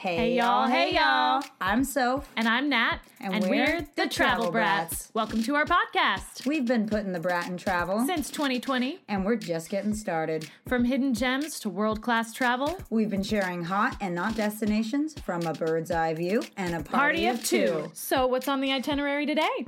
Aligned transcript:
Hey, 0.00 0.34
y'all, 0.34 0.66
hey 0.66 0.94
y'all. 0.94 1.42
I'm 1.60 1.84
Soph. 1.84 2.26
And 2.34 2.48
I'm 2.48 2.70
Nat. 2.70 3.00
And 3.20 3.44
we're 3.50 3.86
the 3.96 4.08
Travel 4.08 4.50
Brats. 4.50 5.10
Welcome 5.12 5.42
to 5.42 5.54
our 5.56 5.66
podcast. 5.66 6.46
We've 6.46 6.64
been 6.64 6.88
putting 6.88 7.12
the 7.12 7.20
brat 7.20 7.48
in 7.48 7.58
travel 7.58 8.06
Since 8.06 8.30
2020, 8.30 9.00
and 9.10 9.26
we're 9.26 9.36
just 9.36 9.68
getting 9.68 9.92
started. 9.92 10.48
from 10.66 10.86
hidden 10.86 11.12
gems 11.12 11.60
to 11.60 11.68
world 11.68 12.00
class 12.00 12.32
travel, 12.32 12.78
We've 12.88 13.10
been 13.10 13.22
sharing 13.22 13.62
hot 13.62 13.98
and 14.00 14.14
not 14.14 14.36
destinations 14.36 15.20
from 15.20 15.42
a 15.42 15.52
bird's 15.52 15.90
eye 15.90 16.14
view 16.14 16.44
and 16.56 16.74
a 16.74 16.78
party, 16.78 17.26
party 17.26 17.26
of 17.26 17.44
two. 17.44 17.90
So, 17.92 18.26
what's 18.26 18.48
on 18.48 18.62
the 18.62 18.72
itinerary 18.72 19.26
today? 19.26 19.66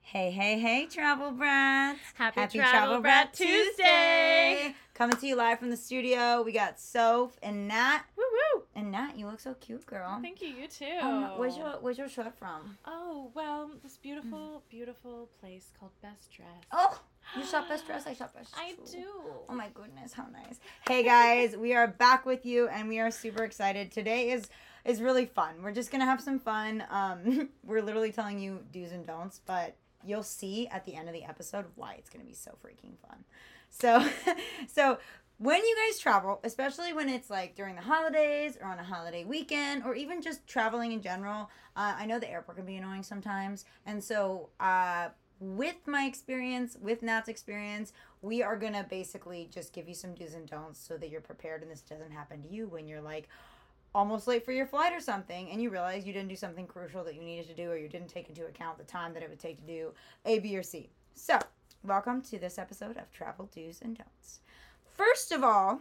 Hey, 0.00 0.30
hey, 0.30 0.58
hey, 0.58 0.86
Travel 0.86 1.32
Brats. 1.32 1.98
Happy 2.14 2.58
Travel 2.58 3.00
Brat 3.00 3.34
Tuesday. 3.34 4.74
Coming 5.00 5.16
to 5.16 5.26
you 5.26 5.34
live 5.34 5.58
from 5.58 5.70
the 5.70 5.78
studio. 5.78 6.42
We 6.42 6.52
got 6.52 6.78
Soph 6.78 7.38
and 7.42 7.66
Nat. 7.66 8.02
Woo 8.18 8.22
woo. 8.22 8.64
And 8.74 8.92
Nat, 8.92 9.12
you 9.16 9.26
look 9.26 9.40
so 9.40 9.54
cute, 9.54 9.86
girl. 9.86 10.18
Thank 10.20 10.42
you, 10.42 10.48
you 10.48 10.68
too. 10.68 10.98
Um, 11.00 11.38
where's 11.38 11.56
your 11.56 11.78
Where's 11.80 11.96
your 11.96 12.10
shirt 12.10 12.36
from? 12.38 12.76
Oh, 12.84 13.30
well, 13.32 13.70
this 13.82 13.96
beautiful, 13.96 14.62
beautiful 14.68 15.30
place 15.40 15.70
called 15.80 15.92
Best 16.02 16.30
Dress. 16.30 16.50
Oh, 16.70 17.00
you 17.34 17.46
shop 17.46 17.66
best 17.66 17.86
dress. 17.86 18.06
I 18.06 18.12
shop 18.12 18.34
best. 18.34 18.52
I 18.54 18.74
do. 18.92 19.06
Oh 19.48 19.54
my 19.54 19.68
goodness, 19.72 20.12
how 20.12 20.26
nice. 20.30 20.60
Hey 20.86 21.02
guys, 21.02 21.56
we 21.56 21.72
are 21.72 21.88
back 21.88 22.26
with 22.26 22.44
you 22.44 22.68
and 22.68 22.86
we 22.86 22.98
are 22.98 23.10
super 23.10 23.42
excited. 23.42 23.90
Today 23.90 24.32
is 24.32 24.50
is 24.84 25.00
really 25.00 25.24
fun. 25.24 25.62
We're 25.62 25.72
just 25.72 25.90
to 26.00 26.04
have 26.04 26.20
some 26.20 26.38
fun. 26.38 26.84
Um 26.90 27.48
we're 27.64 27.80
literally 27.80 28.12
telling 28.12 28.38
you 28.38 28.60
do's 28.70 28.92
and 28.92 29.06
don'ts, 29.06 29.40
but 29.46 29.76
you'll 30.04 30.22
see 30.22 30.68
at 30.68 30.84
the 30.84 30.94
end 30.94 31.08
of 31.08 31.14
the 31.14 31.24
episode 31.24 31.64
why 31.74 31.94
it's 31.96 32.10
to 32.20 32.28
be 32.28 32.34
so 32.34 32.50
freaking 32.62 32.98
fun. 33.08 33.24
So 33.70 34.06
so 34.66 34.98
when 35.38 35.64
you 35.64 35.76
guys 35.86 35.98
travel, 35.98 36.38
especially 36.44 36.92
when 36.92 37.08
it's 37.08 37.30
like 37.30 37.54
during 37.54 37.74
the 37.74 37.80
holidays 37.80 38.58
or 38.60 38.68
on 38.68 38.78
a 38.78 38.84
holiday 38.84 39.24
weekend 39.24 39.84
or 39.84 39.94
even 39.94 40.20
just 40.20 40.46
traveling 40.46 40.92
in 40.92 41.00
general, 41.00 41.48
uh, 41.76 41.94
I 41.96 42.04
know 42.04 42.18
the 42.18 42.30
airport 42.30 42.58
can 42.58 42.66
be 42.66 42.76
annoying 42.76 43.02
sometimes. 43.02 43.64
And 43.86 44.04
so, 44.04 44.50
uh, 44.60 45.08
with 45.40 45.86
my 45.86 46.04
experience, 46.04 46.76
with 46.78 47.02
Nat's 47.02 47.30
experience, 47.30 47.94
we 48.20 48.42
are 48.42 48.58
to 48.58 48.84
basically 48.90 49.48
just 49.50 49.72
give 49.72 49.88
you 49.88 49.94
some 49.94 50.14
do's 50.14 50.34
and 50.34 50.46
don'ts 50.46 50.78
so 50.78 50.98
that 50.98 51.08
you're 51.08 51.22
prepared 51.22 51.62
and 51.62 51.70
this 51.70 51.80
doesn't 51.80 52.10
happen 52.10 52.42
to 52.42 52.48
you 52.48 52.68
when 52.68 52.86
you're 52.86 53.00
like 53.00 53.26
almost 53.94 54.28
late 54.28 54.44
for 54.44 54.52
your 54.52 54.66
flight 54.66 54.92
or 54.92 55.00
something 55.00 55.50
and 55.50 55.62
you 55.62 55.70
realize 55.70 56.06
you 56.06 56.12
didn't 56.12 56.28
do 56.28 56.36
something 56.36 56.66
crucial 56.66 57.02
that 57.02 57.14
you 57.14 57.22
needed 57.22 57.48
to 57.48 57.54
do 57.54 57.70
or 57.70 57.78
you 57.78 57.88
didn't 57.88 58.08
take 58.08 58.28
into 58.28 58.44
account 58.44 58.76
the 58.76 58.84
time 58.84 59.14
that 59.14 59.22
it 59.22 59.30
would 59.30 59.40
take 59.40 59.56
to 59.56 59.66
do 59.66 59.92
A, 60.26 60.38
B, 60.38 60.54
or 60.56 60.62
C. 60.62 60.90
So, 61.14 61.38
welcome 61.82 62.20
to 62.20 62.38
this 62.38 62.58
episode 62.58 62.98
of 62.98 63.10
Travel 63.10 63.48
Do's 63.54 63.80
and 63.80 63.96
Don'ts. 63.96 64.40
First 64.96 65.32
of 65.32 65.42
all, 65.42 65.80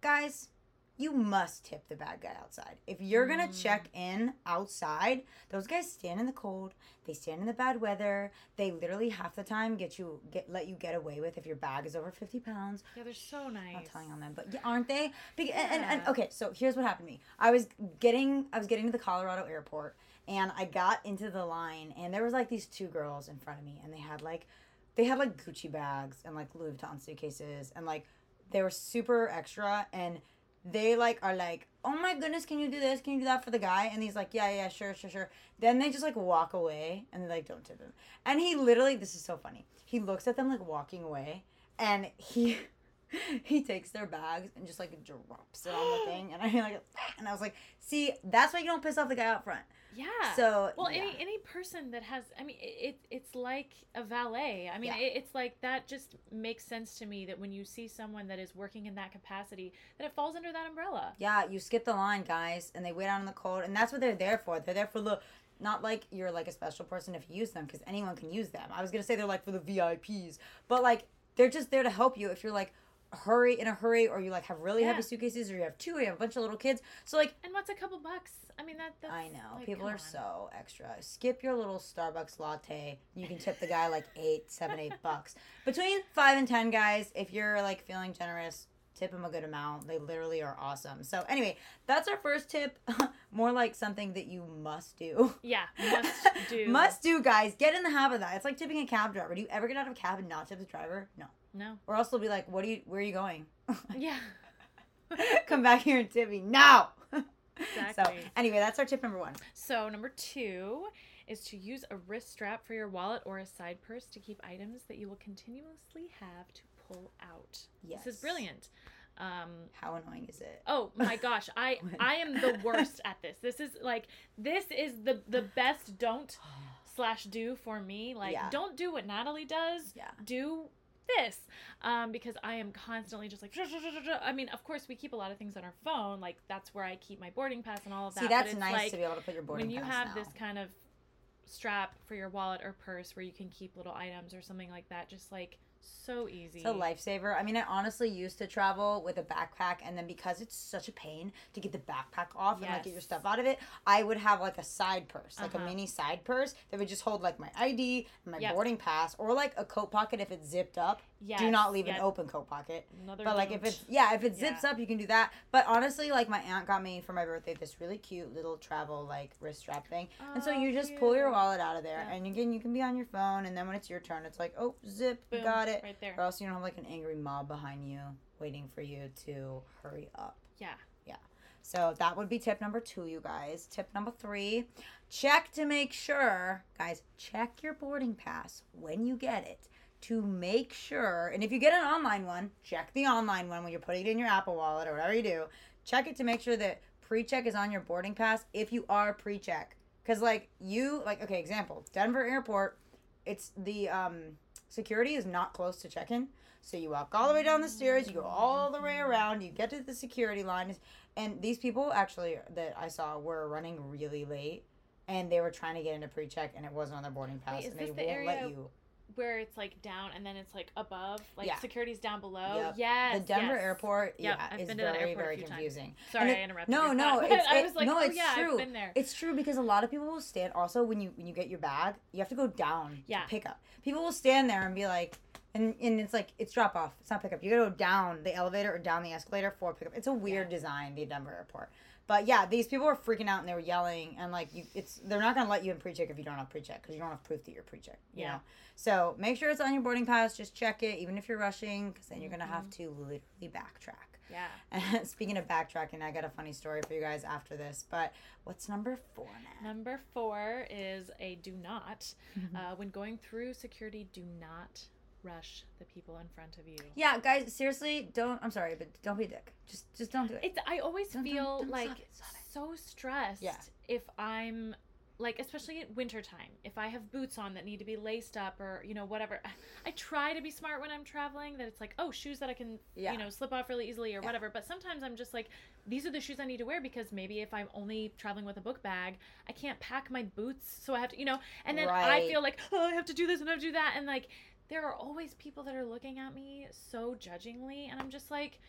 guys, 0.00 0.48
you 0.96 1.12
must 1.12 1.64
tip 1.64 1.88
the 1.88 1.96
bad 1.96 2.20
guy 2.20 2.34
outside. 2.38 2.76
If 2.86 3.00
you're 3.00 3.26
gonna 3.26 3.48
mm. 3.48 3.62
check 3.62 3.88
in 3.92 4.34
outside, 4.46 5.22
those 5.50 5.66
guys 5.66 5.90
stand 5.90 6.20
in 6.20 6.26
the 6.26 6.32
cold. 6.32 6.74
They 7.06 7.12
stand 7.12 7.40
in 7.40 7.46
the 7.46 7.52
bad 7.52 7.80
weather. 7.80 8.30
They 8.56 8.70
literally 8.70 9.08
half 9.08 9.34
the 9.34 9.42
time 9.42 9.76
get 9.76 9.98
you 9.98 10.20
get 10.30 10.50
let 10.50 10.68
you 10.68 10.76
get 10.76 10.94
away 10.94 11.20
with 11.20 11.38
if 11.38 11.46
your 11.46 11.56
bag 11.56 11.86
is 11.86 11.96
over 11.96 12.10
fifty 12.12 12.38
pounds. 12.38 12.84
Yeah, 12.96 13.02
they're 13.02 13.14
so 13.14 13.48
nice. 13.48 13.74
Not 13.74 13.84
telling 13.86 14.12
on 14.12 14.20
them, 14.20 14.32
but 14.34 14.46
yeah, 14.52 14.60
aren't 14.64 14.86
they? 14.86 15.12
Be- 15.36 15.52
and, 15.52 15.72
and, 15.72 15.84
and 15.84 16.08
okay, 16.08 16.28
so 16.30 16.52
here's 16.54 16.76
what 16.76 16.84
happened 16.84 17.08
to 17.08 17.12
me. 17.12 17.20
I 17.38 17.50
was 17.50 17.66
getting 17.98 18.46
I 18.52 18.58
was 18.58 18.68
getting 18.68 18.86
to 18.86 18.92
the 18.92 18.98
Colorado 18.98 19.44
airport 19.44 19.96
and 20.28 20.52
I 20.56 20.66
got 20.66 21.04
into 21.04 21.30
the 21.30 21.44
line 21.44 21.94
and 21.96 22.12
there 22.12 22.22
was 22.22 22.32
like 22.32 22.48
these 22.48 22.66
two 22.66 22.86
girls 22.86 23.28
in 23.28 23.38
front 23.38 23.58
of 23.58 23.64
me 23.64 23.80
and 23.82 23.92
they 23.92 23.98
had 23.98 24.20
like 24.20 24.46
they 24.98 25.04
had 25.04 25.16
like 25.16 25.36
Gucci 25.36 25.70
bags 25.70 26.16
and 26.24 26.34
like 26.34 26.48
Louis 26.56 26.72
Vuitton 26.72 27.00
suitcases 27.00 27.72
and 27.76 27.86
like 27.86 28.04
they 28.50 28.62
were 28.62 28.70
super 28.70 29.28
extra 29.28 29.86
and 29.92 30.20
they 30.64 30.96
like 30.96 31.20
are 31.22 31.36
like, 31.36 31.68
oh 31.84 31.96
my 31.96 32.16
goodness, 32.18 32.44
can 32.44 32.58
you 32.58 32.68
do 32.68 32.80
this? 32.80 33.00
Can 33.00 33.12
you 33.12 33.20
do 33.20 33.26
that 33.26 33.44
for 33.44 33.52
the 33.52 33.60
guy? 33.60 33.88
And 33.92 34.02
he's 34.02 34.16
like, 34.16 34.30
yeah, 34.32 34.50
yeah, 34.50 34.68
sure, 34.68 34.96
sure, 34.96 35.08
sure. 35.08 35.30
Then 35.60 35.78
they 35.78 35.90
just 35.90 36.02
like 36.02 36.16
walk 36.16 36.52
away 36.52 37.04
and 37.12 37.22
they 37.22 37.28
like 37.28 37.46
don't 37.46 37.64
tip 37.64 37.80
him. 37.80 37.92
And 38.26 38.40
he 38.40 38.56
literally, 38.56 38.96
this 38.96 39.14
is 39.14 39.20
so 39.22 39.36
funny. 39.36 39.66
He 39.84 40.00
looks 40.00 40.26
at 40.26 40.34
them 40.34 40.48
like 40.48 40.66
walking 40.66 41.04
away 41.04 41.44
and 41.78 42.10
he 42.16 42.58
he 43.44 43.62
takes 43.62 43.90
their 43.90 44.04
bags 44.04 44.50
and 44.56 44.66
just 44.66 44.80
like 44.80 45.04
drops 45.04 45.64
it 45.64 45.72
on 45.72 46.00
the 46.00 46.06
thing. 46.10 46.32
And 46.32 46.42
I 46.42 46.60
like, 46.60 46.82
and 47.20 47.28
I 47.28 47.30
was 47.30 47.40
like, 47.40 47.54
see, 47.78 48.14
that's 48.24 48.52
why 48.52 48.58
you 48.58 48.66
don't 48.66 48.82
piss 48.82 48.98
off 48.98 49.08
the 49.08 49.14
guy 49.14 49.26
out 49.26 49.44
front. 49.44 49.62
Yeah. 49.98 50.34
So 50.36 50.70
Well, 50.76 50.90
yeah. 50.92 50.98
any 51.02 51.16
any 51.18 51.38
person 51.38 51.90
that 51.90 52.04
has, 52.04 52.22
I 52.38 52.44
mean, 52.44 52.56
it, 52.60 52.84
it 52.88 52.98
it's 53.10 53.34
like 53.34 53.72
a 53.96 54.02
valet. 54.04 54.70
I 54.72 54.78
mean, 54.78 54.92
Yeah. 54.92 54.98
it, 55.04 55.12
it's 55.16 55.34
like 55.34 55.60
that. 55.62 55.88
Just 55.88 56.14
makes 56.30 56.64
sense 56.64 56.98
to 57.00 57.06
me 57.06 57.26
that 57.26 57.38
when 57.40 57.50
you 57.50 57.64
see 57.64 57.88
someone 57.88 58.28
that 58.28 58.38
is 58.38 58.54
working 58.54 58.86
in 58.86 58.94
that 58.94 59.10
capacity, 59.10 59.72
that 59.98 60.04
it 60.04 60.12
falls 60.14 60.36
under 60.36 60.52
that 60.52 60.66
umbrella. 60.68 61.14
Yeah, 61.18 61.48
you 61.50 61.58
skip 61.58 61.84
the 61.84 61.94
line, 61.94 62.22
guys, 62.22 62.70
and 62.76 62.84
they 62.84 62.92
wait 62.92 63.06
out 63.08 63.18
in 63.20 63.26
the 63.26 63.32
cold, 63.32 63.64
and 63.64 63.74
that's 63.74 63.90
what 63.90 64.00
they're 64.00 64.14
there 64.14 64.38
for. 64.38 64.60
They're 64.60 64.74
there 64.74 64.86
for 64.86 65.00
the 65.00 65.20
not 65.60 65.82
like 65.82 66.04
you're 66.12 66.30
like 66.30 66.46
a 66.46 66.52
special 66.52 66.84
person 66.84 67.16
if 67.16 67.24
you 67.28 67.34
use 67.34 67.50
them, 67.50 67.64
because 67.66 67.80
anyone 67.86 68.14
can 68.14 68.30
use 68.30 68.50
them. 68.50 68.68
I 68.72 68.80
was 68.82 68.92
gonna 68.92 69.02
say 69.02 69.16
they're 69.16 69.26
like 69.26 69.44
for 69.44 69.50
the 69.50 69.58
VIPs, 69.58 70.38
but 70.68 70.80
like 70.84 71.06
they're 71.34 71.50
just 71.50 71.70
there 71.72 71.82
to 71.82 71.90
help 71.90 72.16
you 72.16 72.28
if 72.30 72.44
you're 72.44 72.52
like 72.52 72.72
hurry 73.12 73.58
in 73.58 73.66
a 73.66 73.74
hurry 73.74 74.06
or 74.08 74.20
you 74.20 74.30
like 74.30 74.44
have 74.44 74.60
really 74.60 74.82
Yeah. 74.82 74.88
heavy 74.88 75.02
suitcases 75.02 75.50
or 75.50 75.56
you 75.56 75.62
have 75.62 75.78
two 75.78 75.96
or 75.96 76.00
you 76.00 76.06
have 76.06 76.16
a 76.16 76.18
bunch 76.18 76.36
of 76.36 76.42
little 76.42 76.56
kids. 76.56 76.82
So 77.04 77.16
like 77.16 77.34
And 77.44 77.52
what's 77.52 77.70
a 77.70 77.74
couple 77.74 77.98
bucks? 77.98 78.32
I 78.58 78.64
mean, 78.64 78.76
that 78.78 78.94
that's. 79.00 79.14
I 79.14 79.28
know 79.28 79.56
like, 79.56 79.66
people 79.66 79.86
are 79.88 79.92
on. 79.92 79.98
so 79.98 80.50
extra. 80.58 80.94
Skip 81.00 81.42
your 81.42 81.54
little 81.54 81.78
Starbucks 81.78 82.38
latte. 82.40 82.98
You 83.14 83.26
can 83.28 83.38
tip 83.38 83.60
the 83.60 83.66
guy 83.68 83.86
like 83.88 84.04
eight, 84.16 84.50
seven, 84.50 84.78
eight 84.80 84.94
bucks. 85.02 85.36
Between 85.64 86.00
five 86.12 86.36
and 86.38 86.48
ten 86.48 86.70
guys, 86.70 87.12
if 87.14 87.32
you're 87.32 87.62
like 87.62 87.86
feeling 87.86 88.12
generous, 88.12 88.66
tip 88.96 89.12
them 89.12 89.24
a 89.24 89.30
good 89.30 89.44
amount. 89.44 89.86
They 89.86 89.98
literally 89.98 90.42
are 90.42 90.56
awesome. 90.60 91.04
So 91.04 91.24
anyway, 91.28 91.56
that's 91.86 92.08
our 92.08 92.16
first 92.16 92.50
tip. 92.50 92.78
More 93.30 93.52
like 93.52 93.76
something 93.76 94.14
that 94.14 94.26
you 94.26 94.42
must 94.60 94.98
do. 94.98 95.32
Yeah, 95.42 95.62
must 95.92 96.26
do. 96.50 96.68
Must 96.68 97.00
do, 97.02 97.22
guys. 97.22 97.54
Get 97.56 97.74
in 97.76 97.84
the 97.84 97.90
habit 97.90 98.16
of 98.16 98.20
that. 98.22 98.34
It's 98.34 98.44
like 98.44 98.56
tipping 98.56 98.78
a 98.80 98.86
cab 98.86 99.12
driver. 99.12 99.36
Do 99.36 99.40
you 99.40 99.46
ever 99.50 99.68
get 99.68 99.76
out 99.76 99.86
of 99.86 99.92
a 99.92 99.96
cab 99.96 100.18
and 100.18 100.28
not 100.28 100.48
tip 100.48 100.58
the 100.58 100.64
driver? 100.64 101.08
No. 101.16 101.26
No. 101.54 101.78
Or 101.86 101.94
else 101.96 102.08
they'll 102.08 102.20
be 102.20 102.28
like, 102.28 102.50
"What 102.50 102.64
are 102.64 102.68
you? 102.68 102.80
Where 102.86 103.00
are 103.00 103.02
you 103.02 103.12
going? 103.12 103.46
Yeah. 103.96 104.18
Come 105.46 105.62
back 105.62 105.82
here 105.82 105.98
and 106.00 106.10
tip 106.10 106.28
me 106.28 106.40
now." 106.40 106.90
So 107.96 108.04
anyway, 108.36 108.58
that's 108.58 108.78
our 108.78 108.84
tip 108.84 109.02
number 109.02 109.18
one. 109.18 109.32
So, 109.52 109.88
number 109.88 110.10
two 110.10 110.84
is 111.26 111.40
to 111.46 111.56
use 111.56 111.84
a 111.90 111.96
wrist 111.96 112.30
strap 112.30 112.64
for 112.64 112.72
your 112.72 112.86
wallet 112.86 113.20
or 113.24 113.38
a 113.38 113.46
side 113.46 113.78
purse 113.82 114.04
to 114.12 114.20
keep 114.20 114.40
items 114.48 114.82
that 114.86 114.96
you 114.96 115.08
will 115.08 115.16
continuously 115.16 116.06
have 116.20 116.52
to 116.54 116.60
pull 116.86 117.10
out. 117.20 117.58
Yes. 117.82 118.04
This 118.04 118.14
is 118.14 118.20
brilliant. 118.20 118.68
Um, 119.18 119.50
How 119.72 119.96
annoying 119.96 120.26
is 120.28 120.40
it? 120.40 120.62
oh 120.68 120.92
my 120.94 121.16
gosh, 121.28 121.48
I 121.56 121.80
I 121.98 122.14
am 122.16 122.34
the 122.34 122.60
worst 122.62 123.00
at 123.04 123.20
this. 123.22 123.36
This 123.42 123.58
is 123.58 123.76
like 123.82 124.06
this 124.38 124.66
is 124.70 125.02
the 125.02 125.20
the 125.28 125.42
best 125.42 125.98
don't 125.98 126.38
slash 126.94 127.24
do 127.24 127.56
for 127.56 127.80
me. 127.80 128.14
Like 128.14 128.34
Yeah. 128.34 128.50
don't 128.50 128.76
do 128.76 128.92
what 128.92 129.04
Natalie 129.04 129.44
does. 129.46 129.92
Yeah. 129.96 130.10
Do 130.24 130.66
this 131.16 131.38
um, 131.82 132.12
because 132.12 132.36
I 132.42 132.54
am 132.54 132.72
constantly 132.72 133.28
just 133.28 133.42
like 133.42 133.56
I 134.22 134.32
mean 134.32 134.48
of 134.50 134.64
course 134.64 134.86
we 134.88 134.94
keep 134.94 135.12
a 135.12 135.16
lot 135.16 135.30
of 135.30 135.38
things 135.38 135.56
on 135.56 135.64
our 135.64 135.74
phone 135.84 136.20
like 136.20 136.36
that's 136.48 136.74
where 136.74 136.84
I 136.84 136.96
keep 136.96 137.20
my 137.20 137.30
boarding 137.30 137.62
pass 137.62 137.80
and 137.84 137.94
all 137.94 138.08
of 138.08 138.14
that 138.14 138.20
See, 138.22 138.28
that's 138.28 138.54
nice 138.54 138.72
like, 138.72 138.90
to 138.90 138.96
be 138.96 139.02
able 139.02 139.16
to 139.16 139.22
put 139.22 139.34
your 139.34 139.42
boarding 139.42 139.66
pass 139.66 139.74
when 139.74 139.84
you 139.84 139.90
have 139.90 140.08
now. 140.08 140.14
this 140.14 140.28
kind 140.38 140.58
of 140.58 140.68
strap 141.46 141.94
for 142.06 142.14
your 142.14 142.28
wallet 142.28 142.60
or 142.62 142.74
purse 142.84 143.16
where 143.16 143.24
you 143.24 143.32
can 143.32 143.48
keep 143.48 143.76
little 143.76 143.94
items 143.94 144.34
or 144.34 144.42
something 144.42 144.70
like 144.70 144.88
that 144.90 145.08
just 145.08 145.32
like 145.32 145.58
so 145.80 146.28
easy 146.28 146.60
It's 146.60 146.66
a 146.68 146.72
lifesaver. 146.72 147.38
I 147.38 147.42
mean, 147.42 147.56
I 147.56 147.62
honestly 147.68 148.08
used 148.08 148.38
to 148.38 148.46
travel 148.46 149.02
with 149.04 149.18
a 149.18 149.22
backpack, 149.22 149.76
and 149.84 149.96
then 149.96 150.06
because 150.06 150.40
it's 150.40 150.56
such 150.56 150.88
a 150.88 150.92
pain 150.92 151.32
to 151.52 151.60
get 151.60 151.72
the 151.72 151.78
backpack 151.78 152.28
off 152.34 152.62
and 152.62 152.70
like 152.70 152.82
get 152.84 152.92
your 152.92 153.02
stuff 153.02 153.26
out 153.26 153.38
of 153.38 153.46
it, 153.46 153.58
I 153.86 154.02
would 154.02 154.16
have 154.16 154.40
like 154.40 154.56
a 154.58 154.62
side 154.64 155.08
purse, 155.08 155.36
like 155.40 155.54
Uh-huh. 155.54 155.64
a 155.64 155.66
mini 155.66 155.86
side 155.86 156.24
purse 156.24 156.54
that 156.70 156.78
would 156.80 156.88
just 156.88 157.02
hold 157.02 157.20
like 157.22 157.38
my 157.38 157.50
ID 157.56 158.06
my 158.24 158.38
Yep. 158.38 158.54
boarding 158.54 158.76
pass, 158.76 159.14
or 159.18 159.32
like 159.34 159.52
a 159.56 159.64
coat 159.64 159.90
pocket 159.90 160.20
if 160.20 160.30
it's 160.32 160.48
zipped 160.48 160.78
up. 160.78 161.02
Yes, 161.24 161.40
Do 161.40 161.50
not 161.50 161.72
leave 161.72 161.86
yes. 161.86 161.98
an 161.98 162.04
open 162.04 162.26
coat 162.26 162.48
pocket. 162.48 162.86
Another 163.02 163.24
But 163.24 163.36
like 163.36 163.50
if 163.50 163.64
it's 163.64 163.84
yeah, 163.88 164.14
if 164.14 164.24
it 164.24 164.36
zips 164.36 164.62
Yeah. 164.62 164.70
up, 164.70 164.78
you 164.78 164.86
can 164.86 164.96
do 164.98 165.06
that. 165.06 165.32
But 165.50 165.64
honestly, 165.66 166.10
like 166.10 166.28
my 166.28 166.38
aunt 166.40 166.66
got 166.66 166.82
me 166.82 167.00
for 167.00 167.12
my 167.12 167.24
birthday 167.24 167.54
this 167.54 167.80
really 167.80 167.98
cute 167.98 168.34
little 168.34 168.56
travel 168.56 169.04
like 169.06 169.30
wrist 169.40 169.60
strap 169.60 169.86
thing, 169.88 170.08
and 170.34 170.42
so 170.42 170.52
Oh, 170.52 170.58
you 170.58 170.72
just 170.72 170.96
pull 170.96 171.14
your 171.16 171.30
wallet 171.30 171.60
out 171.60 171.76
of 171.76 171.82
there, 171.82 172.04
Yeah. 172.08 172.14
and 172.16 172.26
again 172.26 172.52
you 172.52 172.60
can 172.60 172.72
be 172.72 172.82
on 172.82 172.96
your 172.96 173.06
phone, 173.06 173.46
and 173.46 173.56
then 173.56 173.66
when 173.66 173.76
it's 173.76 173.88
your 173.90 174.00
turn, 174.00 174.24
it's 174.26 174.38
like 174.38 174.54
oh 174.58 174.74
zip, 174.88 175.22
Boom, 175.30 175.42
got 175.42 175.68
it. 175.68 175.82
right 175.82 176.00
there 176.00 176.14
Or 176.16 176.24
else 176.24 176.40
you 176.40 176.46
don't 176.46 176.54
have 176.54 176.62
like 176.62 176.78
an 176.78 176.86
angry 176.86 177.14
mob 177.16 177.48
behind 177.48 177.90
you 177.90 178.00
waiting 178.38 178.68
for 178.74 178.82
you 178.82 179.10
to 179.26 179.62
hurry 179.82 180.08
up. 180.14 180.36
Yeah. 180.58 180.74
Yeah 181.06 181.16
So 181.62 181.94
that 181.98 182.16
would 182.16 182.28
be 182.28 182.38
tip 182.38 182.60
number 182.60 182.80
two, 182.80 183.06
you 183.06 183.20
guys. 183.20 183.66
Tip 183.66 183.88
number 183.94 184.10
three 184.10 184.66
check 185.10 185.50
to 185.52 185.64
make 185.64 185.92
sure, 185.92 186.64
guys, 186.76 187.02
check 187.16 187.62
your 187.62 187.72
boarding 187.72 188.14
pass 188.14 188.62
when 188.72 189.06
you 189.06 189.16
get 189.16 189.46
it 189.46 189.68
to 190.02 190.22
make 190.22 190.72
sure. 190.72 191.30
And 191.34 191.42
if 191.42 191.52
you 191.52 191.58
get 191.58 191.72
an 191.72 191.84
online 191.84 192.24
one, 192.24 192.50
check 192.62 192.92
the 192.94 193.06
online 193.06 193.48
one 193.48 193.62
when 193.62 193.72
you're 193.72 193.80
putting 193.80 194.06
it 194.06 194.10
in 194.10 194.18
your 194.18 194.28
Apple 194.28 194.56
Wallet 194.56 194.88
or 194.88 194.92
whatever 194.92 195.14
you 195.14 195.22
do. 195.22 195.44
Check 195.84 196.06
it 196.06 196.16
to 196.16 196.24
make 196.24 196.40
sure 196.40 196.56
that 196.56 196.80
pre 197.00 197.24
check 197.24 197.46
is 197.46 197.54
on 197.54 197.72
your 197.72 197.80
boarding 197.80 198.14
pass 198.14 198.44
if 198.52 198.72
you 198.72 198.84
are 198.88 199.12
pre 199.12 199.38
check. 199.38 199.76
Because, 200.02 200.22
like, 200.22 200.48
you, 200.60 201.02
like, 201.04 201.22
okay, 201.22 201.38
example 201.38 201.84
Denver 201.92 202.24
Airport, 202.24 202.78
it's 203.26 203.52
the, 203.56 203.88
um, 203.88 204.16
security 204.68 205.14
is 205.14 205.26
not 205.26 205.52
close 205.52 205.76
to 205.82 205.88
check-in. 205.88 206.28
So 206.62 206.76
you 206.76 206.90
walk 206.90 207.14
all 207.14 207.28
the 207.28 207.34
way 207.34 207.42
down 207.42 207.60
the 207.60 207.68
stairs, 207.68 208.08
you 208.08 208.14
go 208.14 208.22
all 208.22 208.70
the 208.70 208.80
way 208.80 208.98
around, 208.98 209.42
you 209.42 209.50
get 209.50 209.70
to 209.70 209.80
the 209.80 209.94
security 209.94 210.42
line, 210.42 210.74
and 211.16 211.40
these 211.40 211.58
people 211.58 211.92
actually 211.92 212.38
that 212.54 212.74
I 212.78 212.88
saw 212.88 213.18
were 213.18 213.48
running 213.48 213.90
really 213.90 214.24
late, 214.24 214.64
and 215.06 215.32
they 215.32 215.40
were 215.40 215.50
trying 215.50 215.76
to 215.76 215.82
get 215.82 215.94
into 215.94 216.08
pre-check, 216.08 216.52
and 216.56 216.66
it 216.66 216.72
wasn't 216.72 216.98
on 216.98 217.02
their 217.02 217.12
boarding 217.12 217.38
pass, 217.38 217.62
Wait, 217.62 217.70
and 217.70 217.78
they 217.78 217.86
the 217.86 218.06
won't 218.06 218.26
let 218.26 218.50
you. 218.50 218.68
Where 219.14 219.38
it's 219.38 219.56
like 219.56 219.80
down 219.82 220.10
and 220.14 220.24
then 220.24 220.36
it's 220.36 220.54
like 220.54 220.70
above, 220.76 221.20
like 221.36 221.46
Yeah. 221.46 221.58
security's 221.58 221.98
down 221.98 222.20
below. 222.20 222.56
Yep. 222.56 222.74
Yes. 222.76 223.18
The 223.20 223.24
Denver 223.26 223.54
yes. 223.54 223.62
airport, 223.64 224.14
Yep, 224.18 224.38
yeah, 224.38 224.48
I've 224.52 224.60
is 224.60 224.68
been 224.68 224.78
to 224.78 224.84
that 224.84 224.94
very 224.98 225.14
very 225.14 225.36
few 225.36 225.46
times. 225.46 225.56
confusing. 225.56 225.94
Sorry, 226.12 226.30
And 226.30 226.38
I 226.38 226.42
interrupted. 226.42 226.72
No, 226.74 226.92
no, 226.92 227.20
it's, 227.20 227.46
I 227.50 227.62
was 227.62 227.74
like, 227.74 227.86
no, 227.86 227.96
oh 227.98 228.02
it's 228.02 228.16
yeah, 228.16 228.34
true. 228.34 228.52
I've 228.52 228.58
been 228.58 228.72
there. 228.72 228.92
It's 228.94 229.12
true 229.12 229.34
because 229.34 229.56
a 229.56 229.62
lot 229.62 229.82
of 229.84 229.90
people 229.90 230.06
will 230.06 230.20
stand. 230.20 230.52
Also, 230.52 230.82
when 230.82 231.00
you 231.00 231.12
when 231.16 231.26
you 231.26 231.32
get 231.34 231.48
your 231.48 231.58
bag, 231.58 231.94
you 232.12 232.18
have 232.20 232.28
to 232.28 232.34
go 232.36 232.46
down 232.46 233.02
Yeah. 233.06 233.22
to 233.22 233.28
pick 233.28 233.46
up. 233.46 233.60
People 233.82 234.02
will 234.02 234.12
stand 234.12 234.48
there 234.50 234.64
and 234.66 234.74
be 234.74 234.86
like, 234.86 235.16
and 235.54 235.74
and 235.80 235.98
it's 236.00 236.12
like 236.12 236.28
it's 236.38 236.52
drop 236.52 236.76
off. 236.76 236.94
It's 237.00 237.10
not 237.10 237.22
pick 237.22 237.32
up. 237.32 237.42
You 237.42 237.50
gotta 237.50 237.70
go 237.70 237.76
down 237.76 238.22
the 238.22 238.34
elevator 238.34 238.72
or 238.74 238.78
down 238.78 239.02
the 239.02 239.12
escalator 239.12 239.50
for 239.58 239.74
pickup. 239.74 239.94
It's 239.96 240.06
a 240.06 240.12
weird 240.12 240.48
design, 240.48 240.94
the 240.94 241.06
Denver 241.06 241.34
airport. 241.34 241.70
But 242.08 242.26
yeah, 242.26 242.46
these 242.46 242.66
people 242.66 242.86
were 242.86 242.96
freaking 242.96 243.28
out 243.28 243.38
and 243.40 243.48
they 243.48 243.54
were 243.54 243.60
yelling 243.60 244.16
and 244.18 244.32
like 244.32 244.52
you, 244.52 244.64
it's 244.74 244.96
they're 245.04 245.20
not 245.20 245.36
gonna 245.36 245.48
let 245.50 245.64
you 245.64 245.70
in 245.70 245.78
pre-check 245.78 246.10
if 246.10 246.18
you 246.18 246.24
don't 246.24 246.34
have 246.38 246.50
pre-check 246.50 246.82
because 246.82 246.94
you 246.96 247.00
don't 247.00 247.10
have 247.10 247.22
proof 247.22 247.44
that 247.44 247.52
you're 247.52 247.62
pre-check. 247.62 247.98
You 248.14 248.22
Yeah. 248.22 248.32
know? 248.32 248.40
So 248.74 249.14
make 249.18 249.36
sure 249.36 249.50
it's 249.50 249.60
on 249.60 249.72
your 249.72 249.82
boarding 249.82 250.06
pass. 250.06 250.36
Just 250.36 250.54
check 250.54 250.82
it, 250.82 250.98
even 250.98 251.16
if 251.18 251.28
you're 251.28 251.38
rushing, 251.38 251.90
because 251.92 252.06
then 252.06 252.20
you're 252.20 252.30
gonna 252.30 252.46
have 252.46 252.64
Mm-hmm. 252.70 252.82
to 252.82 252.90
literally 252.98 253.22
backtrack. 253.44 254.18
Yeah. 254.30 254.46
And 254.72 255.06
speaking 255.06 255.36
of 255.38 255.46
backtracking, 255.48 256.02
I 256.02 256.10
got 256.10 256.24
a 256.24 256.28
funny 256.30 256.52
story 256.52 256.80
for 256.86 256.92
you 256.94 257.00
guys 257.00 257.24
after 257.24 257.56
this. 257.56 257.84
But 257.90 258.12
what's 258.44 258.68
number 258.68 258.98
four 259.14 259.28
now? 259.62 259.68
Number 259.68 260.00
four 260.14 260.66
is 260.70 261.10
a 261.20 261.36
do 261.36 261.52
not. 261.52 262.12
Uh, 262.56 262.74
when 262.76 262.88
going 262.90 263.18
through 263.18 263.52
security, 263.52 264.08
do 264.12 264.22
not 264.40 264.80
rush 265.28 265.64
the 265.78 265.84
people 265.84 266.18
in 266.18 266.28
front 266.34 266.58
of 266.58 266.66
you. 266.66 266.76
Yeah, 266.94 267.18
guys, 267.18 267.52
seriously, 267.52 268.10
don't. 268.12 268.40
I'm 268.42 268.50
sorry, 268.50 268.74
but 268.78 268.88
don't 269.02 269.18
be 269.18 269.24
a 269.24 269.28
dick. 269.28 269.52
Just, 269.68 269.84
just 269.96 270.12
don't 270.12 270.28
do 270.28 270.34
it. 270.34 270.40
It's 270.42 270.58
I 270.66 270.78
always 270.78 271.08
Don't- 271.08 271.24
don't- 271.24 271.32
feel 271.32 271.58
don't 271.58 271.70
like 271.70 271.88
stop 271.90 271.98
it, 271.98 272.08
stop 272.12 272.28
it. 272.32 272.52
so 272.52 272.74
stressed 272.76 273.42
Yeah. 273.42 273.56
if 273.88 274.02
I'm 274.18 274.74
like 275.20 275.40
especially 275.40 275.80
at 275.80 275.92
wintertime 275.96 276.52
if 276.62 276.78
i 276.78 276.86
have 276.86 277.10
boots 277.10 277.38
on 277.38 277.52
that 277.54 277.64
need 277.64 277.80
to 277.80 277.84
be 277.84 277.96
laced 277.96 278.36
up 278.36 278.60
or 278.60 278.84
you 278.86 278.94
know 278.94 279.04
whatever 279.04 279.40
i 279.86 279.90
try 279.96 280.32
to 280.32 280.40
be 280.40 280.48
smart 280.48 280.80
when 280.80 280.92
i'm 280.92 281.02
traveling 281.02 281.58
that 281.58 281.66
it's 281.66 281.80
like 281.80 281.92
oh 281.98 282.12
shoes 282.12 282.38
that 282.38 282.48
i 282.48 282.54
can 282.54 282.78
Yeah. 282.94 283.10
you 283.10 283.18
know 283.18 283.28
slip 283.28 283.52
off 283.52 283.68
really 283.68 283.88
easily 283.88 284.14
or 284.14 284.20
Yeah. 284.20 284.26
whatever 284.26 284.48
but 284.48 284.64
sometimes 284.64 285.02
i'm 285.02 285.16
just 285.16 285.34
like 285.34 285.48
these 285.88 286.06
are 286.06 286.12
the 286.12 286.20
shoes 286.20 286.38
i 286.38 286.44
need 286.44 286.58
to 286.58 286.64
wear 286.64 286.80
because 286.80 287.10
maybe 287.10 287.40
if 287.40 287.52
i'm 287.52 287.66
only 287.74 288.12
traveling 288.16 288.44
with 288.44 288.58
a 288.58 288.60
book 288.60 288.80
bag 288.80 289.18
i 289.48 289.52
can't 289.52 289.80
pack 289.80 290.08
my 290.08 290.22
boots 290.22 290.78
so 290.84 290.94
i 290.94 291.00
have 291.00 291.08
to 291.10 291.18
you 291.18 291.24
know 291.24 291.38
and 291.64 291.76
then 291.76 291.88
i 291.88 292.20
feel 292.28 292.40
like 292.40 292.56
oh 292.70 292.78
i 292.86 292.92
have 292.94 293.04
to 293.06 293.12
do 293.12 293.26
this 293.26 293.40
and 293.40 293.48
i 293.48 293.52
have 293.54 293.60
to 293.60 293.66
do 293.66 293.72
that 293.72 293.94
and 293.96 294.06
like 294.06 294.28
there 294.68 294.84
are 294.84 294.94
always 294.94 295.34
people 295.34 295.62
that 295.64 295.74
are 295.74 295.84
looking 295.84 296.18
at 296.18 296.34
me 296.34 296.66
so 296.90 297.14
judgingly 297.18 297.88
and 297.90 298.00
i'm 298.00 298.10
just 298.10 298.30
like 298.30 298.60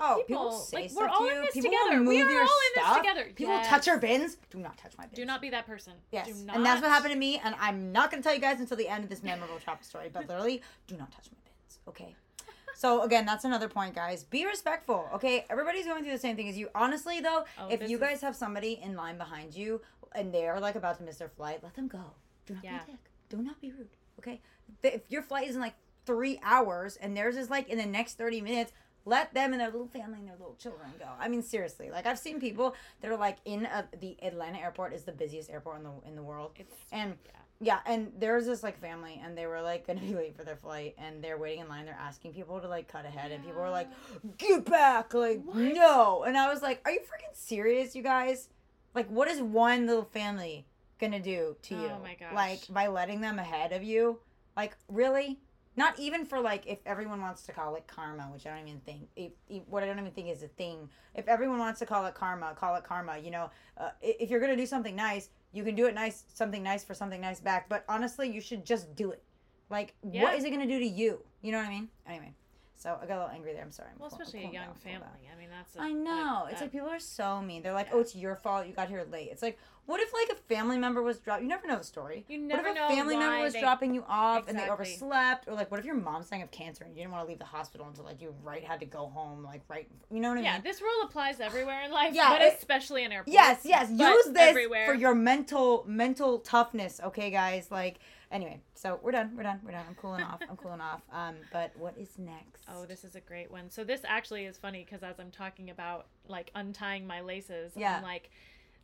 oh, 0.00 0.22
people, 0.26 0.44
people, 0.44 0.50
say 0.52 0.82
like, 0.82 0.92
we're 0.92 1.08
all 1.08 1.26
you. 1.26 1.34
in 1.36 1.42
this 1.42 1.54
people 1.54 1.70
together. 1.70 1.98
Move 1.98 2.08
We 2.08 2.22
are 2.22 2.30
your 2.30 2.42
all 2.42 2.46
in 2.46 2.82
this 2.82 2.96
together. 2.96 3.24
People 3.34 3.54
Yes. 3.54 3.68
touch 3.68 3.88
our 3.88 3.98
bins. 3.98 4.36
Do 4.50 4.58
not 4.58 4.78
touch 4.78 4.92
my 4.96 5.04
bins. 5.06 5.16
do 5.16 5.24
not 5.24 5.40
be 5.40 5.50
that 5.50 5.66
person 5.66 5.94
Yes, 6.12 6.28
do 6.28 6.34
not 6.44 6.56
and 6.56 6.64
that's 6.64 6.80
what 6.80 6.90
happened 6.90 7.12
to 7.12 7.18
me. 7.18 7.40
And 7.42 7.54
I'm 7.58 7.90
not 7.92 8.10
going 8.10 8.22
to 8.22 8.26
tell 8.26 8.34
you 8.34 8.40
guys 8.40 8.60
until 8.60 8.76
the 8.76 8.88
end 8.88 9.04
of 9.04 9.10
this 9.10 9.22
memorable 9.22 9.58
travel 9.58 9.82
story. 9.82 10.08
But 10.12 10.28
literally, 10.28 10.62
do 10.86 10.96
not 10.96 11.10
touch 11.10 11.28
my 11.32 11.38
bins. 11.44 11.78
Okay. 11.88 12.14
So 12.76 13.02
again, 13.02 13.26
that's 13.26 13.44
another 13.44 13.68
point, 13.68 13.96
guys. 13.96 14.22
Be 14.22 14.46
respectful. 14.46 15.08
Okay, 15.14 15.44
everybody's 15.50 15.84
going 15.84 16.04
through 16.04 16.12
the 16.12 16.18
same 16.18 16.36
thing 16.36 16.48
as 16.48 16.56
you. 16.56 16.68
Honestly, 16.76 17.18
though, 17.18 17.44
Oh, 17.58 17.66
if 17.68 17.90
you 17.90 17.98
guys 17.98 18.20
have 18.20 18.36
somebody 18.36 18.78
in 18.80 18.94
line 18.94 19.18
behind 19.18 19.52
you 19.52 19.80
and 20.14 20.32
they're 20.32 20.60
like 20.60 20.76
about 20.76 20.96
to 20.98 21.02
miss 21.02 21.16
their 21.16 21.28
flight, 21.28 21.58
let 21.64 21.74
them 21.74 21.88
go. 21.88 22.04
Do 22.46 22.54
not 22.54 22.62
Yeah. 22.62 22.84
be 22.84 22.92
a 22.92 22.94
dick. 22.94 23.00
Do 23.30 23.36
not 23.38 23.60
be 23.60 23.72
rude. 23.72 23.88
Okay. 24.18 24.40
If 24.82 25.02
your 25.08 25.22
flight 25.22 25.48
is 25.48 25.54
in 25.54 25.60
like 25.60 25.74
three 26.06 26.40
hours 26.42 26.96
and 26.96 27.16
theirs 27.16 27.36
is 27.36 27.50
like 27.50 27.68
in 27.68 27.78
the 27.78 27.86
next 27.86 28.14
thirty 28.14 28.40
minutes, 28.40 28.72
let 29.04 29.32
them 29.32 29.52
and 29.52 29.60
their 29.60 29.70
little 29.70 29.86
family 29.86 30.18
and 30.18 30.28
their 30.28 30.36
little 30.36 30.56
children 30.58 30.90
go. 30.98 31.06
I 31.18 31.28
mean, 31.28 31.42
seriously. 31.42 31.90
Like 31.90 32.06
I've 32.06 32.18
seen 32.18 32.40
people 32.40 32.74
that 33.00 33.10
are 33.10 33.16
like 33.16 33.38
in 33.44 33.64
a, 33.64 33.86
the 34.00 34.16
Atlanta 34.22 34.58
airport 34.58 34.92
is 34.92 35.04
the 35.04 35.12
busiest 35.12 35.50
airport 35.50 35.78
in 35.78 35.84
the 35.84 35.92
in 36.06 36.16
the 36.16 36.22
world, 36.22 36.52
it's 36.56 36.74
and 36.92 37.14
yeah. 37.60 37.78
yeah, 37.86 37.92
and 37.92 38.12
there 38.18 38.36
was 38.36 38.46
this 38.46 38.62
like 38.62 38.78
family, 38.80 39.20
and 39.24 39.36
they 39.36 39.46
were 39.46 39.62
like 39.62 39.86
gonna 39.86 40.00
be 40.00 40.14
late 40.14 40.36
for 40.36 40.44
their 40.44 40.56
flight, 40.56 40.94
and 40.98 41.22
they're 41.24 41.38
waiting 41.38 41.60
in 41.60 41.68
line. 41.68 41.86
They're 41.86 41.98
asking 41.98 42.34
people 42.34 42.60
to 42.60 42.68
like 42.68 42.88
cut 42.88 43.06
ahead, 43.06 43.32
and 43.32 43.42
people 43.44 43.60
were 43.62 43.70
like, 43.70 43.88
"Get 44.36 44.64
back!" 44.66 45.14
Like, 45.14 45.42
What? 45.44 45.56
no. 45.56 46.24
And 46.24 46.36
I 46.36 46.52
was 46.52 46.62
like, 46.62 46.80
"Are 46.84 46.90
you 46.90 47.00
freaking 47.00 47.34
serious, 47.34 47.94
you 47.96 48.02
guys? 48.02 48.48
Like, 48.94 49.08
what 49.08 49.28
is 49.28 49.40
one 49.40 49.86
little 49.86 50.04
family 50.04 50.66
gonna 50.98 51.20
do 51.20 51.56
to 51.62 51.74
you? 51.74 51.90
Oh 51.94 51.98
my 52.02 52.14
gosh. 52.14 52.34
Like 52.34 52.60
by 52.70 52.86
letting 52.88 53.20
them 53.20 53.38
ahead 53.38 53.72
of 53.72 53.82
you? 53.82 54.18
Like, 54.56 54.76
really? 54.88 55.38
Not 55.76 55.96
even 55.98 56.26
for 56.26 56.40
like 56.40 56.66
if 56.66 56.80
everyone 56.84 57.20
wants 57.20 57.42
to 57.42 57.52
call 57.52 57.76
it 57.76 57.86
karma, 57.86 58.24
which 58.32 58.46
I 58.46 58.56
don't 58.58 58.66
even 58.66 58.80
think. 58.80 59.08
If, 59.14 59.30
if, 59.48 59.62
what 59.68 59.84
I 59.84 59.86
don't 59.86 59.98
even 60.00 60.10
think 60.10 60.28
is 60.28 60.42
a 60.42 60.48
thing. 60.48 60.88
If 61.14 61.28
everyone 61.28 61.58
wants 61.58 61.78
to 61.78 61.86
call 61.86 62.04
it 62.06 62.14
karma, 62.14 62.54
call 62.58 62.74
it 62.76 62.82
karma. 62.84 63.16
You 63.18 63.30
know, 63.30 63.50
uh, 63.76 63.90
if 64.02 64.28
you're 64.28 64.40
gonna 64.40 64.56
do 64.56 64.66
something 64.66 64.96
nice, 64.96 65.30
you 65.52 65.62
can 65.62 65.76
do 65.76 65.86
it 65.86 65.94
nice, 65.94 66.24
something 66.34 66.62
nice 66.62 66.82
for 66.82 66.94
something 66.94 67.20
nice 67.20 67.38
back. 67.40 67.68
But 67.68 67.84
honestly, 67.88 68.28
you 68.28 68.40
should 68.40 68.64
just 68.64 68.94
do 68.96 69.12
it. 69.12 69.22
Like, 69.70 69.94
Yeah. 70.02 70.22
what 70.24 70.34
is 70.34 70.44
it 70.44 70.50
gonna 70.50 70.66
do 70.66 70.80
to 70.80 70.86
you? 70.86 71.22
You 71.42 71.52
know 71.52 71.58
what 71.58 71.66
I 71.68 71.70
mean? 71.70 71.88
Anyway, 72.08 72.34
so 72.74 72.98
I 73.00 73.06
got 73.06 73.18
a 73.18 73.20
little 73.20 73.30
angry 73.34 73.52
there. 73.52 73.62
I'm 73.62 73.70
sorry. 73.70 73.90
I'm 73.92 74.00
well 74.00 74.10
cool- 74.10 74.20
especially 74.20 74.48
a 74.48 74.50
young 74.50 74.64
down, 74.66 74.74
family 74.74 75.28
i 75.32 75.38
mean 75.38 75.48
that's 75.50 75.76
a, 75.76 75.80
I 75.80 75.92
know. 75.92 76.48
it's 76.50 76.60
like 76.60 76.72
people 76.72 76.88
are 76.88 76.98
so 76.98 77.40
mean. 77.40 77.62
They're 77.62 77.72
like, 77.72 77.86
Yeah. 77.88 77.94
"Oh, 77.94 78.00
it's 78.00 78.16
your 78.16 78.34
fault. 78.34 78.66
You 78.66 78.72
got 78.72 78.88
here 78.88 79.06
late." 79.12 79.28
It's 79.30 79.42
like, 79.42 79.58
what 79.88 80.00
if 80.02 80.12
like 80.12 80.28
a 80.38 80.40
family 80.54 80.76
member 80.76 81.02
was 81.02 81.18
dropped? 81.18 81.40
You 81.40 81.48
never 81.48 81.66
know 81.66 81.78
the 81.78 81.82
story. 81.84 82.24
you 82.28 82.36
never 82.36 82.62
What 82.68 82.76
if 82.76 82.82
a 82.84 82.88
family 82.94 83.16
member 83.16 83.38
was 83.42 83.54
they- 83.54 83.60
dropping 83.60 83.94
you 83.94 84.04
off 84.06 84.46
and 84.46 84.58
they 84.58 84.68
overslept, 84.68 85.48
or 85.48 85.54
like, 85.54 85.70
what 85.70 85.80
if 85.80 85.86
your 85.86 85.94
mom's 85.94 86.28
dying 86.28 86.42
of 86.42 86.50
cancer 86.50 86.84
and 86.84 86.92
you 86.94 87.00
didn't 87.02 87.12
want 87.12 87.24
to 87.24 87.28
leave 87.28 87.38
the 87.38 87.46
hospital 87.46 87.86
until 87.88 88.04
like 88.04 88.20
you 88.20 88.34
right 88.44 88.62
had 88.62 88.80
to 88.80 88.86
go 88.86 89.06
home, 89.06 89.42
like 89.42 89.62
right, 89.66 89.88
you 90.10 90.20
know 90.20 90.28
what 90.28 90.36
I 90.38 90.42
yeah 90.42 90.52
mean? 90.56 90.62
Yeah, 90.64 90.70
this 90.72 90.82
rule 90.82 91.02
applies 91.04 91.40
everywhere 91.40 91.82
in 91.84 91.90
life 91.90 92.12
Yeah, 92.14 92.28
but 92.28 92.42
it- 92.42 92.58
especially 92.58 93.04
in 93.04 93.12
airports 93.12 93.32
Yes, 93.32 93.60
yes. 93.64 93.90
Use 93.90 94.26
this 94.26 94.36
everywhere. 94.36 94.86
for 94.86 94.94
your 94.94 95.14
mental 95.14 95.84
mental 95.88 96.40
toughness, 96.40 97.00
okay, 97.02 97.30
guys? 97.30 97.70
Like, 97.70 98.00
anyway, 98.30 98.60
so 98.74 99.00
we're 99.02 99.12
done. 99.12 99.32
We're 99.36 99.42
done. 99.44 99.60
We're 99.64 99.72
done. 99.72 99.84
I'm 99.88 99.94
cooling 99.94 100.22
off. 100.22 100.40
I'm 100.48 100.56
cooling 100.56 100.80
off. 100.82 101.00
Um, 101.12 101.36
but 101.52 101.72
what 101.78 101.96
is 101.98 102.10
next? 102.18 102.62
Oh, 102.70 102.84
this 102.84 103.02
is 103.04 103.16
a 103.16 103.20
great 103.20 103.50
one. 103.50 103.70
So 103.70 103.82
this 103.84 104.02
actually 104.06 104.44
is 104.44 104.58
funny 104.58 104.84
because 104.84 105.02
as 105.02 105.18
I'm 105.18 105.30
talking 105.30 105.70
about 105.70 106.06
like 106.28 106.50
untying 106.54 107.06
my 107.06 107.22
laces, 107.22 107.72
Yeah. 107.74 107.96
I'm 107.96 108.02
like, 108.02 108.30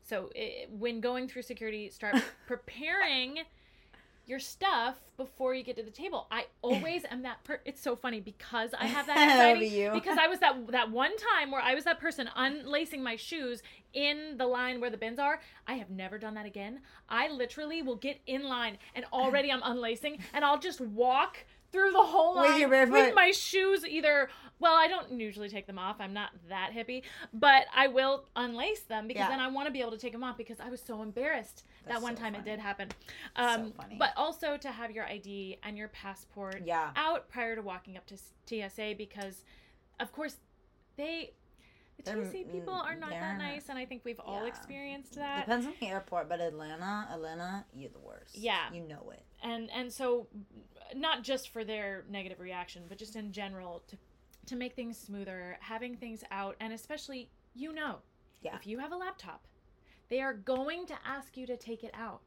so 0.05 0.31
i 0.37 0.67
when 0.71 1.01
going 1.01 1.29
through 1.29 1.43
security, 1.43 1.89
start 1.91 2.17
preparing 2.47 3.39
your 4.27 4.39
stuff 4.39 4.97
before 5.17 5.55
you 5.55 5.62
get 5.62 5.77
to 5.77 5.83
the 5.83 5.91
table. 5.91 6.27
I 6.31 6.47
always 6.62 7.03
am 7.11 7.23
that. 7.23 7.45
Per- 7.45 7.61
it's 7.64 7.81
so 7.81 7.95
funny 7.95 8.21
because 8.21 8.71
I 8.78 8.87
have 8.87 9.07
that 9.07 9.19
anxiety. 9.31 9.88
Because 9.93 10.19
I 10.19 10.28
was 10.28 10.40
that 10.40 10.67
that 10.69 10.90
one 10.90 11.14
time 11.17 11.50
where 11.50 11.61
I 11.61 11.75
was 11.75 11.85
that 11.85 12.00
person 12.00 12.31
unlacing 12.35 13.02
my 13.02 13.17
shoes 13.17 13.62
in 13.93 14.37
the 14.38 14.47
line 14.47 14.81
where 14.81 14.90
the 14.90 14.97
bins 14.97 15.19
are. 15.19 15.40
I 15.67 15.75
have 15.75 15.90
never 15.90 16.19
done 16.19 16.35
that 16.35 16.47
again. 16.47 16.81
I 17.09 17.28
literally 17.28 17.83
will 17.83 17.97
get 17.97 18.21
in 18.26 18.45
line 18.45 18.78
and 18.95 19.05
already 19.12 19.52
I'm 19.52 19.62
unlacing 19.62 20.19
and 20.33 20.45
I'll 20.45 20.59
just 20.59 20.81
walk 20.81 21.38
through 21.71 21.90
the 21.90 22.02
whole 22.02 22.40
With 22.40 22.50
line 22.50 22.61
your 22.61 22.87
with 22.87 23.14
my 23.14 23.33
shoes 23.33 23.85
either 23.85 24.31
well 24.61 24.75
i 24.75 24.87
don't 24.88 25.11
usually 25.20 25.49
take 25.49 25.66
them 25.66 25.78
off 25.78 25.96
i'm 26.00 26.12
not 26.12 26.30
that 26.49 26.70
hippie 26.75 27.02
but 27.32 27.66
i 27.75 27.87
will 27.87 28.25
unlace 28.37 28.87
them 28.88 29.06
because 29.08 29.20
Yeah. 29.23 29.28
then 29.28 29.40
i 29.40 29.49
want 29.49 29.66
to 29.66 29.73
be 29.73 29.80
able 29.80 29.90
to 29.92 29.99
take 29.99 30.12
them 30.12 30.25
off 30.25 30.37
because 30.37 30.61
i 30.61 30.68
was 30.68 30.80
so 30.80 31.02
embarrassed 31.02 31.64
That's 31.84 31.96
that 31.99 32.02
one 32.02 32.16
so 32.16 32.23
time 32.23 32.34
it 32.34 32.44
did 32.44 32.58
happen 32.61 32.88
um, 33.37 33.73
funny. 33.73 33.96
but 33.99 34.12
also 34.16 34.56
to 34.56 34.70
have 34.70 34.90
your 34.90 35.04
id 35.06 35.58
and 35.62 35.76
your 35.76 35.88
passport 35.88 36.62
Yeah. 36.64 36.90
out 36.96 37.28
prior 37.28 37.56
to 37.56 37.62
walking 37.62 37.96
up 37.96 38.06
to 38.06 38.16
tsa 38.46 38.94
because 38.96 39.44
of 40.00 40.12
course 40.12 40.37
they 40.96 41.32
the 42.04 42.11
TSA 42.11 42.44
people 42.50 42.75
are 42.75 42.96
not 42.96 43.11
that 43.11 43.38
nice, 43.38 43.68
and 43.68 43.78
I 43.78 43.84
think 43.87 44.02
we've 44.04 44.18
all 44.18 44.42
yeah. 44.42 44.49
experienced 44.49 45.14
that. 45.14 45.46
Depends 45.46 45.64
on 45.64 45.75
the 45.80 45.87
airport, 45.87 46.28
but 46.28 46.40
Atlanta, 46.40 47.06
Atlanta, 47.11 47.64
you're 47.73 47.90
the 47.90 48.00
worst. 48.00 48.37
Yeah. 48.37 48.64
You 48.73 48.82
know 48.82 49.11
it. 49.12 49.23
and 49.44 49.70
and 49.70 49.92
so 49.92 50.26
not 50.96 51.23
just 51.23 51.50
for 51.50 51.62
their 51.64 52.04
negative 52.11 52.40
reaction 52.40 52.82
but 52.88 52.99
just 52.99 53.14
in 53.14 53.30
general 53.32 53.84
to 53.88 53.96
to 54.47 54.57
make 54.57 54.75
things 54.75 54.97
smoother 54.99 55.57
having 55.61 55.97
things 55.97 56.23
out 56.31 56.57
and 56.61 56.73
especially 56.73 57.29
you 57.55 57.73
know 57.73 57.97
Yeah. 58.43 58.57
if 58.57 58.67
you 58.67 58.79
have 58.79 58.93
a 58.93 58.97
laptop 58.97 59.43
they 60.09 60.21
are 60.21 60.35
going 60.35 60.87
to 60.87 60.95
ask 61.07 61.37
you 61.37 61.47
to 61.47 61.57
take 61.57 61.83
it 61.85 61.93
out 61.95 62.21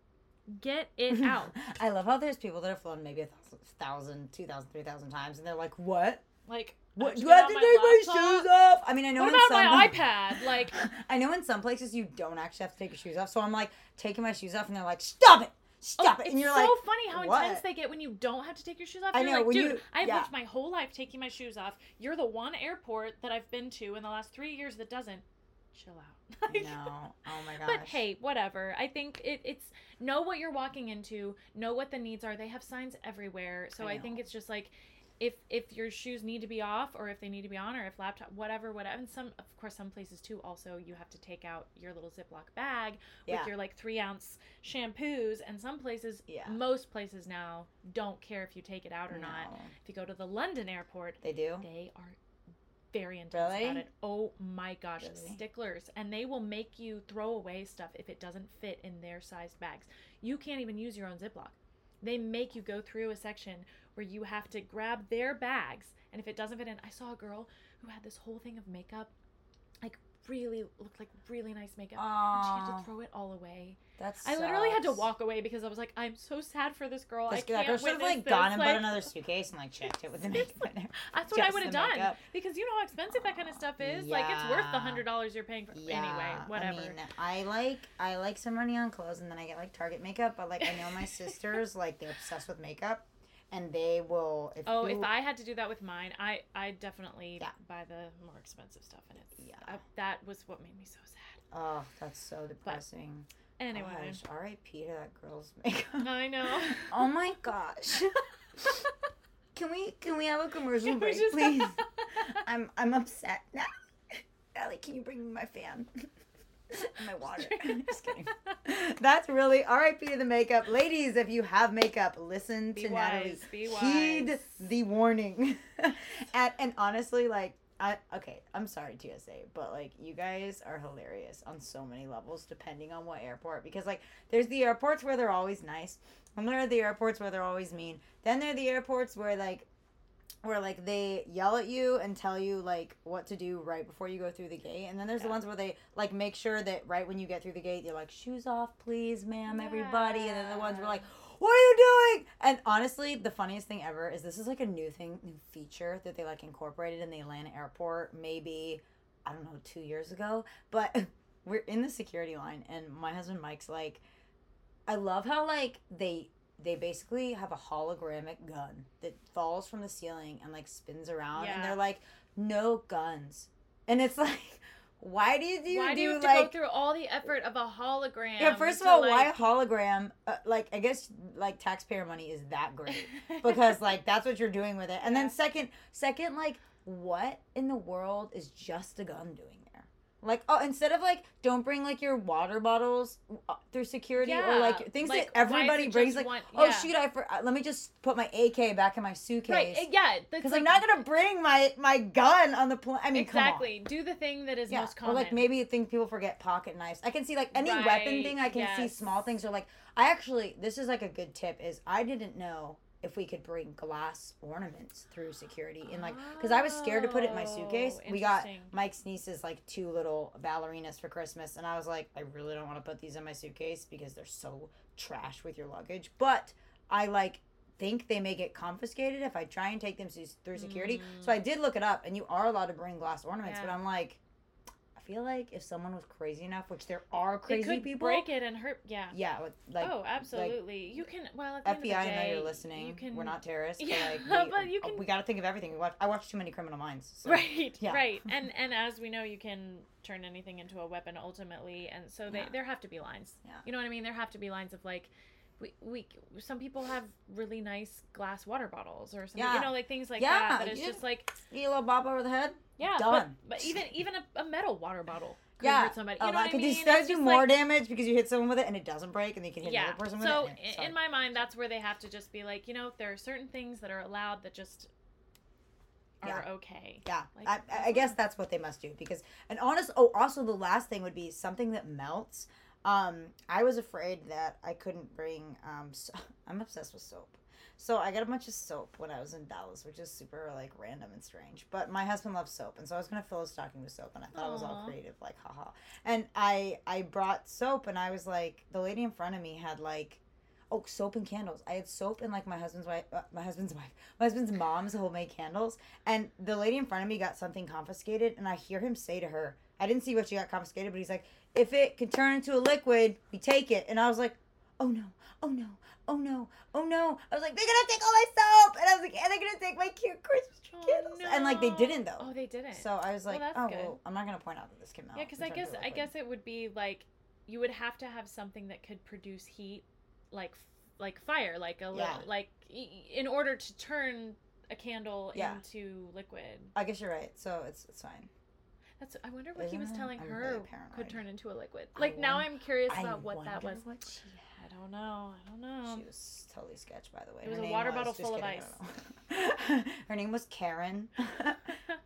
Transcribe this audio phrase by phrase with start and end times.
[0.62, 4.32] get it out I love how there's people that have flown maybe a thousand, thousand,
[4.34, 6.24] two thousand, three thousand times, and they're like, "What?
[6.48, 7.16] like What?
[7.18, 9.30] Uh, do I have to out take my shoes off?" I mean, I know what
[9.34, 10.72] in about some my ipad like
[11.10, 13.30] I know in some places you don't actually have to take your shoes off.
[13.30, 15.52] So I'm like taking my shoes off, and they're like, "Stop it!
[16.00, 17.89] Oh, Stop Oh, it!" it's And you're so like, funny how "What?" intense they get
[17.89, 19.12] when you don't have to take your shoes off.
[19.13, 20.17] I You're know, like, dude, you- I've yeah.
[20.17, 21.75] lived my whole life taking my shoes off.
[22.00, 25.22] You're the one airport that I've been to in the last three years that doesn't.
[25.75, 26.53] chill out.
[26.63, 27.13] No.
[27.27, 27.67] Oh my gosh.
[27.67, 28.75] But hey, whatever.
[28.77, 29.65] I think it, it's
[30.00, 32.36] know what you're walking into, know what the needs are.
[32.36, 34.70] They have signs everywhere, so I I, think it's just like
[35.20, 37.76] if if your shoes need to be off or if they need to be on
[37.76, 41.10] or if laptop whatever whatever and some of course some places too also you have
[41.10, 43.00] to take out your little ziploc bag with
[43.36, 43.46] Yeah.
[43.48, 46.48] your like three ounce shampoos and some places Yeah.
[46.50, 50.06] most places now don't care if you take it out or not if you go
[50.06, 51.58] to the london airport They do.
[51.64, 52.14] they are
[52.94, 53.66] very intense Really?
[53.66, 53.88] about it.
[54.02, 55.36] Oh my gosh, Really?
[55.36, 55.90] sticklers.
[55.98, 59.60] And they will make you throw away stuff if it doesn't fit in their sized
[59.60, 59.86] bags.
[60.22, 61.50] You can't even use your own Ziploc.
[62.02, 63.66] They make you go through a section
[63.98, 65.88] where you have to grab their bags.
[66.13, 67.50] And if it doesn't fit in, I saw a girl
[67.82, 69.10] who had this whole thing of makeup,
[69.84, 72.00] like really looked like really nice makeup.
[72.01, 73.77] And she had to throw it all away.
[73.98, 76.88] That's I literally had to walk away because I was like, I'm so sad for
[76.88, 77.30] this girl.
[77.32, 78.30] I This, can't that girl should have like this.
[78.32, 80.88] gone and like, bought another suitcase and like checked it with the makeup in there.
[81.16, 82.18] That's what I would have done makeup.
[82.32, 84.06] because you know how expensive that kind of stuff is.
[84.08, 85.72] Like it's worth the hundred dollars you're paying for.
[85.74, 86.80] anyway, whatever.
[86.80, 89.74] I mean, I like I like some money on clothes, and then I get like
[89.74, 90.36] Target makeup.
[90.38, 93.08] But like I know my sisters, like they're obsessed with makeup,
[93.51, 94.51] and they will.
[94.56, 97.50] If oh, you, if I had to do that with mine, I I definitely Yeah.
[97.68, 99.56] buy the more expensive stuff, and it's Yeah.
[99.68, 101.58] I, that was what made me so sad.
[101.60, 103.25] Oh, that's so depressing.
[103.60, 104.82] Anyway, Gosh, R.I.P.
[104.84, 105.86] to that girl's makeup.
[106.06, 106.60] I know.
[106.94, 108.04] oh my gosh.
[109.56, 111.63] Can we can we have a commercial Can break, just- please?
[112.48, 113.66] I'm I'm upset now.
[114.56, 115.88] Ellie, can you bring me my fan?
[117.06, 117.44] My water.
[117.88, 118.26] Just kidding.
[119.02, 120.08] That's really R.I.P.
[120.08, 121.16] to the makeup, ladies.
[121.16, 123.30] If you have makeup, listen Be to Natalie.
[123.32, 124.40] wise, be Heed wise.
[124.60, 125.58] the warning.
[126.34, 131.44] and and honestly, like I okay, I'm sorry TSA, but like you guys are hilarious
[131.46, 133.64] on so many levels, depending on what airport.
[133.64, 135.98] Because like there's the airports where they're always nice,
[136.36, 138.00] and there are the airports where they're always mean.
[138.24, 139.68] Then there are the airports where like
[140.48, 144.08] where like they yell at you and tell you like what to do right before
[144.08, 144.88] you go through the gate.
[144.89, 147.44] And then there's the ones where they like make sure that right when you get
[147.44, 150.22] through the gate you're like shoes off please ma'am everybody.
[150.22, 151.04] And then the ones were like
[151.39, 152.25] what are you doing?
[152.42, 156.01] And honestly the funniest thing ever is this is like a new thing new feature
[156.04, 158.82] that they like incorporated in the atlanta airport maybe
[159.25, 160.46] i don't know two years ago.
[160.72, 161.06] But
[161.46, 164.01] we're in the security line and my husband mike's like
[164.88, 166.27] i love how like they
[166.64, 171.46] they basically have a hologramic gun that falls from the ceiling and like spins around
[171.46, 172.00] and they're like
[172.36, 173.48] no guns
[173.88, 174.60] and it's like
[175.00, 177.56] why do you do, why do you have to go through all the effort of
[177.56, 178.40] a hologram?
[178.40, 179.12] yeah first of all like...
[179.12, 183.06] why a hologram uh, like i guess like taxpayer money is that great
[183.44, 185.22] because like that's what you're doing with it and Yeah.
[185.24, 189.60] then second second like what in the world is just a gun doing
[190.24, 194.60] like oh instead of like don't bring like your water bottles uh, through security or
[194.60, 196.72] like things like, that everybody brings like one- oh yeah.
[196.72, 199.90] shoot i for, uh, let me just put my ak back in my suitcase it-
[199.92, 203.26] Yeah, because like, i'm not gonna bring my my gun on the plane i mean
[203.26, 203.48] come on.
[203.48, 203.84] exactly.
[203.88, 207.00] Do the thing that is Yeah, most or like maybe things people forget pocket knives.
[207.04, 208.40] I can see like any weapon thing.
[208.40, 211.60] I can see small things or like I actually this is like a good tip
[211.64, 216.51] is I didn't know if we could bring glass ornaments through security and like because
[216.51, 218.00] I was scared to put it in my suitcase.
[218.08, 218.48] Oh, We got.
[218.72, 222.66] Mike's niece's like two little ballerinas for Christmas, and I was like, I really don't
[222.66, 226.12] want to put these in my suitcase because they're so trash with your luggage.
[226.18, 226.54] But
[226.89, 227.42] I like
[227.77, 230.98] think they may get confiscated if I try and take them through security.
[230.98, 231.25] Mm.
[231.25, 233.60] So I did look it up, and you are allowed to bring glass ornaments.
[233.62, 234.18] But I'm like,
[235.08, 238.28] feel like if someone was crazy enough, which there are crazy it could people, break
[238.28, 238.82] it and hurt.
[238.86, 239.06] Yeah.
[239.16, 240.92] yeah, like, like oh, absolutely.
[240.94, 241.30] you can.
[241.34, 242.88] Well, at the end of the FBI, I know you're listening.
[242.88, 243.16] You can.
[243.16, 245.46] We're not terrorists, Yeah, but like, we, but you can- we got to think of
[245.46, 245.72] everything.
[245.72, 247.10] We watch, I watch too many Criminal Minds.
[247.18, 247.32] So.
[247.32, 247.94] Right, Yeah.
[247.94, 252.10] right, and and as we know, you can turn anything into a weapon ultimately, and
[252.10, 252.50] so they, Yeah.
[252.52, 253.34] there have to be lines.
[253.46, 253.52] Yeah.
[253.66, 254.04] You know what I mean?
[254.04, 255.10] There have to be lines of like,
[255.60, 256.06] we, we
[256.40, 257.04] some people have
[257.36, 259.40] really nice glass water bottles or something.
[259.44, 259.56] Yeah.
[259.56, 260.60] You know, like things like Yeah, that.
[260.60, 262.52] That it's just like a little bop over the head.
[262.78, 263.36] yeah, Done.
[263.48, 265.84] But, but even even a, a metal water bottle could Yeah.
[265.84, 266.20] hurt somebody.
[266.22, 268.50] Oh, You know that could do, that do more like- damage because you hit someone
[268.50, 269.86] with it and it doesn't break, and they can hit yeah.
[269.86, 270.80] another person with So it.
[270.80, 273.12] i- in my mind, that's where they have to just be like, you know, there
[273.12, 274.90] are certain things that are allowed that just
[276.24, 277.00] are okay.
[277.08, 279.92] Yeah, Like, I, I guess that's what they must do because an honest.
[279.96, 282.48] Oh, also the last thing would be something that melts.
[282.88, 285.58] Um, I was afraid that I couldn't bring.
[285.65, 286.13] Um, so,
[286.48, 287.27] I'm obsessed with soap,
[287.75, 290.51] so I got a bunch of soap when I was in Dallas, which is super
[290.56, 291.67] like random and strange.
[291.70, 294.12] But my husband loves soap, and so I was gonna fill his stocking with soap,
[294.15, 295.72] and I thought it was all creative, like haha.
[296.06, 299.58] And I I brought soap, and I was like, the lady in front of me
[299.58, 300.20] had like.
[300.70, 301.63] Oh, soap and candles.
[301.65, 304.94] I had soap and like my husband's wife, uh, my husband's wife, my husband's mom's
[304.94, 305.77] homemade candles.
[306.06, 309.22] And the lady in front of me got something confiscated, and I hear him say
[309.22, 311.24] to her, I didn't see what she got confiscated, but he's like,
[311.58, 313.86] if it can turn into a liquid, we take it.
[313.90, 314.36] And I was like,
[314.80, 315.04] oh no,
[315.42, 315.66] oh no,
[316.08, 317.18] oh no, oh no.
[317.32, 319.40] I was like, they're gonna take all my soap, and I was like, and they're
[319.40, 322.18] gonna take my cute Christmas tree Oh, candles, and like they didn't though.
[322.20, 322.76] Oh, they didn't.
[322.76, 323.78] So I was like, that's oh good.
[323.78, 325.18] well, I'm not gonna point out that this came out.
[325.18, 327.06] yeah, because I guess I guess it would be like
[327.48, 329.84] you would have to have something that could produce heat,
[330.32, 330.54] like
[331.00, 332.18] like fire, like a Yeah.
[332.26, 334.36] like in order to turn
[334.70, 335.56] a candle Yeah.
[335.56, 336.60] into liquid.
[336.76, 337.32] I guess you're right.
[337.36, 338.30] So it's it's fine.
[339.00, 339.16] That's.
[339.24, 340.62] I wonder what he was telling I'm her really
[340.96, 341.88] could turn into a liquid.
[341.96, 343.86] I Like now, won- I'm curious I about what that was.
[343.86, 344.22] What she
[344.68, 345.34] I don't know.
[345.34, 345.96] I don't know.
[345.98, 347.44] She was totally sketch, by the way.
[347.46, 348.62] It was Her a water bottle full of kidding,
[349.30, 351.08] I don't her name was Karen.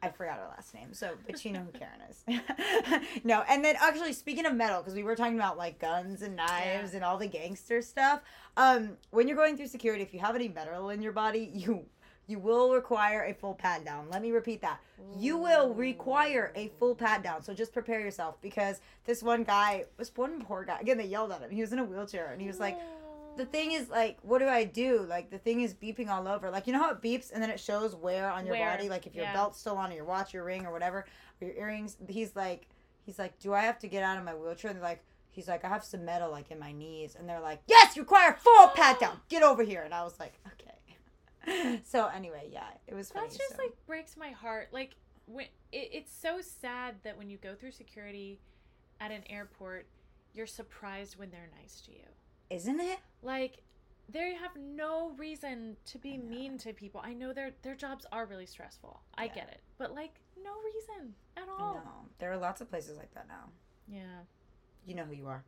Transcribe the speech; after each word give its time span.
I 0.03 0.09
forgot 0.09 0.37
her 0.37 0.47
last 0.47 0.73
name, 0.73 0.93
so 0.93 1.13
but 1.25 1.43
you 1.45 1.53
know 1.53 1.61
who 1.61 1.77
Karen 1.77 2.01
is. 2.09 3.03
no, 3.23 3.43
and 3.49 3.63
then 3.63 3.75
actually 3.79 4.13
speaking 4.13 4.45
of 4.45 4.55
metal, 4.55 4.79
because 4.81 4.95
we 4.95 5.03
were 5.03 5.15
talking 5.15 5.35
about 5.35 5.57
like 5.57 5.79
guns 5.79 6.21
and 6.21 6.35
knives 6.35 6.93
and 6.93 7.03
all 7.03 7.17
the 7.17 7.27
gangster 7.27 7.81
stuff. 7.81 8.21
Um, 8.57 8.97
when 9.11 9.27
you're 9.27 9.37
going 9.37 9.57
through 9.57 9.67
security, 9.67 10.03
if 10.03 10.13
you 10.13 10.19
have 10.19 10.35
any 10.35 10.47
metal 10.47 10.89
in 10.89 11.01
your 11.01 11.13
body, 11.13 11.51
you 11.53 11.85
you 12.31 12.39
will 12.39 12.73
require 12.73 13.25
a 13.25 13.33
full 13.33 13.53
pat 13.53 13.83
down. 13.83 14.07
Let 14.09 14.21
me 14.21 14.31
repeat 14.31 14.61
that. 14.61 14.79
You 15.17 15.37
will 15.37 15.73
require 15.73 16.53
a 16.55 16.69
full 16.79 16.95
pat 16.95 17.21
down. 17.21 17.43
So 17.43 17.53
just 17.53 17.73
prepare 17.73 17.99
yourself 17.99 18.41
because 18.41 18.79
this 19.05 19.21
one 19.21 19.43
guy 19.43 19.83
was 19.97 20.15
one 20.15 20.41
poor 20.41 20.63
guy. 20.63 20.79
Again, 20.79 20.97
they 20.97 21.05
yelled 21.05 21.33
at 21.33 21.41
him. 21.41 21.51
He 21.51 21.59
was 21.59 21.73
in 21.73 21.79
a 21.79 21.83
wheelchair 21.83 22.31
and 22.31 22.41
he 22.41 22.47
was 22.47 22.59
like, 22.59 22.79
the 23.37 23.45
thing 23.45 23.71
is 23.71 23.89
like 23.89 24.17
what 24.23 24.39
do 24.39 24.47
i 24.49 24.65
do 24.65 25.05
like 25.07 25.29
the 25.31 25.37
thing 25.37 25.61
is 25.61 25.73
beeping 25.73 26.09
all 26.09 26.27
over 26.27 26.51
like 26.51 26.67
you 26.67 26.73
know 26.73 26.79
how 26.79 26.91
it 26.91 27.01
beeps 27.01 27.31
and 27.31 27.41
then 27.41 27.49
it 27.49 27.61
shows 27.61 27.95
where 27.95 28.29
on 28.29 28.45
your 28.45 28.55
Where, 28.55 28.69
body 28.69 28.89
like 28.89 29.07
if 29.07 29.15
your 29.15 29.23
yeah. 29.23 29.33
belt's 29.33 29.57
still 29.57 29.77
on 29.77 29.89
or 29.89 29.95
your 29.95 30.03
watch 30.03 30.33
your 30.33 30.43
ring 30.43 30.65
or 30.65 30.71
whatever 30.73 31.05
or 31.41 31.47
your 31.47 31.55
earrings 31.55 31.95
he's 32.09 32.35
like 32.35 32.67
he's 33.05 33.17
like 33.17 33.39
do 33.39 33.53
i 33.53 33.61
have 33.61 33.79
to 33.79 33.87
get 33.87 34.03
out 34.03 34.17
of 34.17 34.25
my 34.25 34.35
wheelchair 34.35 34.71
and 34.71 34.77
they're 34.77 34.85
like 34.85 35.01
he's 35.29 35.47
like 35.47 35.63
i 35.63 35.69
have 35.69 35.83
some 35.83 36.03
metal 36.03 36.29
like 36.29 36.51
in 36.51 36.59
my 36.59 36.73
knees 36.73 37.15
and 37.17 37.27
they're 37.27 37.39
like 37.39 37.61
yes 37.67 37.95
you 37.95 38.01
require 38.01 38.33
full 38.33 38.67
pat 38.67 38.99
down 38.99 39.17
get 39.29 39.43
over 39.43 39.63
here 39.63 39.83
and 39.83 39.93
i 39.93 40.03
was 40.03 40.19
like 40.19 40.33
okay 40.45 40.75
so 41.83 42.07
anyway 42.07 42.47
yeah 42.51 42.67
it 42.87 42.93
was 42.93 43.09
funny 43.11 43.27
That 43.29 43.37
just 43.37 43.55
so. 43.57 43.63
like 43.63 43.73
breaks 43.87 44.15
my 44.17 44.29
heart. 44.29 44.69
Like 44.71 44.95
when 45.25 45.45
it, 45.71 45.89
it's 45.93 46.13
so 46.13 46.39
sad 46.41 46.95
that 47.03 47.17
when 47.17 47.29
you 47.29 47.37
go 47.37 47.55
through 47.55 47.71
security 47.71 48.39
at 48.99 49.11
an 49.11 49.23
airport, 49.29 49.87
you're 50.33 50.47
surprised 50.47 51.17
when 51.17 51.29
they're 51.31 51.49
nice 51.61 51.81
to 51.81 51.91
you. 51.91 52.05
isn't 52.49 52.79
it 52.79 52.99
Like 53.23 53.63
they 54.09 54.33
have 54.33 54.51
no 54.57 55.11
reason 55.17 55.77
to 55.85 55.97
be 55.97 56.17
mean 56.17 56.57
to 56.59 56.73
people. 56.73 56.99
I 57.03 57.13
know 57.13 57.31
their 57.33 57.51
their 57.61 57.75
jobs 57.75 58.05
are 58.11 58.25
really 58.25 58.45
stressful. 58.45 59.01
I 59.17 59.25
Yeah. 59.25 59.35
get 59.35 59.49
it. 59.49 59.61
But 59.77 59.95
like 59.95 60.19
no 60.43 60.51
reason 60.65 61.13
at 61.37 61.47
all. 61.49 61.75
know 61.75 62.09
there 62.19 62.31
are 62.31 62.37
lots 62.37 62.61
of 62.61 62.69
places 62.69 62.97
like 62.97 63.13
that 63.13 63.27
now 63.27 63.45
Yeah. 63.87 64.21
you 64.85 64.95
know 64.95 65.05
who 65.05 65.13
you 65.13 65.27
are. 65.27 65.43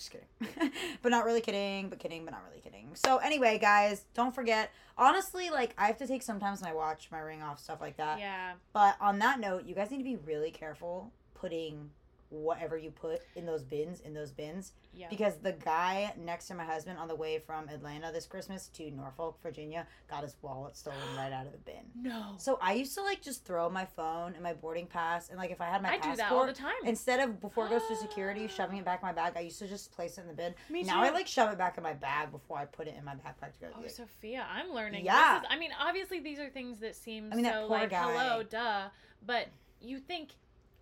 Just 0.00 0.12
kidding. 0.12 0.72
but 1.02 1.10
not 1.10 1.26
really 1.26 1.42
kidding, 1.42 1.90
but 1.90 1.98
kidding, 1.98 2.24
but 2.24 2.30
not 2.30 2.42
really 2.48 2.62
kidding. 2.62 2.88
So 2.94 3.18
anyway, 3.18 3.58
guys, 3.58 4.06
don't 4.14 4.34
forget. 4.34 4.70
Honestly, 4.96 5.50
like 5.50 5.74
I 5.76 5.86
have 5.88 5.98
to 5.98 6.06
take 6.06 6.22
sometimes 6.22 6.62
my 6.62 6.72
watch, 6.72 7.08
my 7.12 7.18
ring 7.18 7.42
off, 7.42 7.60
stuff 7.60 7.82
like 7.82 7.98
that. 7.98 8.18
Yeah. 8.18 8.52
But 8.72 8.96
on 8.98 9.18
that 9.18 9.40
note, 9.40 9.66
you 9.66 9.74
guys 9.74 9.90
need 9.90 9.98
to 9.98 10.04
be 10.04 10.16
really 10.16 10.50
careful 10.50 11.12
putting 11.34 11.90
whatever 12.30 12.76
you 12.78 12.90
put 12.90 13.20
in 13.36 13.44
those 13.44 13.62
bins 13.62 14.00
in 14.00 14.14
those 14.14 14.30
bins 14.30 14.72
Yeah. 14.94 15.08
because 15.10 15.36
the 15.38 15.52
guy 15.52 16.12
next 16.16 16.46
to 16.48 16.54
my 16.54 16.64
husband 16.64 16.98
on 16.98 17.08
the 17.08 17.14
way 17.14 17.38
from 17.40 17.68
Atlanta 17.68 18.10
this 18.12 18.24
Christmas 18.26 18.68
to 18.74 18.90
Norfolk, 18.92 19.38
Virginia, 19.42 19.86
got 20.08 20.22
his 20.22 20.36
wallet 20.40 20.76
stolen 20.76 20.98
right 21.16 21.32
out 21.32 21.46
of 21.46 21.52
the 21.52 21.58
bin. 21.58 21.82
no. 22.00 22.34
So 22.38 22.58
I 22.62 22.74
used 22.74 22.94
to 22.94 23.02
like 23.02 23.20
just 23.20 23.44
throw 23.44 23.68
my 23.68 23.84
phone 23.84 24.34
and 24.34 24.42
my 24.42 24.52
boarding 24.54 24.86
pass 24.86 25.28
and 25.28 25.38
like 25.38 25.50
if 25.50 25.60
I 25.60 25.66
had 25.66 25.82
my 25.82 25.90
I 25.90 25.98
passport 25.98 26.16
do 26.16 26.22
that 26.22 26.32
all 26.32 26.46
the 26.46 26.52
time. 26.52 26.72
instead 26.84 27.20
of 27.20 27.40
before 27.40 27.66
it 27.66 27.70
goes 27.70 27.82
to 27.88 27.96
security 27.96 28.46
shoving 28.56 28.78
it 28.78 28.84
back 28.84 29.00
in 29.02 29.06
my 29.08 29.12
bag 29.12 29.32
i 29.36 29.40
used 29.40 29.58
to 29.58 29.66
just 29.68 29.92
place 29.92 30.16
it 30.18 30.22
in 30.22 30.28
the 30.28 30.34
bin 30.34 30.54
Me 30.68 30.82
now 30.84 31.02
i 31.02 31.10
like 31.10 31.26
shove 31.26 31.50
it 31.52 31.58
back 31.58 31.76
in 31.76 31.82
my 31.82 31.92
bag 31.94 32.30
before 32.30 32.58
i 32.58 32.64
put 32.64 32.86
it 32.86 32.94
in 32.96 33.04
my 33.04 33.14
backpack 33.14 33.52
to 33.54 33.60
go 33.60 33.66
Oh, 33.76 33.86
Sophia, 33.88 34.46
I'm 34.50 34.72
learning. 34.72 35.04
Yeah. 35.04 35.40
This 35.40 35.48
is, 35.50 35.56
I 35.56 35.58
mean, 35.58 35.70
obviously, 35.80 36.20
these 36.20 36.38
are 36.38 36.48
things 36.48 36.78
that 36.80 36.94
seem 36.94 37.30
I 37.32 37.36
mean, 37.36 37.44
so 37.44 37.66
poor 37.68 37.78
like, 37.78 37.90
guy. 37.90 38.12
hello, 38.12 38.42
duh. 38.42 38.88
But 39.24 39.46
you 39.80 39.98
think 39.98 40.30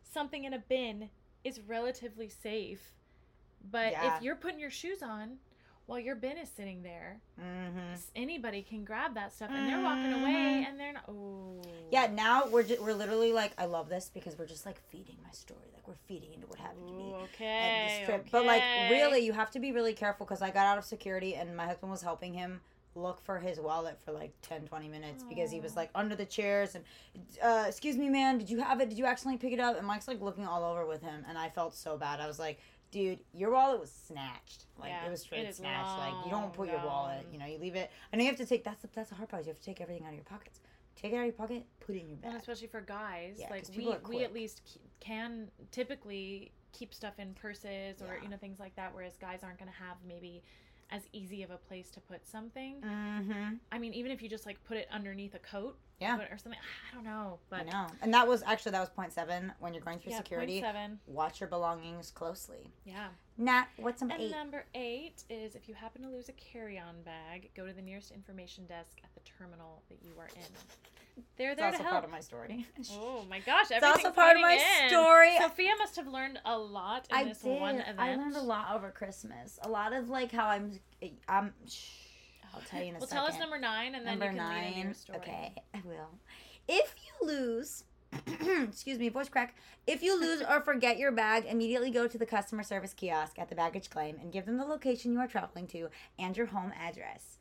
something 0.03 0.44
in 0.44 0.53
a 0.55 0.59
bin 0.59 1.11
is 1.44 1.61
relatively 1.61 2.29
safe. 2.29 2.92
But 3.70 3.92
Yeah. 3.92 4.16
if 4.16 4.22
you're 4.22 4.37
putting 4.37 4.61
your 4.61 4.70
shoes 4.70 5.03
on 5.03 5.38
while 5.87 5.98
your 5.98 6.14
bin 6.14 6.37
is 6.37 6.48
sitting 6.51 6.83
there, 6.83 7.20
mm-hmm. 7.40 7.94
anybody 8.14 8.62
can 8.62 8.85
grab 8.85 9.14
that 9.14 9.33
stuff 9.33 9.51
and 9.51 9.68
they're 9.68 9.81
walking 9.81 10.12
away 10.12 10.66
and 10.68 10.79
they're 10.79 10.92
not. 10.92 11.05
Oh. 11.09 11.62
yeah 11.90 12.07
now 12.07 12.46
we're 12.48 12.62
just, 12.62 12.83
we're 12.83 12.92
literally 12.92 13.33
like 13.33 13.53
i 13.57 13.64
love 13.64 13.88
this 13.88 14.11
because 14.12 14.38
we're 14.38 14.46
just 14.46 14.66
like 14.66 14.79
feeding 14.90 15.16
my 15.24 15.31
story 15.31 15.70
like 15.74 15.88
we're 15.88 15.94
feeding 16.07 16.35
into 16.35 16.46
what 16.46 16.59
happened 16.59 16.87
to 16.88 16.92
me 16.92 17.11
Ooh, 17.12 17.14
okay. 17.33 17.96
this 17.98 18.07
trip 18.07 18.27
but 18.31 18.44
like 18.44 18.62
really 18.90 19.20
you 19.20 19.33
have 19.33 19.51
to 19.53 19.59
be 19.59 19.72
really 19.72 19.94
careful 19.94 20.27
because 20.27 20.42
i 20.42 20.51
got 20.51 20.66
out 20.66 20.77
of 20.77 20.85
security 20.85 21.35
and 21.35 21.57
my 21.57 21.64
husband 21.64 21.90
was 21.90 22.03
helping 22.03 22.35
him 22.35 22.61
look 22.99 23.21
for 23.25 23.39
his 23.39 23.59
wallet 23.61 23.99
for 24.05 24.13
like 24.13 24.33
10 24.43 24.67
20 24.67 24.89
minutes 24.89 25.25
because 25.29 25.51
he 25.51 25.61
was 25.61 25.77
like 25.77 25.91
under 25.95 26.15
the 26.17 26.25
chairs 26.25 26.75
and 26.75 26.85
uh, 27.43 27.65
excuse 27.67 27.97
me 27.97 28.09
man 28.09 28.39
did 28.39 28.51
you 28.51 28.61
have 28.61 28.81
it? 28.81 28.89
Did 28.89 28.99
you 28.99 29.07
accidentally 29.07 29.39
pick 29.39 29.53
it 29.59 29.61
up? 29.61 29.79
And 29.79 29.87
mike's 29.87 30.09
like 30.09 30.21
looking 30.21 30.47
all 30.47 30.65
over 30.65 30.87
with 30.87 31.03
him 31.03 31.25
and 31.29 31.39
i 31.39 31.49
felt 31.49 31.75
so 31.75 31.97
bad. 31.97 32.21
I 32.21 32.27
was 32.27 32.39
like 32.39 32.59
dude 32.91 33.21
your 33.35 33.51
wallet 33.51 33.81
was 33.81 33.91
snatched. 33.91 34.65
Like 34.79 34.91
Yeah, 34.91 35.07
it 35.07 35.11
was 35.11 35.21
straight 35.23 35.47
it 35.47 35.55
snatched. 35.55 35.99
Like 35.99 36.25
you 36.25 36.31
don't 36.31 36.53
put 36.53 36.69
your 36.69 36.85
wallet 36.85 37.27
you 37.33 37.39
know 37.39 37.47
you 37.47 37.59
leave 37.59 37.77
it. 37.77 37.91
I 38.13 38.17
know 38.17 38.23
you 38.23 38.29
have 38.29 38.39
to 38.39 38.47
take 38.47 38.65
that's 38.65 38.83
the 38.83 38.89
that's 38.95 39.11
the 39.11 39.17
hard 39.17 39.29
part 39.29 39.45
you 39.45 39.49
have 39.51 39.59
to 39.59 39.65
take 39.65 39.81
everything 39.81 40.05
out 40.05 40.11
of 40.11 40.15
your 40.17 40.25
pockets. 40.25 40.61
Take 40.97 41.13
it 41.13 41.17
out 41.17 41.21
of 41.21 41.27
your 41.27 41.33
pocket 41.35 41.65
put 41.81 41.95
it 41.95 42.01
in 42.01 42.09
your 42.09 42.17
bag. 42.17 42.31
Well, 42.31 42.41
especially 42.41 42.67
for 42.67 42.81
guys, 42.81 43.37
Yeah, 43.39 43.51
like 43.51 43.65
we 43.77 43.95
we 44.09 44.25
at 44.25 44.33
least 44.35 44.79
can 45.01 45.49
typically 45.71 46.53
keep 46.73 46.93
stuff 46.93 47.19
in 47.19 47.35
purses 47.35 48.03
or 48.03 48.15
Yeah. 48.17 48.23
you 48.23 48.29
know 48.29 48.37
things 48.37 48.59
like 48.59 48.75
that. 48.77 48.95
Whereas 48.95 49.17
guys 49.17 49.41
aren't 49.43 49.59
going 49.59 49.71
to 49.71 49.79
have 49.79 49.97
maybe 50.07 50.43
as 50.90 51.03
easy 51.12 51.42
of 51.42 51.51
a 51.51 51.57
place 51.57 51.90
to 51.90 52.01
put 52.01 52.27
something. 52.27 52.77
mm-hmm 52.81 53.55
I 53.70 53.79
mean, 53.79 53.92
even 53.94 54.11
if 54.11 54.22
you 54.22 54.29
just 54.29 54.46
like 54.46 54.62
put 54.64 54.77
it 54.77 54.88
underneath 54.90 55.35
a 55.35 55.38
coat, 55.38 55.77
Yeah. 56.01 56.16
or 56.31 56.38
something. 56.38 56.59
I 56.90 56.94
don't 56.94 57.05
know, 57.05 57.38
but 57.51 57.61
i 57.61 57.62
know 57.64 57.87
and 58.03 58.14
that 58.14 58.27
was 58.27 58.42
actually 58.46 58.72
that 58.72 58.81
was 58.81 58.88
point 58.88 59.12
seven 59.12 59.53
when 59.59 59.74
you're 59.74 59.83
going 59.83 59.98
through 59.98 60.12
yeah, 60.12 60.18
security 60.18 60.61
point 60.61 60.74
seven. 60.74 60.98
watch 61.07 61.40
your 61.40 61.48
belongings 61.48 62.11
closely 62.11 62.70
Yeah. 62.85 63.09
Nat, 63.37 63.66
what's 63.77 64.01
some 64.01 64.11
And 64.11 64.20
eight? 64.22 64.31
number 64.31 64.64
eight 64.74 65.22
is 65.31 65.55
if 65.55 65.68
you 65.68 65.74
happen 65.74 66.03
to 66.03 66.09
lose 66.09 66.29
a 66.29 66.33
carry-on 66.33 67.03
bag, 67.05 67.51
go 67.55 67.66
to 67.66 67.72
the 67.72 67.83
nearest 67.83 68.11
information 68.11 68.66
desk 68.66 68.98
at 69.05 69.11
the 69.14 69.20
terminal 69.20 69.83
that 69.90 69.98
you 70.03 70.12
are 70.18 70.29
in. 70.35 70.53
They're 71.37 71.54
there 71.54 71.68
It's 71.68 71.76
also 71.78 71.85
to 71.85 71.90
part 71.90 72.04
of 72.04 72.11
my 72.11 72.20
story. 72.20 72.66
Oh 72.92 73.24
my 73.28 73.40
gosh! 73.40 73.66
It's 73.70 73.85
also 73.85 74.11
part 74.11 74.37
of 74.37 74.42
my 74.42 74.54
in. 74.83 74.88
story. 74.88 75.37
Sophia 75.40 75.72
must 75.78 75.96
have 75.96 76.07
learned 76.07 76.40
a 76.44 76.59
lot 76.59 77.07
in 77.11 77.16
I 77.16 77.24
this 77.24 77.40
did. 77.40 77.61
one 77.61 77.76
event. 77.76 77.98
I 77.98 78.16
learned 78.16 78.37
a 78.37 78.42
lot 78.42 78.74
over 78.74 78.90
Christmas. 78.90 79.59
A 79.62 79.68
lot 79.68 79.92
of 79.92 80.09
like 80.09 80.33
how 80.33 80.46
I'm. 80.46 80.78
I'm. 81.28 81.52
Shh, 81.68 81.88
I'll 82.54 82.61
tell 82.62 82.81
you 82.81 82.88
in 82.88 82.96
a 82.96 82.98
well, 82.98 83.09
second. 83.09 83.24
tell 83.24 83.33
us 83.35 83.38
number 83.38 83.59
nine, 83.59 83.94
and 83.94 84.07
then 84.07 84.18
Number 84.18 84.33
you 84.33 84.38
can 84.38 84.48
lead 84.48 84.64
into 84.66 84.74
nine. 84.76 84.85
your 84.87 84.94
story. 84.94 85.18
Okay, 85.18 85.54
I 85.74 85.81
will. 85.85 86.09
If 86.68 86.94
you 87.20 87.26
lose, 87.26 87.85
excuse 88.68 88.98
me, 88.98 89.09
voice 89.09 89.28
crack. 89.28 89.57
If 89.87 90.02
you 90.02 90.18
lose 90.20 90.42
or 90.42 90.61
forget 90.61 90.98
your 90.98 91.12
bag, 91.12 91.44
immediately 91.48 91.90
go 91.90 92.07
to 92.07 92.18
the 92.18 92.26
customer 92.26 92.62
service 92.62 92.92
kiosk 92.94 93.38
at 93.38 93.48
the 93.48 93.54
baggage 93.54 93.90
claim 93.90 94.16
and 94.20 94.33
give 94.33 94.46
them 94.46 94.59
the 94.59 94.64
location 94.64 95.12
you 95.12 95.18
are 95.18 95.26
traveling 95.26 95.66
to 95.68 95.88
and 96.18 96.37
your 96.37 96.46
home 96.46 96.72
address. 96.78 97.38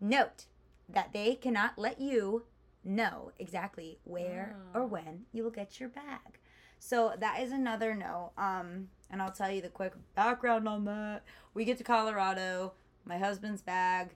Note 0.00 0.46
that 0.88 1.12
they 1.12 1.34
cannot 1.36 1.78
let 1.78 2.00
you 2.00 2.44
know 2.84 3.32
exactly 3.38 3.98
where 4.04 4.56
Oh. 4.74 4.80
or 4.80 4.86
when 4.86 5.26
you 5.32 5.42
will 5.42 5.50
get 5.50 5.78
your 5.80 5.88
bag. 5.88 6.38
So 6.78 7.12
that 7.18 7.40
is 7.40 7.52
another 7.52 7.94
no. 7.94 8.32
Um, 8.38 8.88
and 9.10 9.20
I'll 9.20 9.32
tell 9.32 9.50
you 9.50 9.60
the 9.60 9.68
quick 9.68 9.92
background 10.14 10.66
on 10.68 10.84
that. 10.86 11.22
We 11.52 11.64
get 11.64 11.76
to 11.78 11.84
Colorado. 11.84 12.72
My 13.04 13.18
husband's 13.18 13.60
bag 13.62 14.10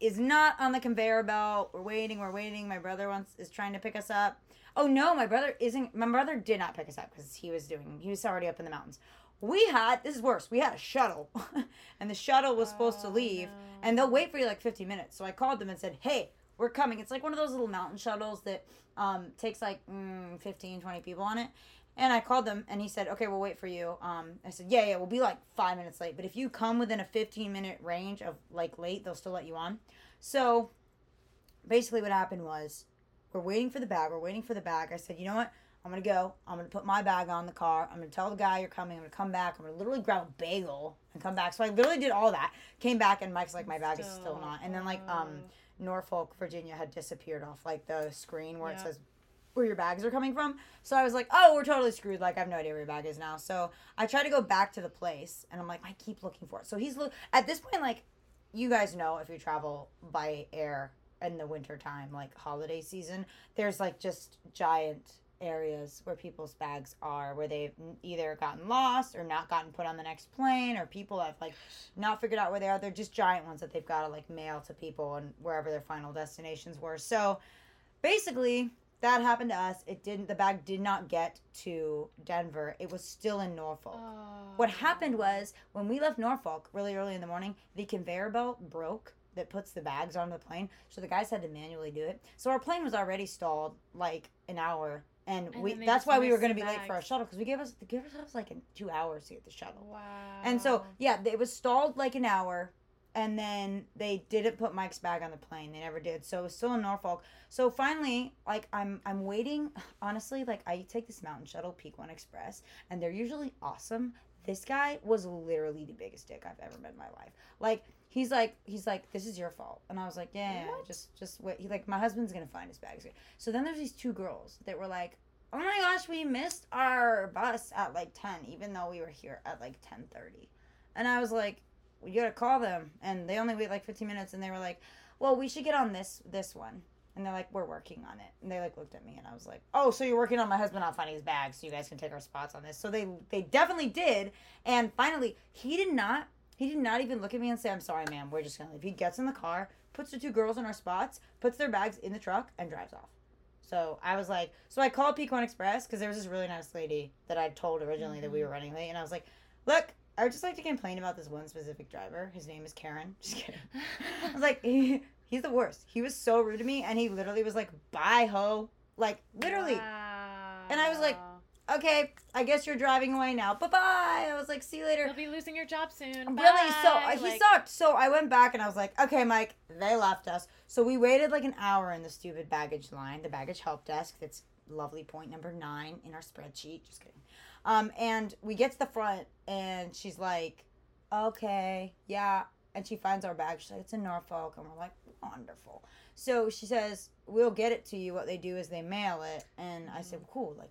is 0.00 0.18
not 0.18 0.54
on 0.60 0.72
the 0.72 0.80
conveyor 0.80 1.24
belt. 1.24 1.70
We're 1.72 1.82
waiting. 1.82 2.20
We're 2.20 2.30
waiting. 2.32 2.68
My 2.68 2.78
brother 2.78 3.08
wants 3.08 3.32
is 3.38 3.48
trying 3.50 3.72
to 3.72 3.78
pick 3.80 3.96
us 3.96 4.10
up. 4.10 4.40
Oh 4.76 4.86
no, 4.86 5.14
my 5.14 5.26
brother 5.26 5.54
isn't. 5.58 5.94
My 5.96 6.06
brother 6.08 6.36
did 6.36 6.58
not 6.60 6.74
pick 6.76 6.88
us 6.88 6.98
up 6.98 7.10
because 7.10 7.34
he 7.34 7.50
was 7.50 7.66
doing. 7.66 7.98
He 8.00 8.10
was 8.10 8.24
already 8.24 8.46
up 8.46 8.58
in 8.60 8.64
the 8.64 8.70
mountains. 8.70 9.00
We 9.40 9.66
had 9.66 10.02
this 10.04 10.16
is 10.16 10.22
worse. 10.22 10.50
We 10.50 10.60
had 10.60 10.74
a 10.74 10.78
shuttle, 10.78 11.30
and 12.00 12.08
the 12.10 12.14
shuttle 12.14 12.54
was 12.56 12.68
supposed 12.68 13.00
to 13.00 13.08
Oh, 13.08 13.10
leave, 13.10 13.48
no. 13.48 13.54
and 13.82 13.98
they'll 13.98 14.10
wait 14.10 14.30
for 14.30 14.38
you 14.38 14.46
like 14.46 14.60
15 14.60 14.86
minutes. 14.86 15.16
So 15.16 15.24
I 15.24 15.32
called 15.32 15.58
them 15.58 15.70
and 15.70 15.78
said, 15.78 15.98
"Hey, 16.00 16.30
we're 16.58 16.68
coming." 16.68 16.98
It's 17.00 17.10
like 17.10 17.22
one 17.22 17.32
of 17.32 17.38
those 17.38 17.50
little 17.50 17.66
mountain 17.68 17.96
shuttles 17.96 18.42
that 18.42 18.66
um, 18.96 19.28
takes 19.38 19.62
like 19.62 19.80
mm, 19.90 20.40
15, 20.40 20.80
20 20.80 21.00
people 21.00 21.24
on 21.24 21.38
it. 21.38 21.48
And 21.96 22.12
I 22.12 22.20
called 22.20 22.44
them, 22.44 22.64
and 22.68 22.80
he 22.80 22.88
said, 22.88 23.08
"Okay, 23.08 23.26
we'll 23.26 23.40
wait 23.40 23.58
for 23.58 23.66
you." 23.66 23.96
Um, 24.00 24.34
I 24.44 24.50
said, 24.50 24.66
"Yeah, 24.68 24.86
yeah, 24.86 24.96
we'll 24.96 25.06
be 25.06 25.20
like 25.20 25.38
five 25.56 25.76
minutes 25.76 26.00
late, 26.00 26.14
but 26.14 26.24
if 26.24 26.36
you 26.36 26.48
come 26.48 26.78
within 26.78 27.00
a 27.00 27.04
15 27.04 27.52
minute 27.52 27.78
range 27.82 28.22
of 28.22 28.36
like 28.52 28.78
late, 28.78 29.04
they'll 29.04 29.16
still 29.16 29.32
let 29.32 29.46
you 29.46 29.56
on." 29.56 29.78
So 30.20 30.70
basically, 31.66 32.02
what 32.02 32.12
happened 32.12 32.44
was, 32.44 32.84
we're 33.32 33.40
waiting 33.40 33.70
for 33.70 33.80
the 33.80 33.86
bag. 33.86 34.12
We're 34.12 34.20
waiting 34.20 34.42
for 34.42 34.54
the 34.54 34.60
bag. 34.60 34.90
I 34.92 34.96
said, 34.96 35.18
"You 35.18 35.26
know 35.26 35.34
what? 35.34 35.52
I'm 35.84 35.90
gonna 35.90 36.02
go. 36.02 36.34
I'm 36.46 36.56
gonna 36.56 36.68
put 36.68 36.84
my 36.84 37.02
bag 37.02 37.28
on 37.28 37.46
the 37.46 37.52
car. 37.52 37.88
I'm 37.90 37.98
gonna 37.98 38.10
tell 38.10 38.30
the 38.30 38.36
guy 38.36 38.58
you're 38.58 38.68
coming. 38.68 38.96
I'm 38.98 39.02
gonna 39.04 39.10
come 39.10 39.32
back. 39.32 39.56
I'm 39.58 39.64
gonna 39.64 39.76
literally 39.76 40.00
grab 40.00 40.22
a 40.22 40.42
bagel 40.42 40.96
and 41.14 41.22
come 41.22 41.34
back. 41.34 41.54
So 41.54 41.64
I 41.64 41.70
literally 41.70 41.98
did 41.98 42.10
all 42.10 42.30
that. 42.32 42.52
Came 42.78 42.98
back 42.98 43.22
and 43.22 43.32
Mike's 43.32 43.54
like, 43.54 43.66
my 43.66 43.78
bag 43.78 43.98
is 44.00 44.06
still 44.06 44.38
not. 44.40 44.60
And 44.62 44.74
then 44.74 44.84
like 44.84 45.00
um 45.08 45.28
Norfolk, 45.78 46.34
Virginia 46.38 46.74
had 46.74 46.90
disappeared 46.90 47.42
off 47.42 47.64
like 47.64 47.86
the 47.86 48.10
screen 48.10 48.58
where 48.58 48.72
it 48.72 48.80
says 48.80 48.98
where 49.54 49.66
your 49.66 49.76
bags 49.76 50.04
are 50.04 50.10
coming 50.10 50.32
from. 50.32 50.56
So 50.82 50.96
I 50.96 51.02
was 51.02 51.14
like, 51.14 51.26
oh, 51.32 51.52
we're 51.54 51.64
totally 51.64 51.90
screwed. 51.90 52.20
Like 52.20 52.36
I 52.36 52.40
have 52.40 52.48
no 52.48 52.56
idea 52.56 52.70
where 52.70 52.78
your 52.78 52.86
bag 52.86 53.06
is 53.06 53.18
now. 53.18 53.36
So 53.36 53.70
I 53.96 54.06
try 54.06 54.22
to 54.22 54.30
go 54.30 54.40
back 54.40 54.72
to 54.74 54.80
the 54.80 54.88
place 54.88 55.46
and 55.50 55.60
I'm 55.60 55.66
like, 55.66 55.80
I 55.84 55.94
keep 55.98 56.22
looking 56.22 56.48
for 56.48 56.60
it. 56.60 56.66
So 56.66 56.76
he's 56.76 56.96
look 56.96 57.12
at 57.32 57.46
this 57.46 57.60
point, 57.60 57.82
like 57.82 58.04
you 58.52 58.68
guys 58.68 58.94
know 58.94 59.18
if 59.18 59.28
you 59.28 59.38
travel 59.38 59.88
by 60.12 60.46
air 60.52 60.92
in 61.20 61.36
the 61.36 61.46
winter 61.46 61.76
time, 61.76 62.10
like 62.12 62.36
holiday 62.36 62.80
season, 62.80 63.26
there's 63.56 63.80
like 63.80 63.98
just 63.98 64.38
giant 64.54 65.12
areas 65.40 66.00
where 66.04 66.16
people's 66.16 66.54
bags 66.54 66.96
are 67.02 67.34
where 67.34 67.48
they've 67.48 67.72
either 68.02 68.36
gotten 68.40 68.68
lost 68.68 69.14
or 69.14 69.24
not 69.24 69.48
gotten 69.48 69.72
put 69.72 69.86
on 69.86 69.96
the 69.96 70.02
next 70.02 70.30
plane 70.32 70.76
or 70.76 70.86
people 70.86 71.20
have 71.20 71.34
like 71.40 71.54
not 71.96 72.20
figured 72.20 72.38
out 72.38 72.50
where 72.50 72.60
they 72.60 72.68
are. 72.68 72.78
They're 72.78 72.90
just 72.90 73.12
giant 73.12 73.46
ones 73.46 73.60
that 73.60 73.72
they've 73.72 73.86
got 73.86 74.02
to 74.02 74.08
like 74.08 74.28
mail 74.28 74.60
to 74.66 74.74
people 74.74 75.16
and 75.16 75.32
wherever 75.42 75.70
their 75.70 75.80
final 75.80 76.12
destinations 76.12 76.80
were. 76.80 76.98
So 76.98 77.38
basically 78.02 78.70
that 79.00 79.22
happened 79.22 79.50
to 79.50 79.56
us. 79.56 79.84
It 79.86 80.02
didn't 80.02 80.28
the 80.28 80.34
bag 80.34 80.64
did 80.64 80.80
not 80.80 81.08
get 81.08 81.40
to 81.60 82.08
denver. 82.24 82.74
It 82.78 82.90
was 82.90 83.04
still 83.04 83.40
in 83.40 83.54
norfolk. 83.54 84.00
What 84.56 84.70
happened 84.70 85.16
was 85.16 85.54
when 85.72 85.86
we 85.86 86.00
left 86.00 86.18
Norfolk 86.18 86.68
really 86.72 86.96
early 86.96 87.14
in 87.14 87.20
the 87.20 87.26
morning, 87.26 87.54
the 87.76 87.84
conveyor 87.84 88.30
belt 88.30 88.70
broke 88.70 89.14
that 89.36 89.48
puts 89.48 89.70
the 89.70 89.80
bags 89.80 90.16
on 90.16 90.30
the 90.30 90.38
plane. 90.38 90.68
So 90.90 91.00
the 91.00 91.06
guys 91.06 91.30
had 91.30 91.42
to 91.42 91.48
manually 91.48 91.92
do 91.92 92.02
it. 92.02 92.20
So 92.36 92.50
our 92.50 92.58
plane 92.58 92.82
was 92.82 92.92
already 92.92 93.24
stalled 93.24 93.76
like 93.94 94.30
an 94.48 94.58
hour, 94.58 95.04
and, 95.28 95.54
And 95.54 95.62
we 95.62 95.74
that's 95.74 96.06
why 96.06 96.18
we 96.18 96.32
were 96.32 96.38
going 96.38 96.48
to 96.48 96.54
be 96.54 96.66
late 96.66 96.80
for 96.86 96.94
our 96.94 97.02
shuttle 97.02 97.26
because 97.26 97.38
we 97.38 97.44
gave 97.44 97.60
us 97.60 97.74
gave 97.86 98.02
ourselves 98.02 98.34
like 98.34 98.50
two 98.74 98.90
hours 98.90 99.26
to 99.28 99.34
get 99.34 99.44
the 99.44 99.50
shuttle. 99.50 99.86
Wow. 99.90 100.00
And 100.42 100.60
so 100.60 100.84
yeah, 100.98 101.18
it 101.24 101.38
was 101.38 101.52
stalled 101.52 101.96
like 101.98 102.14
an 102.14 102.24
hour, 102.24 102.72
and 103.14 103.38
then 103.38 103.84
they 103.94 104.24
didn't 104.30 104.56
put 104.56 104.74
Mike's 104.74 104.98
bag 104.98 105.22
on 105.22 105.30
the 105.30 105.36
plane. 105.36 105.72
They 105.72 105.80
never 105.80 106.00
did. 106.00 106.24
So 106.24 106.40
it 106.40 106.42
was 106.44 106.56
still 106.56 106.72
in 106.74 106.82
Norfolk. 106.82 107.22
So 107.50 107.70
finally, 107.70 108.34
like 108.46 108.68
I'm 108.72 109.02
I'm 109.04 109.24
waiting. 109.24 109.70
Honestly, 110.02 110.44
like 110.44 110.60
I 110.66 110.86
take 110.88 111.06
this 111.06 111.22
mountain 111.22 111.46
shuttle, 111.46 111.72
Peak 111.72 111.98
One 111.98 112.08
Express, 112.08 112.62
and 112.90 113.02
they're 113.02 113.10
usually 113.10 113.52
awesome. 113.60 114.14
This 114.46 114.64
guy 114.64 114.98
was 115.02 115.26
literally 115.26 115.84
the 115.84 115.92
biggest 115.92 116.26
dick 116.26 116.44
I've 116.46 116.58
ever 116.64 116.78
met 116.80 116.92
in 116.92 116.98
my 116.98 117.10
life. 117.18 117.32
Like 117.60 117.84
he's 118.08 118.30
like 118.30 118.56
he's 118.64 118.86
like 118.86 119.10
this 119.12 119.26
is 119.26 119.38
your 119.38 119.50
fault, 119.50 119.80
and 119.88 119.98
I 120.00 120.06
was 120.06 120.16
like 120.16 120.30
yeah, 120.32 120.64
yeah, 120.64 120.70
just 120.86 121.14
just 121.14 121.40
wait. 121.40 121.60
He 121.60 121.68
like 121.68 121.86
my 121.86 121.98
husband's 121.98 122.32
gonna 122.32 122.46
find 122.46 122.68
his 122.68 122.78
bags. 122.78 123.06
So 123.38 123.52
then 123.52 123.64
there's 123.64 123.78
these 123.78 123.92
two 123.92 124.12
girls 124.12 124.58
that 124.66 124.78
were 124.78 124.88
like. 124.88 125.18
Oh 125.50 125.56
my 125.56 125.78
gosh, 125.80 126.06
we 126.10 126.24
missed 126.24 126.66
our 126.72 127.28
bus 127.28 127.72
at 127.74 127.94
like 127.94 128.10
10, 128.12 128.44
even 128.48 128.74
though 128.74 128.90
we 128.90 129.00
were 129.00 129.06
here 129.06 129.40
at 129.46 129.62
like 129.62 129.80
10:30. 129.80 130.46
And 130.94 131.08
I 131.08 131.20
was 131.20 131.32
like, 131.32 131.62
"We 132.02 132.10
gotta 132.10 132.32
call 132.32 132.60
them." 132.60 132.90
And 133.00 133.26
they 133.26 133.38
only 133.38 133.54
wait 133.54 133.70
like 133.70 133.86
15 133.86 134.06
minutes, 134.06 134.34
and 134.34 134.42
they 134.42 134.50
were 134.50 134.58
like, 134.58 134.78
"Well, 135.18 135.36
we 135.36 135.48
should 135.48 135.64
get 135.64 135.74
on 135.74 135.94
this 135.94 136.20
this 136.26 136.54
one." 136.54 136.82
And 137.16 137.24
they're 137.24 137.32
like, 137.32 137.50
"We're 137.50 137.64
working 137.64 138.04
on 138.04 138.20
it." 138.20 138.30
And 138.42 138.52
they 138.52 138.60
like 138.60 138.76
looked 138.76 138.94
at 138.94 139.06
me, 139.06 139.14
and 139.16 139.26
I 139.26 139.32
was 139.32 139.46
like, 139.46 139.62
"Oh, 139.72 139.90
so 139.90 140.04
you're 140.04 140.18
working 140.18 140.38
on 140.38 140.50
my 140.50 140.58
husband 140.58 140.82
not 140.82 140.94
finding 140.96 141.14
his 141.14 141.24
bag, 141.24 141.54
so 141.54 141.66
you 141.66 141.72
guys 141.72 141.88
can 141.88 141.96
take 141.96 142.12
our 142.12 142.20
spots 142.20 142.54
on 142.54 142.62
this." 142.62 142.76
So 142.76 142.90
they 142.90 143.08
they 143.30 143.40
definitely 143.40 143.88
did. 143.88 144.32
And 144.66 144.92
finally, 144.92 145.34
he 145.52 145.78
did 145.78 145.94
not 145.94 146.28
he 146.58 146.68
did 146.68 146.78
not 146.78 147.00
even 147.00 147.22
look 147.22 147.34
at 147.34 147.40
me 147.40 147.50
and 147.50 147.58
say, 147.58 147.70
"I'm 147.70 147.80
sorry, 147.80 148.04
ma'am. 148.10 148.30
We're 148.30 148.42
just 148.42 148.58
gonna 148.58 148.72
leave." 148.72 148.82
He 148.82 148.90
gets 148.90 149.20
in 149.20 149.26
the 149.26 149.32
car, 149.32 149.68
puts 149.92 150.10
the 150.10 150.18
two 150.18 150.32
girls 150.32 150.58
in 150.58 150.66
our 150.66 150.72
spots, 150.72 151.20
puts 151.38 151.56
their 151.56 151.68
bags 151.68 151.98
in 151.98 152.12
the 152.12 152.18
truck, 152.18 152.50
and 152.58 152.68
drives 152.68 152.92
off. 152.92 153.08
So 153.62 154.00
I 154.02 154.16
was 154.16 154.28
like, 154.28 154.52
so 154.68 154.82
I 154.82 154.88
called 154.88 155.14
Peak 155.14 155.30
One 155.30 155.44
Express 155.44 155.86
because 155.86 156.00
there 156.00 156.08
was 156.08 156.18
this 156.18 156.26
really 156.26 156.48
nice 156.48 156.74
lady 156.74 157.12
that 157.28 157.38
I 157.38 157.50
told 157.50 157.80
originally 157.82 158.20
that 158.20 158.30
we 158.30 158.40
mm-hmm. 158.40 158.48
were 158.48 158.52
running 158.52 158.74
late, 158.74 158.88
and 158.88 158.98
I 158.98 159.02
was 159.02 159.12
like, 159.12 159.26
look, 159.66 159.88
I 160.18 160.24
would 160.24 160.32
just 160.32 160.42
like 160.42 160.56
to 160.56 160.62
complain 160.62 160.98
about 160.98 161.16
this 161.16 161.28
one 161.28 161.46
specific 161.46 161.88
driver. 161.88 162.32
His 162.34 162.48
name 162.48 162.64
is 162.64 162.72
Karen. 162.72 163.14
Just 163.22 163.36
kidding. 163.36 163.60
I 164.24 164.32
was 164.32 164.42
like, 164.42 164.60
he, 164.64 165.04
he's 165.26 165.42
the 165.42 165.50
worst. 165.50 165.84
He 165.86 166.02
was 166.02 166.12
so 166.12 166.40
rude 166.40 166.58
to 166.58 166.64
me, 166.64 166.82
and 166.82 166.98
he 166.98 167.08
literally 167.08 167.44
was 167.44 167.54
like, 167.54 167.70
bye, 167.92 168.28
ho. 168.28 168.68
Like, 168.96 169.22
literally. 169.40 169.74
And 170.70 170.80
I 170.80 170.88
was 170.88 170.98
like, 170.98 171.16
Wow. 171.16 171.27
Okay, 171.74 172.12
I 172.34 172.44
guess 172.44 172.66
you're 172.66 172.76
driving 172.76 173.14
away 173.14 173.34
now. 173.34 173.54
Bye 173.54 173.68
bye. 173.68 174.28
I 174.30 174.34
was 174.38 174.48
like, 174.48 174.62
see 174.62 174.78
you 174.78 174.86
later. 174.86 175.04
You'll 175.04 175.14
be 175.14 175.28
losing 175.28 175.54
your 175.54 175.66
job 175.66 175.92
soon. 175.92 176.12
Really? 176.14 176.70
So 176.82 176.94
Bye. 176.94 177.12
uh, 177.14 177.16
he 177.18 177.22
Like, 177.24 177.42
sucked. 177.42 177.68
So 177.68 177.92
I 177.92 178.08
went 178.08 178.30
back 178.30 178.54
and 178.54 178.62
I 178.62 178.66
was 178.66 178.76
like, 178.76 178.98
okay, 178.98 179.22
Mike, 179.24 179.54
they 179.78 179.94
left 179.94 180.28
us. 180.28 180.48
So 180.66 180.82
we 180.82 180.96
waited 180.96 181.30
like 181.30 181.44
an 181.44 181.54
hour 181.58 181.92
in 181.92 182.02
the 182.02 182.08
stupid 182.08 182.48
baggage 182.48 182.90
line, 182.90 183.22
the 183.22 183.28
baggage 183.28 183.60
help 183.60 183.84
desk. 183.84 184.16
That's 184.20 184.44
lovely 184.68 185.04
point 185.04 185.30
number 185.30 185.52
nine 185.52 185.96
in 186.04 186.14
our 186.14 186.20
spreadsheet. 186.20 186.84
Just 186.86 187.00
kidding. 187.00 187.20
Um, 187.66 187.92
and 187.98 188.34
we 188.40 188.54
get 188.54 188.72
to 188.72 188.78
the 188.78 188.86
front 188.86 189.26
and 189.46 189.94
she's 189.94 190.18
like, 190.18 190.64
okay, 191.12 191.92
yeah. 192.06 192.44
And 192.74 192.86
she 192.86 192.96
finds 192.96 193.24
our 193.26 193.34
bag. 193.34 193.60
She's 193.60 193.72
like, 193.72 193.80
it's 193.80 193.92
in 193.92 194.02
Norfolk. 194.02 194.54
And 194.56 194.66
we're 194.66 194.78
like, 194.78 194.92
wonderful. 195.22 195.84
So 196.14 196.48
she 196.48 196.64
says, 196.66 197.10
we'll 197.26 197.50
get 197.50 197.72
it 197.72 197.84
to 197.86 197.96
you. 197.96 198.14
What 198.14 198.26
they 198.26 198.38
do 198.38 198.56
is 198.56 198.68
they 198.68 198.82
mail 198.82 199.22
it. 199.22 199.44
And 199.58 199.90
I 199.90 200.00
said, 200.02 200.20
cool. 200.32 200.54
Like, 200.58 200.70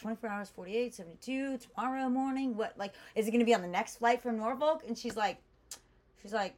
24 0.00 0.30
hours 0.30 0.48
48 0.50 0.94
72 0.94 1.58
tomorrow 1.58 2.08
morning 2.08 2.56
what 2.56 2.76
like 2.78 2.94
is 3.14 3.26
it 3.28 3.30
going 3.30 3.40
to 3.40 3.44
be 3.46 3.54
on 3.54 3.62
the 3.62 3.68
next 3.68 3.96
flight 3.98 4.22
from 4.22 4.36
norfolk 4.36 4.82
and 4.86 4.96
she's 4.96 5.16
like 5.16 5.38
she's 6.22 6.32
like 6.32 6.54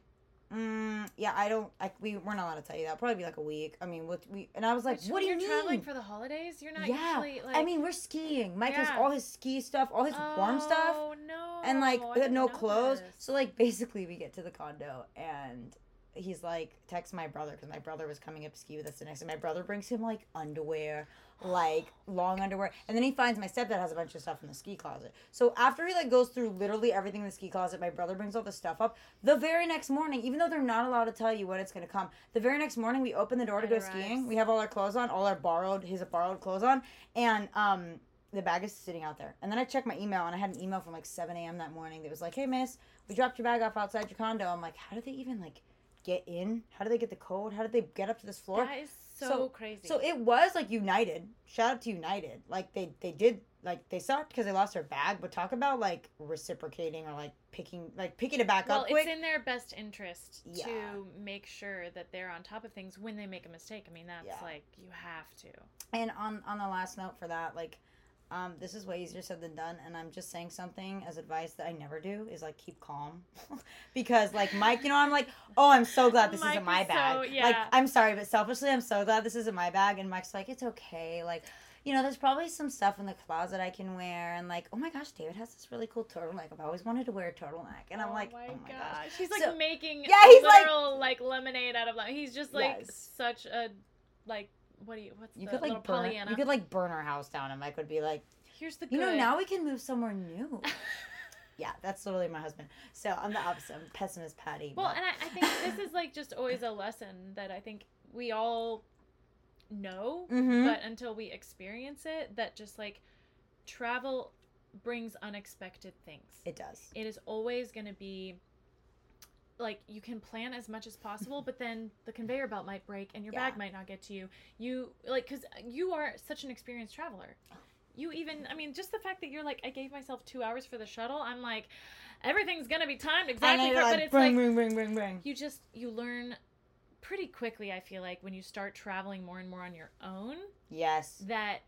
mm, 0.53 1.07
yeah 1.17 1.33
i 1.35 1.49
don't 1.49 1.69
I, 1.81 1.91
we 1.99 2.17
we're 2.17 2.35
not 2.35 2.45
allowed 2.45 2.55
to 2.55 2.61
tell 2.61 2.77
you 2.77 2.85
that 2.85 2.99
probably 2.99 3.15
be 3.15 3.23
like 3.23 3.37
a 3.37 3.41
week 3.41 3.75
i 3.81 3.85
mean 3.85 4.07
what 4.07 4.21
we 4.29 4.49
and 4.55 4.65
i 4.65 4.73
was 4.73 4.85
like 4.85 5.01
Which, 5.01 5.09
what 5.09 5.19
do 5.19 5.25
you 5.25 5.31
you're 5.31 5.39
mean 5.39 5.49
traveling 5.49 5.81
for 5.81 5.93
the 5.93 6.01
holidays? 6.01 6.61
You're 6.61 6.73
not 6.73 6.87
yeah 6.87 7.17
usually 7.21 7.41
like. 7.45 7.55
i 7.55 7.63
mean 7.63 7.81
we're 7.81 7.91
skiing 7.91 8.57
mike 8.57 8.73
has 8.75 8.89
all 8.97 9.11
his 9.11 9.25
ski 9.25 9.59
stuff 9.61 9.89
all 9.93 10.03
his 10.05 10.15
warm 10.37 10.59
stuff 10.59 10.95
Oh 10.95 11.15
no. 11.27 11.61
and 11.65 11.79
like 11.81 12.01
no 12.31 12.47
clothes 12.47 12.99
this. 12.99 13.09
so 13.17 13.33
like 13.33 13.55
basically 13.57 14.05
we 14.05 14.15
get 14.15 14.33
to 14.33 14.41
the 14.41 14.51
condo 14.51 15.05
and 15.15 15.75
he's 16.15 16.43
like 16.43 16.71
text 16.87 17.13
my 17.13 17.27
brother 17.27 17.51
because 17.51 17.69
my 17.69 17.79
brother 17.79 18.07
was 18.07 18.19
coming 18.19 18.45
up 18.45 18.53
to 18.53 18.59
ski 18.59 18.77
with 18.77 18.87
us 18.87 18.99
the 18.99 19.05
next 19.05 19.19
day 19.19 19.25
my 19.25 19.35
brother 19.35 19.63
brings 19.63 19.87
him 19.87 20.01
like 20.01 20.25
underwear 20.35 21.07
like 21.43 21.87
long 22.07 22.39
underwear 22.39 22.71
and 22.87 22.95
then 22.95 23.03
he 23.03 23.11
finds 23.11 23.39
my 23.39 23.47
stepdad 23.47 23.79
has 23.79 23.91
a 23.91 23.95
bunch 23.95 24.13
of 24.15 24.21
stuff 24.21 24.41
in 24.41 24.47
the 24.47 24.53
ski 24.53 24.75
closet 24.75 25.13
so 25.31 25.53
after 25.57 25.87
he 25.87 25.93
like 25.93 26.09
goes 26.09 26.29
through 26.29 26.49
literally 26.49 26.93
everything 26.93 27.21
in 27.21 27.25
the 27.25 27.31
ski 27.31 27.49
closet 27.49 27.79
my 27.79 27.89
brother 27.89 28.15
brings 28.15 28.35
all 28.35 28.43
the 28.43 28.51
stuff 28.51 28.79
up 28.79 28.97
the 29.23 29.35
very 29.35 29.65
next 29.65 29.89
morning 29.89 30.21
even 30.21 30.37
though 30.37 30.49
they're 30.49 30.61
not 30.61 30.85
allowed 30.85 31.05
to 31.05 31.11
tell 31.11 31.33
you 31.33 31.47
when 31.47 31.59
it's 31.59 31.71
going 31.71 31.85
to 31.85 31.91
come 31.91 32.09
the 32.33 32.39
very 32.39 32.57
next 32.57 32.77
morning 32.77 33.01
we 33.01 33.13
open 33.13 33.37
the 33.39 33.45
door 33.45 33.61
to 33.61 33.67
go 33.67 33.75
arrives. 33.75 33.87
skiing 33.87 34.27
we 34.27 34.35
have 34.35 34.49
all 34.49 34.59
our 34.59 34.67
clothes 34.67 34.95
on 34.95 35.09
all 35.09 35.25
our 35.25 35.35
borrowed 35.35 35.83
his 35.83 36.03
borrowed 36.03 36.39
clothes 36.39 36.63
on 36.63 36.81
and 37.15 37.49
um 37.55 37.99
the 38.33 38.41
bag 38.41 38.63
is 38.63 38.73
sitting 38.73 39.03
out 39.03 39.17
there. 39.17 39.35
And 39.41 39.51
then 39.51 39.59
I 39.59 39.63
checked 39.63 39.85
my 39.85 39.97
email, 39.97 40.25
and 40.25 40.35
I 40.35 40.39
had 40.39 40.55
an 40.55 40.61
email 40.61 40.79
from 40.79 40.93
like 40.93 41.05
7 41.05 41.35
a.m. 41.37 41.59
that 41.59 41.71
morning 41.71 42.01
that 42.01 42.09
was 42.09 42.21
like, 42.21 42.35
"Hey, 42.35 42.45
miss, 42.45 42.77
we 43.07 43.15
dropped 43.15 43.37
your 43.37 43.43
bag 43.43 43.61
off 43.61 43.77
outside 43.77 44.09
your 44.09 44.17
condo." 44.17 44.45
I'm 44.45 44.61
like, 44.61 44.75
"How 44.75 44.95
did 44.95 45.05
they 45.05 45.11
even 45.11 45.39
like 45.39 45.61
get 46.03 46.23
in? 46.27 46.63
How 46.71 46.83
did 46.85 46.91
they 46.91 46.97
get 46.97 47.09
the 47.09 47.15
code? 47.15 47.53
How 47.53 47.61
did 47.63 47.71
they 47.71 47.87
get 47.95 48.09
up 48.09 48.19
to 48.19 48.25
this 48.25 48.39
floor?" 48.39 48.65
That 48.65 48.77
is 48.79 48.89
so, 49.15 49.27
So- 49.29 49.49
crazy. 49.49 49.87
So 49.87 49.99
it 50.01 50.17
was 50.17 50.55
like 50.55 50.69
United. 50.69 51.27
Shout 51.45 51.71
out 51.71 51.81
to 51.83 51.89
United. 51.89 52.41
Like 52.47 52.73
they 52.73 52.93
they 52.99 53.11
did 53.11 53.41
like 53.63 53.87
they 53.89 53.99
sucked 53.99 54.29
because 54.29 54.45
they 54.45 54.51
lost 54.51 54.73
their 54.73 54.83
bag, 54.83 55.19
but 55.21 55.31
talk 55.31 55.51
about 55.53 55.79
like 55.79 56.09
reciprocating 56.19 57.07
or 57.07 57.13
like 57.13 57.31
picking 57.51 57.91
like 57.95 58.17
picking 58.17 58.39
it 58.41 58.47
back 58.47 58.67
well, 58.67 58.81
up 58.81 58.87
quick. 58.87 59.05
it's 59.05 59.13
in 59.15 59.21
their 59.21 59.39
best 59.39 59.73
interest 59.77 60.41
Yeah. 60.45 60.65
to 60.65 61.07
make 61.17 61.45
sure 61.45 61.89
that 61.91 62.11
they're 62.11 62.29
on 62.29 62.43
top 62.43 62.65
of 62.65 62.73
things 62.73 62.97
when 62.99 63.15
they 63.15 63.27
make 63.27 63.45
a 63.45 63.49
mistake. 63.49 63.85
I 63.89 63.93
mean, 63.93 64.07
that's 64.07 64.25
Yeah. 64.27 64.41
like 64.41 64.65
you 64.77 64.89
have 64.91 65.33
to. 65.37 65.49
And 65.93 66.11
on 66.17 66.43
on 66.45 66.57
the 66.57 66.67
last 66.67 66.97
note 66.97 67.17
for 67.17 67.27
that, 67.27 67.55
like, 67.55 67.77
um, 68.33 68.53
this 68.59 68.73
is 68.73 68.85
way 68.85 69.03
easier 69.03 69.21
said 69.21 69.39
than 69.41 69.55
done. 69.55 69.75
And 69.85 69.95
I'm 69.95 70.09
just 70.11 70.31
saying 70.31 70.49
something 70.49 71.03
as 71.07 71.17
advice 71.17 71.53
that 71.53 71.67
I 71.67 71.71
never 71.71 71.99
do 71.99 72.27
is 72.31 72.41
like 72.41 72.57
keep 72.57 72.79
calm, 72.79 73.23
because 73.93 74.33
like 74.33 74.53
Mike, 74.53 74.81
you 74.83 74.89
know, 74.89 74.95
I'm 74.95 75.11
like, 75.11 75.27
oh, 75.57 75.69
I'm 75.69 75.85
so 75.85 76.09
glad 76.09 76.31
this 76.31 76.41
Mike 76.41 76.51
isn't 76.55 76.65
my 76.65 76.81
is 76.81 76.87
bag. 76.87 77.13
so- 77.29 77.41
Like. 77.43 77.55
I'm 77.71 77.87
sorry, 77.87 78.15
but 78.15 78.27
selfishly, 78.27 78.69
I'm 78.69 78.81
so 78.81 79.05
glad 79.05 79.23
this 79.23 79.35
isn't 79.35 79.55
my 79.55 79.69
bag. 79.69 79.99
And 79.99 80.09
Mike's 80.09 80.33
like, 80.33 80.49
it's 80.49 80.63
okay, 80.63 81.23
like. 81.23 81.43
You 81.85 81.93
know, 81.93 82.01
there's 82.01 82.15
probably 82.15 82.47
some 82.47 82.69
stuff 82.69 82.97
in 82.97 83.05
the 83.05 83.13
closet 83.27 83.59
I 83.59 83.69
can 83.69 83.95
wear, 83.95 84.35
and 84.35 84.47
like, 84.47 84.67
oh 84.71 84.77
my 84.77 84.89
gosh, 84.89 85.11
David 85.11 85.35
has 85.35 85.53
this 85.53 85.67
really 85.69 85.85
cool 85.85 86.05
turtleneck. 86.05 86.45
I've 86.53 86.61
always 86.61 86.85
wanted 86.85 87.05
to 87.07 87.11
wear 87.11 87.27
a 87.27 87.33
turtleneck, 87.33 87.91
and 87.91 88.01
I'm 88.01 88.13
like, 88.13 88.31
my 88.31 88.47
oh 88.49 88.57
my 88.63 88.69
gosh. 88.71 89.11
He's 89.17 89.29
like 89.29 89.41
So- 89.43 89.57
making 89.57 90.05
Yeah, 90.07 90.23
he's 90.27 90.43
like- 90.43 90.61
literal 90.61 90.97
like, 90.97 91.19
lemonade 91.19 91.75
out 91.75 91.89
of 91.89 91.97
lemon. 91.97 92.15
He's 92.15 92.33
just 92.33 92.53
like 92.53 92.77
Yes. 92.85 93.09
such 93.17 93.45
a 93.47 93.67
like 94.25 94.49
what 94.85 94.95
do 94.95 95.01
you 95.01 95.11
what's 95.17 95.35
You 95.37 95.45
the 95.45 95.51
could 95.51 95.61
like 95.61 95.71
burn, 95.71 95.81
Pollyanna? 96.03 96.31
you 96.31 96.35
could 96.37 96.47
like 96.47 96.69
burn 96.69 96.91
our 96.91 97.01
house 97.03 97.29
down, 97.29 97.51
and 97.51 97.59
Mike 97.59 97.77
would 97.77 97.87
be 97.87 98.01
like, 98.01 98.23
Here's 98.59 98.77
the 98.77 98.87
you 98.89 98.99
know, 98.99 99.15
now 99.15 99.37
we 99.37 99.45
can 99.45 99.63
move 99.63 99.81
somewhere 99.81 100.13
new. 100.13 100.61
Yeah, 101.55 101.69
that's 101.83 102.03
literally 102.07 102.27
my 102.29 102.39
husband. 102.39 102.67
So 102.93 103.11
I'm 103.11 103.31
the 103.31 103.39
opposite. 103.39 103.75
I'm 103.75 103.81
pessimist 103.93 104.35
Patty. 104.37 104.73
Well, 104.75 104.87
but- 104.87 104.97
and 104.97 105.05
I, 105.05 105.09
I 105.23 105.29
think 105.29 105.77
this 105.77 105.87
is 105.87 105.93
like 105.93 106.11
just 106.11 106.33
always 106.33 106.63
a 106.63 106.71
lesson 106.71 107.15
that 107.35 107.51
I 107.51 107.59
think 107.59 107.85
we 108.11 108.31
all 108.31 108.83
know, 109.69 110.25
Mhm. 110.31 110.65
but 110.65 110.81
until 110.83 111.13
we 111.13 111.25
experience 111.31 112.07
it, 112.07 112.35
that 112.37 112.55
just 112.55 112.79
like 112.79 113.01
travel 113.67 114.31
brings 114.83 115.15
unexpected 115.21 115.93
things. 116.05 116.41
it 116.45 116.55
does. 116.55 116.91
it 116.95 117.05
is 117.05 117.19
always 117.27 117.71
going 117.71 117.85
to 117.85 117.93
be 117.93 118.35
like 119.59 119.81
you 119.87 120.01
can 120.01 120.19
plan 120.19 120.53
as 120.53 120.67
much 120.67 120.87
as 120.87 120.95
possible, 120.95 121.37
mm-hmm. 121.37 121.45
but 121.45 121.59
then 121.59 121.91
the 122.05 122.11
conveyor 122.11 122.47
belt 122.47 122.65
might 122.65 122.85
break 122.85 123.09
and 123.13 123.23
your 123.23 123.33
Yeah. 123.33 123.49
bag 123.49 123.57
might 123.57 123.73
not 123.73 123.87
get 123.87 124.01
to 124.03 124.13
you. 124.13 124.29
You 124.57 124.91
like 125.07 125.27
because 125.27 125.45
you 125.65 125.91
are 125.91 126.13
such 126.27 126.43
an 126.43 126.51
experienced 126.51 126.95
traveler. 126.95 127.35
Oh. 127.51 127.55
You 127.95 128.11
even, 128.11 128.47
I 128.49 128.55
mean, 128.55 128.73
just 128.73 128.91
the 128.91 128.97
fact 128.97 129.21
that 129.21 129.29
you're 129.29 129.43
like, 129.43 129.61
I 129.63 129.69
gave 129.69 129.91
myself 129.91 130.25
two 130.25 130.41
hours 130.41 130.65
for 130.65 130.79
the 130.79 130.85
shuttle. 130.85 131.17
I'm 131.17 131.43
like, 131.43 131.67
everything's 132.23 132.67
gonna 132.67 132.87
be 132.87 132.95
timed 132.95 133.29
exactly, 133.29 133.67
for, 133.69 133.73
you're 133.75 133.83
but 133.83 133.99
it's 133.99 134.11
bring, 134.11 134.35
like 134.35 134.55
bring, 134.55 134.73
bring, 134.73 134.95
bring. 134.95 135.19
you 135.23 135.35
just 135.35 135.61
you 135.73 135.91
learn 135.91 136.35
pretty 137.01 137.27
quickly. 137.27 137.71
I 137.71 137.79
feel 137.79 138.01
like 138.01 138.17
when 138.21 138.33
you 138.33 138.41
start 138.41 138.73
traveling 138.73 139.23
more 139.23 139.39
and 139.39 139.49
more 139.49 139.61
on 139.61 139.75
your 139.75 139.91
own, 140.03 140.37
Yes. 140.69 141.21
that 141.27 141.59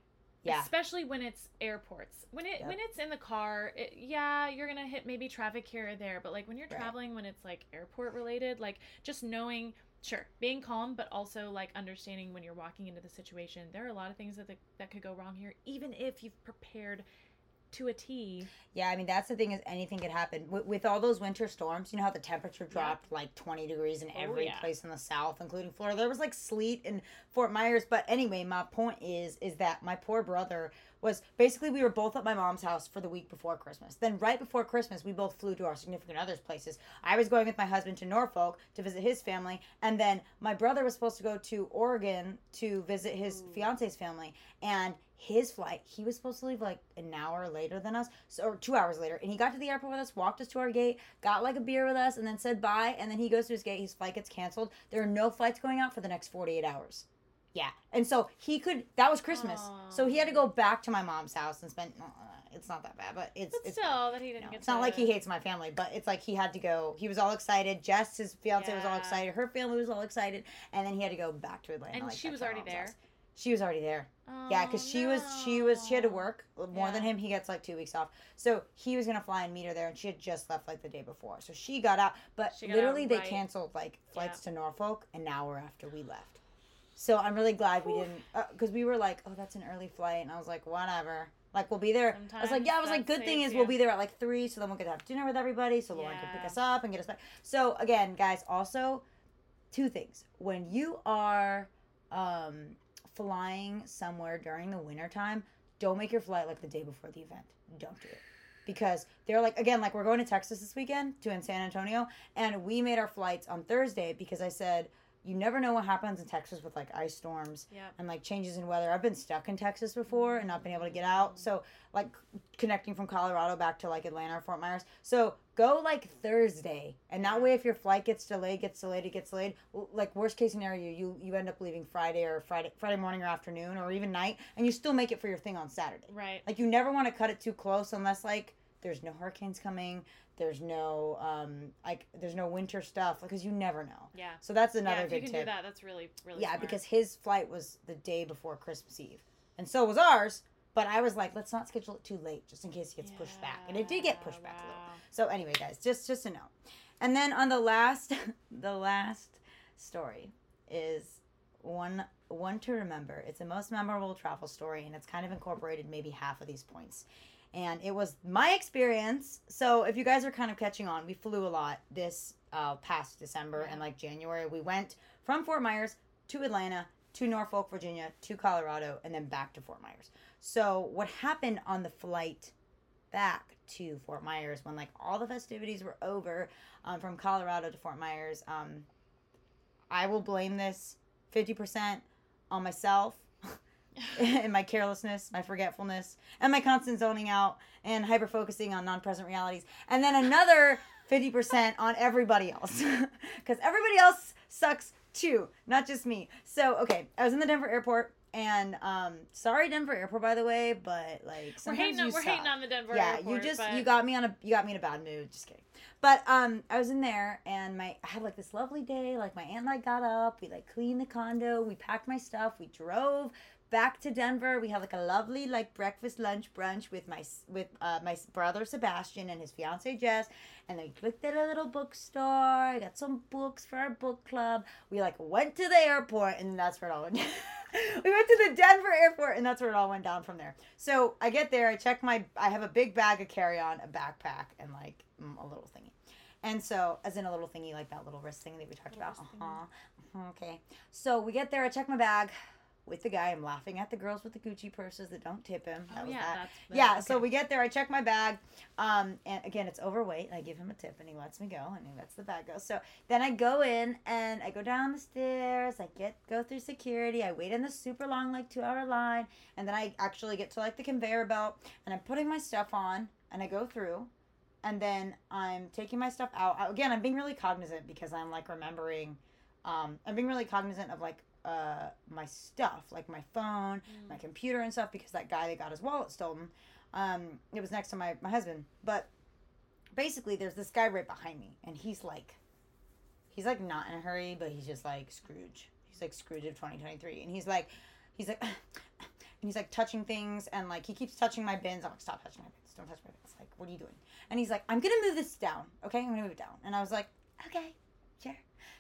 Yeah. 0.46 0.62
especially 0.62 1.04
when 1.06 1.22
it's 1.22 1.50
airports 1.60 2.26
when 2.32 2.46
it 2.46 2.60
Yep. 2.60 2.68
when 2.70 2.78
it's 2.80 3.00
in 3.00 3.10
the 3.10 3.18
car 3.18 3.72
it, 3.76 3.94
yeah 3.98 4.48
you're 4.48 4.68
gonna 4.68 4.88
hit 4.88 5.06
maybe 5.06 5.28
traffic 5.28 5.68
here 5.68 5.90
or 5.90 5.96
there 5.96 6.20
but 6.22 6.32
like 6.32 6.48
when 6.48 6.58
you're 6.58 6.68
Right. 6.68 6.78
traveling 6.80 7.16
when 7.16 7.26
it's 7.26 7.44
like 7.44 7.66
airport 7.74 8.14
related 8.14 8.60
like 8.60 8.78
just 9.04 9.24
knowing 9.24 9.74
sure 10.02 10.28
being 10.40 10.62
calm 10.62 10.94
but 10.94 11.08
also 11.12 11.50
like 11.50 11.70
understanding 11.76 12.32
when 12.32 12.44
you're 12.44 12.54
walking 12.54 12.86
into 12.88 13.02
the 13.02 13.10
situation 13.10 13.64
there 13.74 13.84
are 13.86 13.90
a 13.90 13.94
lot 13.94 14.12
of 14.12 14.18
things 14.18 14.36
that 14.38 14.48
that 14.78 14.92
could 14.92 15.02
go 15.02 15.14
wrong 15.14 15.34
here 15.36 15.54
even 15.66 15.94
if 15.94 16.24
you've 16.24 16.44
prepared 16.44 17.04
to 17.76 17.88
a 17.88 17.94
T. 17.94 18.46
Yeah, 18.74 18.90
I 18.90 18.96
mean 18.98 19.06
that's 19.06 19.30
the 19.30 19.36
thing 19.36 19.52
is 19.54 19.62
anything 19.66 20.00
could 20.00 20.12
happen 20.12 20.46
with, 20.50 20.66
with 20.66 20.86
all 20.86 21.00
those 21.00 21.20
winter 21.20 21.48
storms. 21.48 21.94
You 21.94 21.98
know 21.98 22.04
how 22.04 22.12
the 22.12 22.20
temperature 22.20 22.66
dropped 22.66 23.12
like 23.12 23.34
twenty 23.36 23.68
degrees 23.68 24.02
in 24.02 24.10
Oh, 24.10 24.22
every 24.22 24.46
yeah. 24.46 24.60
place 24.60 24.84
in 24.84 24.90
the 24.90 24.98
South, 24.98 25.38
including 25.40 25.72
Florida. 25.72 25.98
There 25.98 26.10
was 26.10 26.20
like 26.20 26.34
sleet 26.34 26.82
in 26.84 27.02
Fort 27.30 27.52
Myers. 27.52 27.84
But 27.90 28.04
anyway, 28.08 28.44
my 28.44 28.64
point 28.64 28.98
is 29.02 29.38
is 29.42 29.56
that 29.56 29.82
my 29.84 29.96
poor 29.96 30.24
brother 30.24 30.72
was 31.02 31.22
basically 31.38 31.70
we 31.70 31.84
were 31.84 31.90
both 31.90 32.16
at 32.16 32.24
my 32.24 32.34
mom's 32.34 32.64
house 32.64 32.88
for 32.88 33.00
the 33.00 33.08
week 33.08 33.30
before 33.30 33.56
Christmas. 33.58 33.96
Then 33.96 34.18
right 34.18 34.40
before 34.40 34.64
Christmas, 34.64 35.06
we 35.06 35.12
both 35.12 35.40
flew 35.40 35.54
to 35.56 35.66
our 35.66 35.76
significant 35.76 36.18
others' 36.18 36.40
places. 36.40 36.80
I 37.04 37.16
was 37.16 37.30
going 37.30 37.46
with 37.46 37.58
my 37.58 37.66
husband 37.66 37.98
to 37.98 38.06
Norfolk 38.06 38.58
to 38.74 38.82
visit 38.82 39.02
his 39.04 39.22
family, 39.22 39.62
and 39.84 40.00
then 40.00 40.20
my 40.40 40.54
brother 40.54 40.84
was 40.84 40.94
supposed 40.94 41.18
to 41.18 41.24
go 41.24 41.38
to 41.38 41.68
Oregon 41.70 42.38
to 42.54 42.82
visit 42.84 43.14
his 43.14 43.42
Ooh. 43.42 43.54
fiance's 43.54 43.96
family, 43.96 44.34
and 44.64 44.96
his 45.18 45.52
flight 45.52 45.82
he 45.86 46.04
was 46.04 46.16
supposed 46.16 46.40
to 46.40 46.46
leave 46.46 46.62
like 46.62 46.80
an 46.98 47.14
hour 47.14 47.48
later 47.50 47.80
than 47.80 47.96
us 47.96 48.08
so 48.28 48.44
or 48.44 48.56
two 48.58 48.76
hours 48.76 49.00
later 49.00 49.20
and 49.22 49.32
he 49.32 49.38
got 49.38 49.54
to 49.54 49.60
the 49.60 49.70
airport 49.70 49.92
with 49.94 50.02
us 50.02 50.16
walked 50.16 50.42
us 50.42 50.48
to 50.48 50.60
our 50.60 50.72
gate 50.72 51.00
got 51.22 51.42
like 51.42 51.56
a 51.56 51.62
beer 51.62 51.86
with 51.88 51.96
us 51.96 52.18
and 52.18 52.28
then 52.28 52.38
said 52.38 52.62
bye 52.62 52.96
and 53.00 53.10
then 53.10 53.18
he 53.18 53.30
goes 53.30 53.48
to 53.48 53.54
his 53.54 53.64
gate 53.64 53.80
his 53.80 53.94
flight 53.94 54.16
gets 54.16 54.30
canceled 54.30 54.72
there 54.92 55.02
are 55.02 55.08
no 55.08 55.30
flights 55.30 55.60
going 55.60 55.80
out 55.80 55.94
for 55.94 56.02
the 56.02 56.08
next 56.08 56.28
48 56.28 56.64
hours 56.64 57.06
yeah 57.54 57.70
and 57.94 58.06
so 58.06 58.30
he 58.38 58.60
could 58.60 58.84
that 58.98 59.10
was 59.10 59.22
christmas 59.22 59.62
so 59.90 60.06
he 60.08 60.18
had 60.18 60.28
to 60.28 60.34
go 60.34 60.48
back 60.48 60.84
to 60.84 60.92
my 60.92 61.02
mom's 61.02 61.34
house 61.34 61.62
and 61.62 61.72
spend 61.72 61.94
uh, 62.00 62.04
it's 62.54 62.70
not 62.70 62.84
that 62.84 62.98
bad 62.98 63.16
but 63.16 63.32
it's 63.36 63.56
But 63.58 63.68
it's 63.70 63.78
still, 63.78 64.12
that 64.12 64.22
he 64.22 64.32
didn't 64.32 64.52
get 64.52 64.60
it's 64.60 64.68
not 64.68 64.82
like 64.82 64.96
he 64.96 65.06
hates 65.12 65.28
my 65.28 65.40
family, 65.40 65.72
but 65.76 65.92
it's 65.94 66.08
like 66.08 66.22
he 66.22 66.34
had 66.34 66.54
to 66.54 66.60
go. 66.60 66.96
He 66.98 67.08
was 67.08 67.18
all 67.18 67.32
excited. 67.32 67.84
Jess, 67.84 68.18
his 68.18 68.34
fiance, 68.42 68.74
was 68.74 68.86
all 68.86 68.98
excited. 68.98 69.34
Her 69.34 69.48
family 69.48 69.78
was 69.78 69.90
all 69.90 70.02
excited, 70.02 70.46
and 70.72 70.88
then 70.88 70.94
he 70.94 71.02
had 71.02 71.12
to 71.12 71.18
go 71.18 71.32
back 71.32 71.62
to 71.64 71.74
Atlanta. 71.74 71.98
And 71.98 72.08
like, 72.08 72.16
she 72.18 72.30
was 72.30 72.42
already 72.42 72.62
there? 72.66 72.86
house. 72.86 72.96
She 73.36 73.52
was 73.52 73.62
already 73.62 73.82
there. 73.82 74.08
Oh, 74.28 74.48
Yeah, 74.50 74.66
because 74.66 74.88
she 74.88 75.06
was 75.06 75.22
she 75.44 75.62
was 75.62 75.86
she 75.88 75.94
had 75.94 76.04
to 76.04 76.10
work 76.10 76.46
more 76.74 76.90
than 76.92 77.04
him. 77.04 77.18
He 77.18 77.28
gets 77.28 77.48
like 77.50 77.62
two 77.62 77.76
weeks 77.76 77.94
off, 77.94 78.10
so 78.38 78.64
he 78.76 78.98
was 78.98 79.06
gonna 79.06 79.22
fly 79.22 79.44
and 79.44 79.54
meet 79.54 79.66
her 79.66 79.74
there, 79.74 79.88
and 79.88 79.98
she 79.98 80.08
had 80.08 80.20
just 80.20 80.50
left 80.50 80.68
like 80.68 80.82
the 80.82 80.90
day 80.90 81.04
before. 81.04 81.38
So 81.42 81.54
she 81.54 81.80
got 81.80 82.00
out, 82.00 82.14
but 82.36 82.54
got 82.60 82.70
out 82.70 82.76
literally 82.76 83.06
they 83.06 83.18
right. 83.18 83.28
canceled 83.28 83.72
like 83.76 84.00
flights 84.14 84.40
to 84.42 84.52
Norfolk 84.52 85.06
an 85.14 85.28
hour 85.28 85.62
after 85.64 85.90
we 85.90 86.04
left. 86.04 86.40
So 86.96 87.18
I'm 87.18 87.36
really 87.36 87.54
glad 87.54 87.86
we 87.86 87.94
didn't, 87.94 88.22
because 88.54 88.72
we 88.72 88.86
were 88.86 88.96
like, 88.96 89.22
oh, 89.28 89.34
that's 89.36 89.56
an 89.56 89.66
early 89.74 89.90
flight, 89.90 90.22
and 90.22 90.32
I 90.32 90.38
was 90.38 90.48
like, 90.48 90.66
whatever. 90.66 91.28
Like 91.54 91.70
we'll 91.70 91.80
be 91.80 91.94
there. 91.94 92.18
I 92.34 92.42
was 92.42 92.52
like, 92.52 92.66
yeah. 92.66 92.78
I 92.78 92.82
was 92.82 92.90
like, 92.90 93.06
good 93.06 93.24
thing 93.24 93.42
is 93.42 93.54
we'll 93.54 93.66
be 93.66 93.78
there 93.78 93.90
at 93.90 93.98
like 93.98 94.18
three, 94.20 94.48
so 94.48 94.60
then 94.60 94.70
we'll 94.70 94.78
get 94.78 94.86
to 94.86 94.92
have 94.92 95.06
dinner 95.06 95.26
with 95.26 95.38
everybody, 95.38 95.82
so 95.82 95.94
Lauren 95.94 96.18
can 96.20 96.30
pick 96.34 96.46
us 96.46 96.58
up 96.58 96.84
and 96.84 96.92
get 96.92 97.00
us 97.00 97.06
back. 97.06 97.20
So 97.44 97.76
again, 97.80 98.16
guys, 98.16 98.44
also 98.48 99.04
two 99.72 99.88
things. 99.90 100.26
When 100.40 100.70
you 100.70 101.00
are 101.06 101.68
um, 102.12 102.76
flying 103.16 103.82
somewhere 103.86 104.38
during 104.38 104.72
the 104.72 104.78
wintertime, 104.78 105.44
don't 105.80 105.98
make 105.98 106.12
your 106.12 106.22
flight 106.22 106.48
like 106.48 106.62
the 106.62 106.68
day 106.68 106.84
before 106.84 107.12
the 107.12 107.22
event. 107.22 107.46
Don't 107.80 108.00
do 108.02 108.08
it. 108.10 108.20
Because 108.66 109.06
they're 109.28 109.42
like, 109.42 109.58
again, 109.60 109.82
like 109.82 109.94
we're 109.94 110.04
going 110.04 110.20
to 110.20 110.26
Texas 110.26 110.60
this 110.60 110.76
weekend 110.76 111.22
to 111.22 111.32
in 111.32 111.42
San 111.42 111.62
Antonio, 111.62 112.08
and 112.36 112.64
we 112.64 112.82
made 112.82 112.98
our 112.98 113.08
flights 113.08 113.48
on 113.48 113.64
Thursday 113.64 114.16
because 114.18 114.42
I 114.42 114.50
said, 114.50 114.90
you 115.26 115.36
never 115.36 115.60
know 115.60 115.74
what 115.74 115.86
happens 115.86 116.20
in 116.20 116.28
Texas 116.28 116.64
with 116.64 116.76
like 116.76 116.88
ice 116.96 117.16
storms 117.16 117.68
Yep. 117.72 117.94
and 117.98 118.08
like 118.08 118.22
changes 118.24 118.58
in 118.58 118.68
weather. 118.68 118.92
I've 118.92 119.02
been 119.02 119.16
stuck 119.16 119.50
in 119.50 119.58
Texas 119.58 119.94
before 119.94 120.38
and 120.38 120.48
not 120.48 120.64
been 120.64 120.74
able 120.74 120.84
to 120.86 120.90
get 120.92 121.04
out. 121.04 121.40
So 121.40 121.64
like 121.94 122.10
connecting 122.58 122.94
from 122.94 123.08
Colorado 123.08 123.56
back 123.56 123.80
to 123.80 123.90
like 123.90 124.06
Atlanta 124.06 124.38
or 124.38 124.42
Fort 124.42 124.60
Myers. 124.60 124.84
So 125.02 125.34
go 125.56 125.82
like 125.84 126.10
Thursday, 126.22 126.96
and 127.10 127.24
that 127.26 127.42
way 127.42 127.54
if 127.54 127.66
your 127.66 127.74
flight 127.74 128.06
gets 128.06 128.26
delayed, 128.26 128.62
gets 128.62 128.82
delayed, 128.82 129.06
it 129.06 129.14
gets 129.14 129.30
delayed. 129.32 129.56
Like 129.94 130.16
worst 130.16 130.38
case 130.38 130.52
scenario, 130.52 130.92
you 130.92 131.18
you 131.22 131.34
end 131.36 131.50
up 131.50 131.60
leaving 131.62 131.86
Friday 131.86 132.24
or 132.24 132.42
Friday 132.42 132.72
Friday 132.78 132.98
morning 133.02 133.24
or 133.24 133.26
afternoon 133.26 133.78
or 133.78 133.92
even 133.92 134.12
night, 134.12 134.38
and 134.58 134.66
you 134.66 134.72
still 134.72 134.94
make 134.94 135.12
it 135.12 135.20
for 135.20 135.28
your 135.28 135.38
thing 135.38 135.58
on 135.58 135.70
Saturday. 135.70 136.06
Right. 136.12 136.42
Like 136.46 136.60
you 136.60 136.66
never 136.68 136.92
want 136.92 137.08
to 137.08 137.12
cut 137.12 137.30
it 137.30 137.40
too 137.40 137.54
close 137.54 137.94
unless 137.94 138.24
like 138.24 138.54
there's 138.82 139.02
no 139.02 139.14
hurricanes 139.20 139.58
coming, 139.58 140.06
there's 140.38 140.62
no 140.62 141.18
um 141.22 141.72
like 141.86 142.06
there's 142.20 142.36
no 142.36 142.48
winter 142.48 142.82
stuff 142.82 143.22
because 143.22 143.44
you 143.46 143.52
never 143.52 143.84
know. 143.84 144.10
Yeah. 144.16 144.32
So 144.42 144.54
that's 144.54 144.76
another 144.76 145.02
yeah, 145.02 145.06
if 145.06 145.12
you 145.14 145.20
can 145.22 145.32
tip. 145.32 145.42
do 145.42 145.46
that, 145.46 145.64
that's 145.64 145.84
really, 145.84 146.10
really 146.26 146.42
Yeah, 146.42 146.50
smart. 146.50 146.62
because 146.62 146.84
his 146.84 147.16
flight 147.18 147.50
was 147.50 147.78
the 147.88 147.96
day 147.96 148.26
before 148.26 148.56
Christmas 148.58 149.00
Eve, 149.00 149.22
and 149.58 149.68
so 149.68 149.84
was 149.86 149.98
ours. 149.98 150.42
But 150.74 150.88
I 150.88 151.00
was 151.02 151.16
like, 151.16 151.34
let's 151.34 151.54
not 151.54 151.70
schedule 151.70 151.96
it 151.96 152.04
too 152.04 152.18
late, 152.22 152.48
just 152.50 152.66
in 152.66 152.72
case 152.72 152.92
it 152.92 152.98
gets 152.98 153.12
pushed 153.12 153.40
back, 153.40 153.62
and 153.70 153.78
it 153.78 153.88
did 153.88 154.04
get 154.04 154.20
pushed 154.22 154.44
back 154.44 154.58
a 154.62 154.68
little. 154.68 154.82
So 155.10 155.28
anyway, 155.28 155.54
guys, 155.58 155.78
just 155.82 156.06
just 156.06 156.24
to 156.24 156.30
know. 156.32 156.48
And 157.00 157.16
then 157.16 157.32
on 157.32 157.48
the 157.50 157.60
last, 157.60 158.12
the 158.52 158.74
last 158.74 159.40
story 159.78 160.32
is 160.70 161.04
one 161.62 162.04
one 162.28 162.60
to 162.60 162.74
remember. 162.74 163.24
It's 163.28 163.40
the 163.40 163.46
most 163.46 163.72
memorable 163.72 164.16
travel 164.16 164.48
story, 164.50 164.86
and 164.86 164.94
it's 164.96 165.06
kind 165.08 165.26
of 165.26 165.32
incorporated 165.32 165.88
maybe 165.90 166.10
half 166.10 166.42
of 166.42 166.48
these 166.48 166.64
points. 166.64 167.06
And 167.56 167.80
it 167.82 167.96
was 167.96 168.18
my 168.28 168.52
experience. 168.52 169.40
So 169.48 169.84
if 169.84 169.96
you 169.96 170.04
guys 170.04 170.26
are 170.26 170.32
kind 170.32 170.52
of 170.52 170.58
catching 170.58 170.88
on, 170.88 171.08
we 171.08 171.14
flew 171.14 171.48
a 171.48 171.50
lot 171.50 171.80
this 171.90 172.34
uh, 172.52 172.76
past 172.76 173.18
December 173.18 173.64
and 173.64 173.80
like 173.80 173.98
January. 173.98 174.46
We 174.46 174.62
went 174.62 174.98
from 175.24 175.46
Fort 175.46 175.62
Myers 175.62 175.96
to 176.28 176.44
Atlanta 176.44 176.86
to 177.14 177.28
Norfolk, 177.28 177.70
Virginia, 177.72 178.12
to 178.22 178.36
Colorado, 178.36 179.00
and 179.06 179.14
then 179.14 179.26
back 179.26 179.54
to 179.54 179.62
Fort 179.62 179.82
Myers. 179.82 180.12
So 180.42 180.90
what 180.94 181.08
happened 181.08 181.62
on 181.66 181.82
the 181.82 181.90
flight 181.90 182.52
back 183.14 183.56
to 183.68 183.98
Fort 184.06 184.22
Myers 184.22 184.60
when 184.64 184.76
like 184.76 184.90
all 185.00 185.18
the 185.18 185.28
festivities 185.28 185.82
were 185.82 185.96
over 186.02 186.50
um, 186.84 187.00
from 187.00 187.16
Colorado 187.16 187.70
to 187.72 187.78
Fort 187.78 187.98
Myers. 187.98 188.44
Um, 188.50 188.84
I 189.90 190.08
will 190.08 190.22
blame 190.22 190.58
this 190.58 190.98
50% 191.34 192.02
on 192.52 192.64
myself 192.64 193.16
and 194.20 194.52
my 194.52 194.64
carelessness, 194.64 195.30
my 195.32 195.42
forgetfulness, 195.42 196.18
and 196.40 196.52
my 196.52 196.60
constant 196.60 197.00
zoning 197.00 197.30
out 197.30 197.58
and 197.84 198.06
hyper 198.06 198.28
focusing 198.28 198.74
on 198.74 198.86
non 198.86 199.02
present 199.02 199.28
realities. 199.28 199.66
And 199.90 200.04
then 200.04 200.16
another 200.26 200.80
50% 201.10 201.74
on 201.78 201.96
everybody 201.98 202.52
else 202.52 202.82
because 203.36 203.58
everybody 203.62 203.98
else 204.00 204.34
sucks 204.50 204.94
too, 205.14 205.48
not 205.68 205.88
just 205.88 206.06
me. 206.06 206.30
So, 206.44 206.78
okay, 206.78 207.08
I 207.18 207.24
was 207.24 207.34
in 207.34 207.40
the 207.40 207.48
Denver 207.48 207.70
airport. 207.70 208.14
And 208.34 208.76
um, 208.82 209.14
sorry, 209.32 209.70
Denver 209.70 209.96
Airport, 209.96 210.22
by 210.22 210.36
the 210.36 210.44
way, 210.44 210.74
but 210.74 211.22
like 211.26 211.54
we're 211.56 211.58
sometimes 211.58 211.78
hating, 211.78 212.00
on, 212.02 212.08
you 212.08 212.14
we're 212.14 212.22
suck 212.22 212.32
hating 212.32 212.48
on 212.48 212.60
the 212.60 212.68
Denver 212.68 212.92
airport. 212.92 212.98
yeah 212.98 213.16
airport, 213.20 213.44
you 213.44 213.50
just 213.50 213.60
but 213.60 213.74
you 213.76 213.82
got 213.82 214.06
me 214.06 214.14
on 214.14 214.26
a 214.26 214.36
you 214.44 214.50
got 214.50 214.66
me 214.66 214.72
in 214.72 214.78
a 214.78 214.82
bad 214.82 215.06
mood 215.06 215.32
just 215.32 215.48
kidding 215.48 215.64
but 216.02 216.22
um 216.28 216.62
i 216.70 216.78
was 216.78 216.90
in 216.90 217.00
there 217.02 217.40
and 217.46 217.78
my 217.78 217.96
i 218.04 218.08
had 218.08 218.22
like 218.22 218.36
this 218.36 218.54
lovely 218.54 218.82
day 218.82 219.18
like 219.18 219.36
my 219.36 219.44
aunt 219.44 219.60
and 219.60 219.70
i 219.70 219.78
got 219.78 220.04
up 220.04 220.40
we 220.42 220.50
like 220.50 220.72
cleaned 220.74 221.00
the 221.00 221.06
condo 221.06 221.62
we 221.62 221.76
packed 221.76 222.08
my 222.08 222.18
stuff 222.18 222.54
we 222.60 222.68
drove 222.68 223.32
back 223.70 224.00
to 224.00 224.12
denver 224.12 224.60
we 224.60 224.70
had 224.70 224.80
like 224.82 224.94
a 224.94 224.98
lovely 224.98 225.48
like 225.48 225.74
breakfast 225.74 226.20
lunch 226.20 226.54
brunch 226.54 226.92
with 226.92 227.08
my 227.08 227.24
with 227.48 227.68
uh, 227.82 228.00
my 228.04 228.16
brother 228.34 228.64
sebastian 228.66 229.30
and 229.30 229.42
his 229.42 229.52
fiance 229.52 229.96
jess 229.98 230.28
and 230.70 230.78
we 230.78 230.94
looked 231.02 231.26
at 231.26 231.36
a 231.36 231.48
little 231.48 231.68
bookstore 231.68 232.22
i 232.24 232.80
got 232.80 232.98
some 232.98 233.22
books 233.30 233.66
for 233.66 233.78
our 233.78 233.90
book 233.90 234.24
club 234.28 234.64
we 234.90 235.02
like 235.02 235.16
went 235.18 235.56
to 235.56 235.68
the 235.68 235.78
airport 235.78 236.36
and 236.40 236.58
that's 236.58 236.82
where 236.82 236.92
it 236.92 236.94
all 236.94 237.04
went 237.04 237.16
we 238.04 238.12
went 238.12 238.28
to 238.28 238.46
the 238.48 238.56
denver 238.56 238.94
airport 239.02 239.38
and 239.38 239.46
that's 239.46 239.62
where 239.62 239.72
it 239.72 239.76
all 239.76 239.90
went 239.90 240.04
down 240.04 240.24
from 240.24 240.38
there 240.38 240.56
so 240.78 241.16
I 241.22 241.30
get 241.30 241.52
there, 241.52 241.68
I 241.70 241.76
check 241.76 242.04
my, 242.04 242.26
I 242.38 242.50
have 242.50 242.62
a 242.62 242.68
big 242.68 242.94
bag 242.94 243.22
of 243.22 243.28
carry 243.28 243.60
on, 243.60 243.80
a 243.84 243.88
backpack, 243.88 244.48
and 244.60 244.72
like 244.72 245.04
mm, 245.22 245.36
a 245.42 245.46
little 245.48 245.68
thingy. 245.76 245.90
And 246.44 246.62
so, 246.64 247.00
as 247.04 247.18
in 247.18 247.26
a 247.26 247.32
little 247.32 247.50
thingy, 247.50 247.74
like 247.74 247.90
that 247.90 248.06
little 248.06 248.20
wrist 248.20 248.44
thing 248.44 248.58
that 248.60 248.70
we 248.70 248.76
talked 248.76 248.96
about. 248.96 249.18
Uh-huh. 249.18 249.46
uh-huh, 249.46 250.30
Okay. 250.30 250.62
So 250.92 251.20
we 251.20 251.32
get 251.32 251.50
there, 251.50 251.64
I 251.64 251.70
check 251.70 251.90
my 251.90 251.98
bag 251.98 252.30
with 252.88 253.04
the 253.04 253.10
guy. 253.10 253.32
I'm 253.32 253.44
laughing 253.44 253.80
at 253.80 253.90
the 253.90 253.96
girls 253.96 254.24
with 254.24 254.34
the 254.34 254.40
Gucci 254.40 254.72
purses 254.72 255.10
that 255.10 255.24
don't 255.24 255.44
tip 255.44 255.66
him. 255.66 255.86
That 255.94 256.04
oh, 256.04 256.06
was 256.06 256.14
yeah, 256.14 256.22
that. 256.22 256.36
that's 256.36 256.52
that, 256.70 256.76
Yeah, 256.76 257.00
so 257.00 257.18
we 257.18 257.30
get 257.30 257.50
there. 257.50 257.62
I 257.62 257.68
check 257.68 257.90
my 257.90 258.02
bag, 258.02 258.38
um, 258.78 259.16
and 259.26 259.42
again, 259.46 259.68
it's 259.68 259.80
overweight. 259.80 260.30
I 260.34 260.42
give 260.42 260.58
him 260.58 260.70
a 260.70 260.74
tip, 260.74 260.96
and 261.00 261.10
he 261.10 261.16
lets 261.16 261.40
me 261.40 261.48
go, 261.48 261.74
and 261.76 261.86
he 261.86 261.94
lets 261.98 262.16
the 262.16 262.24
bag 262.24 262.48
go. 262.48 262.58
So 262.58 262.80
then 263.08 263.22
I 263.22 263.32
go 263.32 263.62
in, 263.62 263.98
and 264.06 264.42
I 264.44 264.52
go 264.52 264.62
down 264.62 264.92
the 264.92 265.00
stairs. 265.00 265.76
I 265.80 265.88
get 265.98 266.16
go 266.30 266.44
through 266.44 266.60
security. 266.60 267.24
I 267.24 267.32
wait 267.32 267.52
in 267.52 267.62
the 267.62 267.72
super 267.72 268.08
long, 268.08 268.32
like 268.32 268.50
two 268.50 268.62
hour 268.62 268.86
line, 268.86 269.28
and 269.58 269.68
then 269.68 269.76
I 269.76 269.94
actually 270.00 270.38
get 270.38 270.52
to 270.52 270.60
like 270.60 270.78
the 270.78 270.84
conveyor 270.84 271.26
belt, 271.26 271.58
and 271.86 271.94
I'm 271.94 272.02
putting 272.02 272.30
my 272.30 272.38
stuff 272.38 272.74
on, 272.74 273.08
and 273.32 273.42
I 273.42 273.48
go 273.48 273.66
through, 273.66 274.06
and 274.64 274.82
then 274.82 275.16
I'm 275.32 275.70
taking 275.74 276.00
my 276.00 276.10
stuff 276.10 276.30
out. 276.36 276.58
Again, 276.70 276.92
I'm 276.92 277.02
being 277.02 277.16
really 277.16 277.34
cognizant 277.34 277.88
because 277.88 278.14
I'm 278.14 278.30
like 278.32 278.50
remembering. 278.50 279.18
Um, 279.64 279.98
I'm 280.06 280.14
being 280.14 280.28
really 280.28 280.46
cognizant 280.46 280.92
of 280.92 281.02
like 281.02 281.18
uh 281.46 281.90
my 282.10 282.26
stuff, 282.26 282.84
like 282.92 283.08
my 283.10 283.22
phone, 283.34 283.82
Mm. 283.82 284.10
my 284.10 284.18
computer 284.18 284.62
and 284.62 284.72
stuff, 284.74 284.92
because 284.92 285.12
that 285.12 285.30
guy 285.30 285.48
that 285.48 285.60
got 285.60 285.72
his 285.72 285.82
wallet 285.82 286.12
stolen, 286.12 286.50
um, 286.94 287.40
it 287.54 287.62
was 287.62 287.72
next 287.72 287.90
to 287.90 287.96
my 287.96 288.16
my 288.22 288.30
husband. 288.30 288.66
But 288.84 289.08
basically, 289.96 290.36
there's 290.36 290.56
this 290.56 290.72
guy 290.72 290.88
right 290.88 291.08
behind 291.08 291.40
me, 291.40 291.56
and 291.64 291.76
he's 291.78 292.04
like, 292.04 292.36
he's 293.36 293.46
like 293.46 293.62
not 293.62 293.88
in 293.88 294.00
a 294.00 294.02
hurry, 294.02 294.36
but 294.38 294.50
he's 294.50 294.66
just 294.66 294.84
like 294.86 295.12
Scrooge. 295.12 295.70
He's 295.92 296.02
like 296.02 296.14
Scrooge 296.14 296.46
of 296.46 296.56
2023, 296.56 297.22
and 297.22 297.32
he's 297.32 297.48
like, 297.48 297.70
he's 298.14 298.28
like, 298.28 298.42
and 298.44 298.52
he's 299.42 299.56
like 299.56 299.72
touching 299.72 300.04
things, 300.04 300.48
and 300.48 300.68
like 300.70 300.86
he 300.86 300.94
keeps 300.94 301.16
touching 301.16 301.46
my 301.46 301.56
bins. 301.56 301.86
I'm 301.86 301.92
like, 301.92 302.02
stop 302.02 302.24
touching 302.24 302.42
my 302.44 302.50
bins, 302.50 302.74
don't 302.76 302.88
touch 302.88 303.00
my 303.06 303.12
bins. 303.12 303.34
Like, 303.40 303.50
what 303.58 303.70
are 303.70 303.72
you 303.72 303.78
doing? 303.78 303.96
And 304.30 304.40
he's 304.40 304.50
like, 304.50 304.64
I'm 304.68 304.80
gonna 304.80 304.96
move 305.06 305.16
this 305.16 305.36
down, 305.36 305.64
okay? 305.86 306.00
I'm 306.00 306.10
gonna 306.10 306.24
move 306.24 306.32
it 306.32 306.38
down. 306.38 306.56
And 306.66 306.76
I 306.76 306.82
was 306.82 306.92
like, 306.92 307.08
okay. 307.48 307.74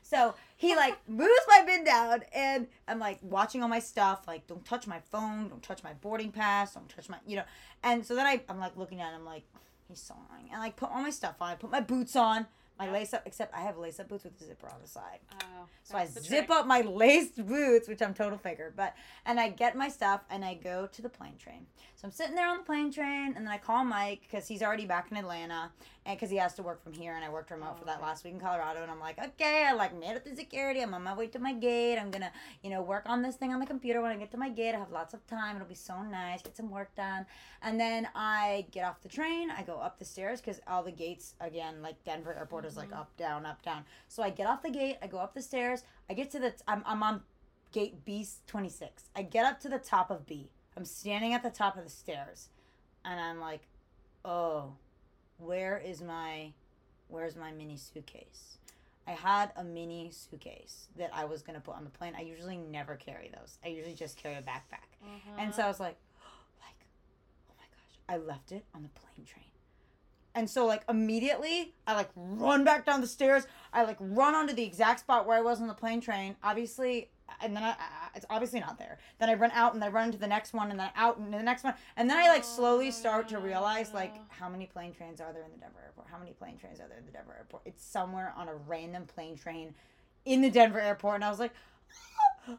So 0.05 0.35
he 0.55 0.75
like 0.75 0.97
moves 1.07 1.31
my 1.47 1.63
bin 1.65 1.83
down, 1.83 2.21
and 2.33 2.67
I'm 2.87 2.99
like 2.99 3.19
watching 3.21 3.63
all 3.63 3.69
my 3.69 3.79
stuff. 3.79 4.27
Like, 4.27 4.47
don't 4.47 4.63
touch 4.63 4.87
my 4.87 4.99
phone, 5.11 5.49
don't 5.49 5.63
touch 5.63 5.83
my 5.83 5.93
boarding 5.93 6.31
pass, 6.31 6.75
don't 6.75 6.87
touch 6.87 7.09
my, 7.09 7.17
you 7.25 7.37
know. 7.37 7.43
And 7.83 8.05
so 8.05 8.15
then 8.15 8.25
I, 8.25 8.41
I'm 8.47 8.59
like 8.59 8.77
looking 8.77 9.01
at 9.01 9.13
him, 9.13 9.25
like, 9.25 9.43
he's 9.87 9.99
so 9.99 10.15
annoying. 10.29 10.49
And 10.51 10.61
I 10.61 10.65
like 10.65 10.75
put 10.75 10.91
all 10.91 11.01
my 11.01 11.09
stuff 11.09 11.35
on. 11.41 11.49
I 11.51 11.55
put 11.55 11.71
my 11.71 11.81
boots 11.81 12.15
on, 12.15 12.45
my 12.79 12.91
lace 12.91 13.13
up. 13.13 13.23
Except 13.25 13.53
I 13.55 13.61
have 13.61 13.77
lace 13.77 13.99
up 13.99 14.09
boots 14.09 14.23
with 14.23 14.39
a 14.41 14.45
zipper 14.45 14.67
on 14.67 14.81
the 14.81 14.87
side. 14.87 15.19
Oh, 15.43 15.65
So 15.83 15.97
I 15.97 16.05
zip 16.05 16.23
trick. 16.25 16.49
up 16.49 16.65
my 16.67 16.81
laced 17.01 17.45
boots, 17.45 17.87
which 17.87 18.01
I'm 18.01 18.13
total 18.13 18.37
faker, 18.37 18.73
but 18.75 18.93
and 19.25 19.39
I 19.39 19.49
get 19.49 19.75
my 19.75 19.89
stuff 19.89 20.21
and 20.29 20.43
I 20.43 20.55
go 20.55 20.87
to 20.91 21.01
the 21.01 21.09
plane 21.09 21.37
train. 21.37 21.65
So 21.95 22.05
I'm 22.07 22.11
sitting 22.11 22.35
there 22.35 22.47
on 22.49 22.57
the 22.57 22.63
plane 22.63 22.91
train, 22.91 23.33
and 23.37 23.45
then 23.45 23.47
I 23.47 23.57
call 23.57 23.85
Mike 23.85 24.21
because 24.29 24.47
he's 24.49 24.61
already 24.61 24.85
back 24.85 25.07
in 25.11 25.17
Atlanta, 25.17 25.71
and 26.05 26.17
because 26.17 26.29
he 26.29 26.35
has 26.35 26.53
to 26.55 26.61
work 26.63 26.83
from 26.83 26.91
here, 26.93 27.15
and 27.15 27.23
I 27.23 27.29
worked 27.29 27.51
remote 27.51 27.71
Oh, 27.75 27.79
for 27.79 27.85
that 27.85 27.97
okay. 27.97 28.05
last 28.05 28.25
week 28.25 28.33
in 28.33 28.39
Colorado, 28.39 28.81
and 28.83 28.91
I'm 28.91 28.99
like, 28.99 29.17
okay, 29.17 29.65
I 29.65 29.71
like 29.71 29.97
made 29.97 30.11
it 30.17 30.25
to 30.25 30.35
security. 30.35 30.81
I'm 30.81 30.93
on 30.93 31.03
my 31.03 31.15
way 31.15 31.27
to 31.27 31.39
my 31.39 31.53
gate. 31.53 31.97
I'm 31.97 32.11
gonna, 32.11 32.31
you 32.63 32.69
know, 32.69 32.81
work 32.81 33.03
on 33.07 33.21
this 33.21 33.35
thing 33.37 33.53
on 33.53 33.61
the 33.61 33.65
computer 33.65 34.01
when 34.01 34.11
I 34.11 34.17
get 34.17 34.29
to 34.31 34.37
my 34.37 34.49
gate. 34.49 34.75
I 34.75 34.79
have 34.79 34.91
lots 34.91 35.13
of 35.13 35.25
time. 35.25 35.55
It'll 35.55 35.67
be 35.69 35.73
so 35.73 36.01
nice. 36.03 36.41
Get 36.41 36.57
some 36.57 36.69
work 36.69 36.93
done, 36.95 37.25
and 37.61 37.79
then 37.79 38.09
I 38.13 38.65
get 38.71 38.83
off 38.83 39.01
the 39.01 39.09
train. 39.09 39.49
I 39.49 39.63
go 39.63 39.77
up 39.77 39.97
the 39.97 40.05
stairs 40.05 40.41
because 40.41 40.59
all 40.67 40.83
the 40.83 40.91
gates 40.91 41.35
again, 41.39 41.81
like 41.81 42.03
Denver 42.03 42.33
Airport, 42.33 42.64
is 42.65 42.75
like 42.77 42.89
Mhm. 42.89 42.97
up, 42.99 43.15
down, 43.17 43.45
up, 43.45 43.61
down. 43.61 43.85
So 44.07 44.21
I 44.23 44.29
get 44.29 44.47
off 44.47 44.61
the 44.61 44.69
gate. 44.71 44.97
I 45.01 45.07
go 45.07 45.17
up 45.17 45.33
the 45.33 45.41
stairs. 45.41 45.83
I 46.09 46.13
get 46.13 46.31
to 46.31 46.39
the. 46.39 46.53
I'm 46.67 46.83
I'm 46.85 47.01
on 47.03 47.23
gate 47.71 48.03
B 48.05 48.27
twenty 48.47 48.69
six. 48.69 49.09
I 49.15 49.21
get 49.23 49.45
up 49.45 49.59
to 49.61 49.69
the 49.69 49.79
top 49.79 50.09
of 50.09 50.25
B. 50.25 50.49
I'm 50.77 50.85
standing 50.85 51.33
at 51.33 51.41
the 51.43 51.49
top 51.49 51.77
of 51.77 51.83
the 51.83 51.89
stairs, 51.89 52.49
and 53.05 53.19
I'm 53.19 53.39
like, 53.39 53.61
oh, 54.25 54.73
where 55.37 55.77
is 55.77 56.01
my, 56.01 56.51
where's 57.07 57.35
my 57.35 57.51
mini 57.51 57.77
suitcase? 57.77 58.57
I 59.07 59.11
had 59.11 59.51
a 59.55 59.63
mini 59.63 60.09
suitcase 60.11 60.87
that 60.97 61.11
I 61.13 61.25
was 61.25 61.41
gonna 61.43 61.59
put 61.61 61.75
on 61.75 61.83
the 61.85 61.89
plane. 61.91 62.13
I 62.17 62.21
usually 62.21 62.57
never 62.57 62.95
carry 62.95 63.29
those. 63.29 63.57
I 63.63 63.69
usually 63.69 63.93
just 63.95 64.17
carry 64.17 64.35
a 64.35 64.41
backpack. 64.41 64.97
And 65.37 65.53
so 65.53 65.61
I 65.63 65.67
was 65.67 65.79
like, 65.79 65.95
like, 66.59 66.87
oh 67.49 67.53
my 67.57 67.65
gosh, 67.65 67.99
I 68.09 68.17
left 68.17 68.51
it 68.51 68.65
on 68.73 68.81
the 68.83 68.89
plane 68.89 69.25
train. 69.25 69.45
And 70.35 70.49
so 70.49 70.65
like 70.65 70.83
immediately 70.89 71.73
I 71.87 71.95
like 71.95 72.09
run 72.15 72.63
back 72.63 72.85
down 72.85 73.01
the 73.01 73.07
stairs. 73.07 73.47
I 73.73 73.83
like 73.83 73.97
run 73.99 74.35
onto 74.35 74.53
the 74.53 74.63
exact 74.63 74.99
spot 74.99 75.25
where 75.25 75.37
I 75.37 75.41
was 75.41 75.61
on 75.61 75.67
the 75.67 75.73
plane 75.73 76.01
train. 76.01 76.35
Obviously, 76.43 77.09
and 77.41 77.55
then 77.55 77.63
I, 77.63 77.69
I 77.69 77.75
it's 78.15 78.25
obviously 78.29 78.59
not 78.59 78.77
there. 78.77 78.99
Then 79.19 79.29
I 79.29 79.33
run 79.33 79.51
out 79.51 79.73
and 79.73 79.83
I 79.83 79.87
run 79.87 80.05
into 80.07 80.17
the 80.17 80.27
next 80.27 80.53
one 80.53 80.69
and 80.71 80.79
then 80.79 80.89
out 80.95 81.17
and 81.17 81.33
the 81.33 81.41
next 81.41 81.63
one. 81.63 81.73
And 81.97 82.09
then 82.09 82.17
I 82.17 82.27
like 82.27 82.43
slowly 82.43 82.91
start 82.91 83.27
to 83.29 83.39
realize 83.39 83.93
like 83.93 84.13
Oh. 84.17 84.21
how 84.29 84.49
many 84.49 84.65
plane 84.67 84.93
trains 84.93 85.19
are 85.21 85.31
there 85.33 85.43
in 85.43 85.51
the 85.51 85.57
Denver 85.57 85.79
airport? 85.83 86.07
How 86.11 86.19
many 86.19 86.31
plane 86.33 86.57
trains 86.57 86.79
are 86.79 86.87
there 86.87 86.99
in 86.99 87.05
the 87.05 87.11
Denver 87.11 87.33
airport? 87.37 87.63
It's 87.65 87.83
somewhere 87.83 88.33
on 88.37 88.47
a 88.49 88.55
random 88.55 89.05
plane 89.05 89.37
train 89.37 89.73
in 90.25 90.41
the 90.41 90.49
Denver 90.49 90.79
airport. 90.81 91.15
And 91.15 91.23
I 91.23 91.29
was 91.29 91.39
like, 91.39 91.53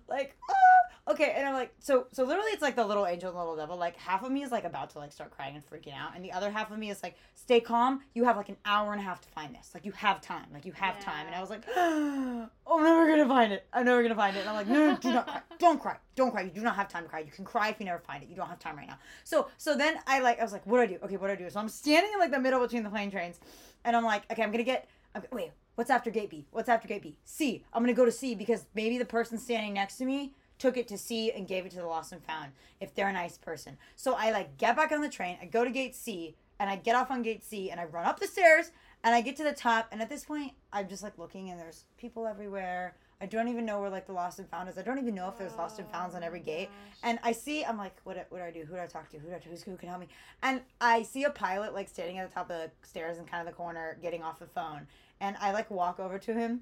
like, 0.09 0.37
ah. 0.49 1.13
okay. 1.13 1.35
And 1.37 1.47
I'm 1.47 1.55
like, 1.55 1.75
so, 1.79 2.07
so 2.13 2.25
literally 2.25 2.51
it's 2.51 2.63
like 2.63 2.77
the 2.77 2.87
little 2.87 3.07
angel 3.07 3.29
and 3.31 3.37
the 3.37 3.41
little 3.41 3.57
devil. 3.57 3.77
Like 3.77 3.97
half 3.97 4.23
of 4.23 4.31
me 4.33 4.43
is 4.43 4.51
like 4.51 4.65
about 4.65 4.91
to 4.91 4.99
like 4.99 5.13
start 5.13 5.31
crying 5.31 5.55
and 5.55 5.65
freaking 5.65 5.95
out. 5.95 6.15
And 6.15 6.25
the 6.25 6.33
other 6.33 6.51
half 6.51 6.71
of 6.71 6.79
me 6.79 6.91
is 6.91 7.03
like, 7.03 7.17
stay 7.35 7.61
calm. 7.61 8.03
You 8.15 8.25
have 8.25 8.37
like 8.37 8.49
an 8.49 8.57
hour 8.65 8.93
and 8.93 9.01
a 9.01 9.05
half 9.05 9.21
to 9.23 9.29
find 9.29 9.55
this. 9.55 9.71
Like 9.75 9.85
you 9.85 9.93
have 9.93 10.21
time. 10.21 10.47
Like 10.53 10.65
you 10.65 10.73
have 10.73 10.99
time. 11.01 11.27
And 11.27 11.35
I 11.35 11.41
was 11.41 11.51
like, 11.51 11.63
oh, 11.77 12.49
I'm 12.71 12.83
never 12.83 13.17
to 13.17 13.27
find 13.27 13.53
it. 13.53 13.67
I'm 13.73 13.85
never 13.85 14.07
to 14.07 14.15
find 14.15 14.37
it. 14.37 14.41
And 14.41 14.49
I'm 14.49 14.57
like, 14.57 14.69
no, 14.69 14.91
no, 14.91 14.97
do 14.97 15.13
not 15.13 15.27
cry. 15.27 15.41
Don't 15.59 15.81
cry. 15.81 15.97
Don't 16.15 16.31
cry. 16.31 16.43
You 16.43 16.51
do 16.51 16.63
not 16.63 16.77
have 16.77 16.89
time 16.89 17.05
to 17.05 17.09
cry. 17.09 17.21
You 17.21 17.31
can 17.31 17.45
cry 17.45 17.69
if 17.69 17.81
you 17.81 17.87
never 17.87 17.99
find 17.99 18.23
it. 18.23 18.29
You 18.29 18.37
don't 18.37 18.49
have 18.49 18.59
time 18.59 18.77
right 18.77 18.87
now. 18.87 18.99
So, 19.25 19.49
so 19.59 19.77
then 19.77 19.97
I 20.07 20.21
like, 20.21 20.39
I 20.39 20.43
was 20.43 20.53
like, 20.53 20.67
what 20.67 20.79
do 20.79 20.83
I 20.83 20.87
do? 20.87 21.05
Okay, 21.05 21.17
what 21.17 21.29
do 21.29 21.33
I 21.33 21.37
do? 21.37 21.49
So 21.51 21.61
I'm 21.61 21.69
standing 21.69 22.13
in 22.13 22.19
like 22.19 22.31
the 22.31 22.41
middle 22.41 22.61
between 22.61 22.83
the 22.83 22.91
plane 22.91 23.11
trains. 23.11 23.39
And 23.85 23.95
I'm 23.97 24.05
like, 24.05 24.25
okay, 24.31 24.43
I'm 24.43 24.53
to 24.53 24.65
get, 24.65 24.89
I'm, 25.15 25.23
wait, 25.33 25.53
what's 25.77 25.91
after 25.91 26.11
gate 26.11 26.31
B? 26.31 26.47
What's 26.51 26.69
after 26.69 26.89
gate 26.89 27.03
B? 27.03 27.17
C. 27.25 27.65
I'm 27.73 27.83
going 27.83 27.95
to 27.95 27.97
go 27.97 28.05
to 28.05 28.13
C 28.13 28.35
because 28.35 28.67
maybe 28.75 28.99
the 28.99 29.05
person 29.05 29.39
standing 29.39 29.75
next 29.75 29.97
to 29.99 30.05
me 30.05 30.33
took 30.59 30.77
it 30.77 30.89
to 30.89 30.99
C 30.99 31.31
and 31.31 31.47
gave 31.47 31.65
it 31.65 31.71
to 31.73 31.77
the 31.77 31.87
lost 31.87 32.13
and 32.13 32.23
found 32.25 32.53
if 32.81 32.95
they're 32.95 33.09
a 33.09 33.13
nice 33.13 33.39
person. 33.39 33.77
So 33.95 34.15
I 34.15 34.33
like 34.33 34.59
get 34.59 34.75
back 34.75 34.91
on 34.91 35.03
the 35.03 35.09
train, 35.09 35.39
I 35.41 35.47
go 35.47 35.65
to 35.65 35.71
gate 35.71 35.95
C, 35.95 36.35
and 36.59 36.69
I 36.71 36.77
get 36.77 36.97
off 36.97 37.11
on 37.11 37.23
gate 37.23 37.45
C 37.45 37.71
and 37.71 37.79
I 37.79 37.85
run 37.85 38.07
up 38.07 38.19
the 38.19 38.27
stairs 38.27 38.71
and 39.05 39.15
I 39.15 39.21
get 39.21 39.37
to 39.37 39.45
the 39.45 39.53
top 39.53 39.89
and 39.93 40.01
at 40.01 40.09
this 40.09 40.25
point 40.25 40.53
I'm 40.73 40.89
just 40.89 41.03
like 41.03 41.19
looking 41.19 41.51
and 41.51 41.61
there's 41.61 41.85
people 41.99 42.27
everywhere. 42.27 42.95
I 43.21 43.27
don't 43.27 43.49
even 43.49 43.65
know 43.65 43.81
where 43.81 43.89
like 43.89 44.07
the 44.07 44.13
lost 44.13 44.39
and 44.39 44.49
found 44.49 44.69
is. 44.69 44.77
I 44.77 44.83
don't 44.83 44.99
even 44.99 45.15
know 45.15 45.29
if 45.29 45.39
there's 45.39 45.55
lost 45.55 45.79
and 45.79 45.89
founds 45.89 46.15
on 46.15 46.23
every 46.23 46.41
gate. 46.41 46.69
And 47.03 47.19
I 47.23 47.33
see, 47.33 47.65
I'm 47.65 47.79
like, 47.79 47.97
what, 48.05 48.27
what 48.29 48.39
do 48.39 48.45
I 48.45 48.51
do? 48.51 48.61
Who 48.61 48.75
do 48.75 48.81
I 48.81 48.87
talk 48.87 49.09
to? 49.11 49.19
Who 49.19 49.29
do 49.29 49.35
I 49.35 49.39
who's, 49.39 49.63
who 49.63 49.77
can 49.77 49.89
help 49.89 50.01
me? 50.01 50.09
And 50.43 50.61
I 50.81 51.03
see 51.03 51.25
a 51.25 51.31
pilot 51.31 51.73
like 51.73 51.89
standing 51.89 52.19
at 52.19 52.29
the 52.29 52.35
top 52.35 52.51
of 52.51 52.59
the 52.59 52.71
stairs 52.87 53.17
in 53.19 53.25
kind 53.25 53.41
of 53.41 53.53
the 53.53 53.57
corner, 53.57 53.97
getting 54.03 54.23
off 54.23 54.39
the 54.39 54.47
phone. 54.47 54.87
And 55.21 55.37
I 55.41 55.53
like 55.53 55.71
walk 55.71 55.99
over 55.99 56.19
to 56.19 56.35
him. 56.35 56.61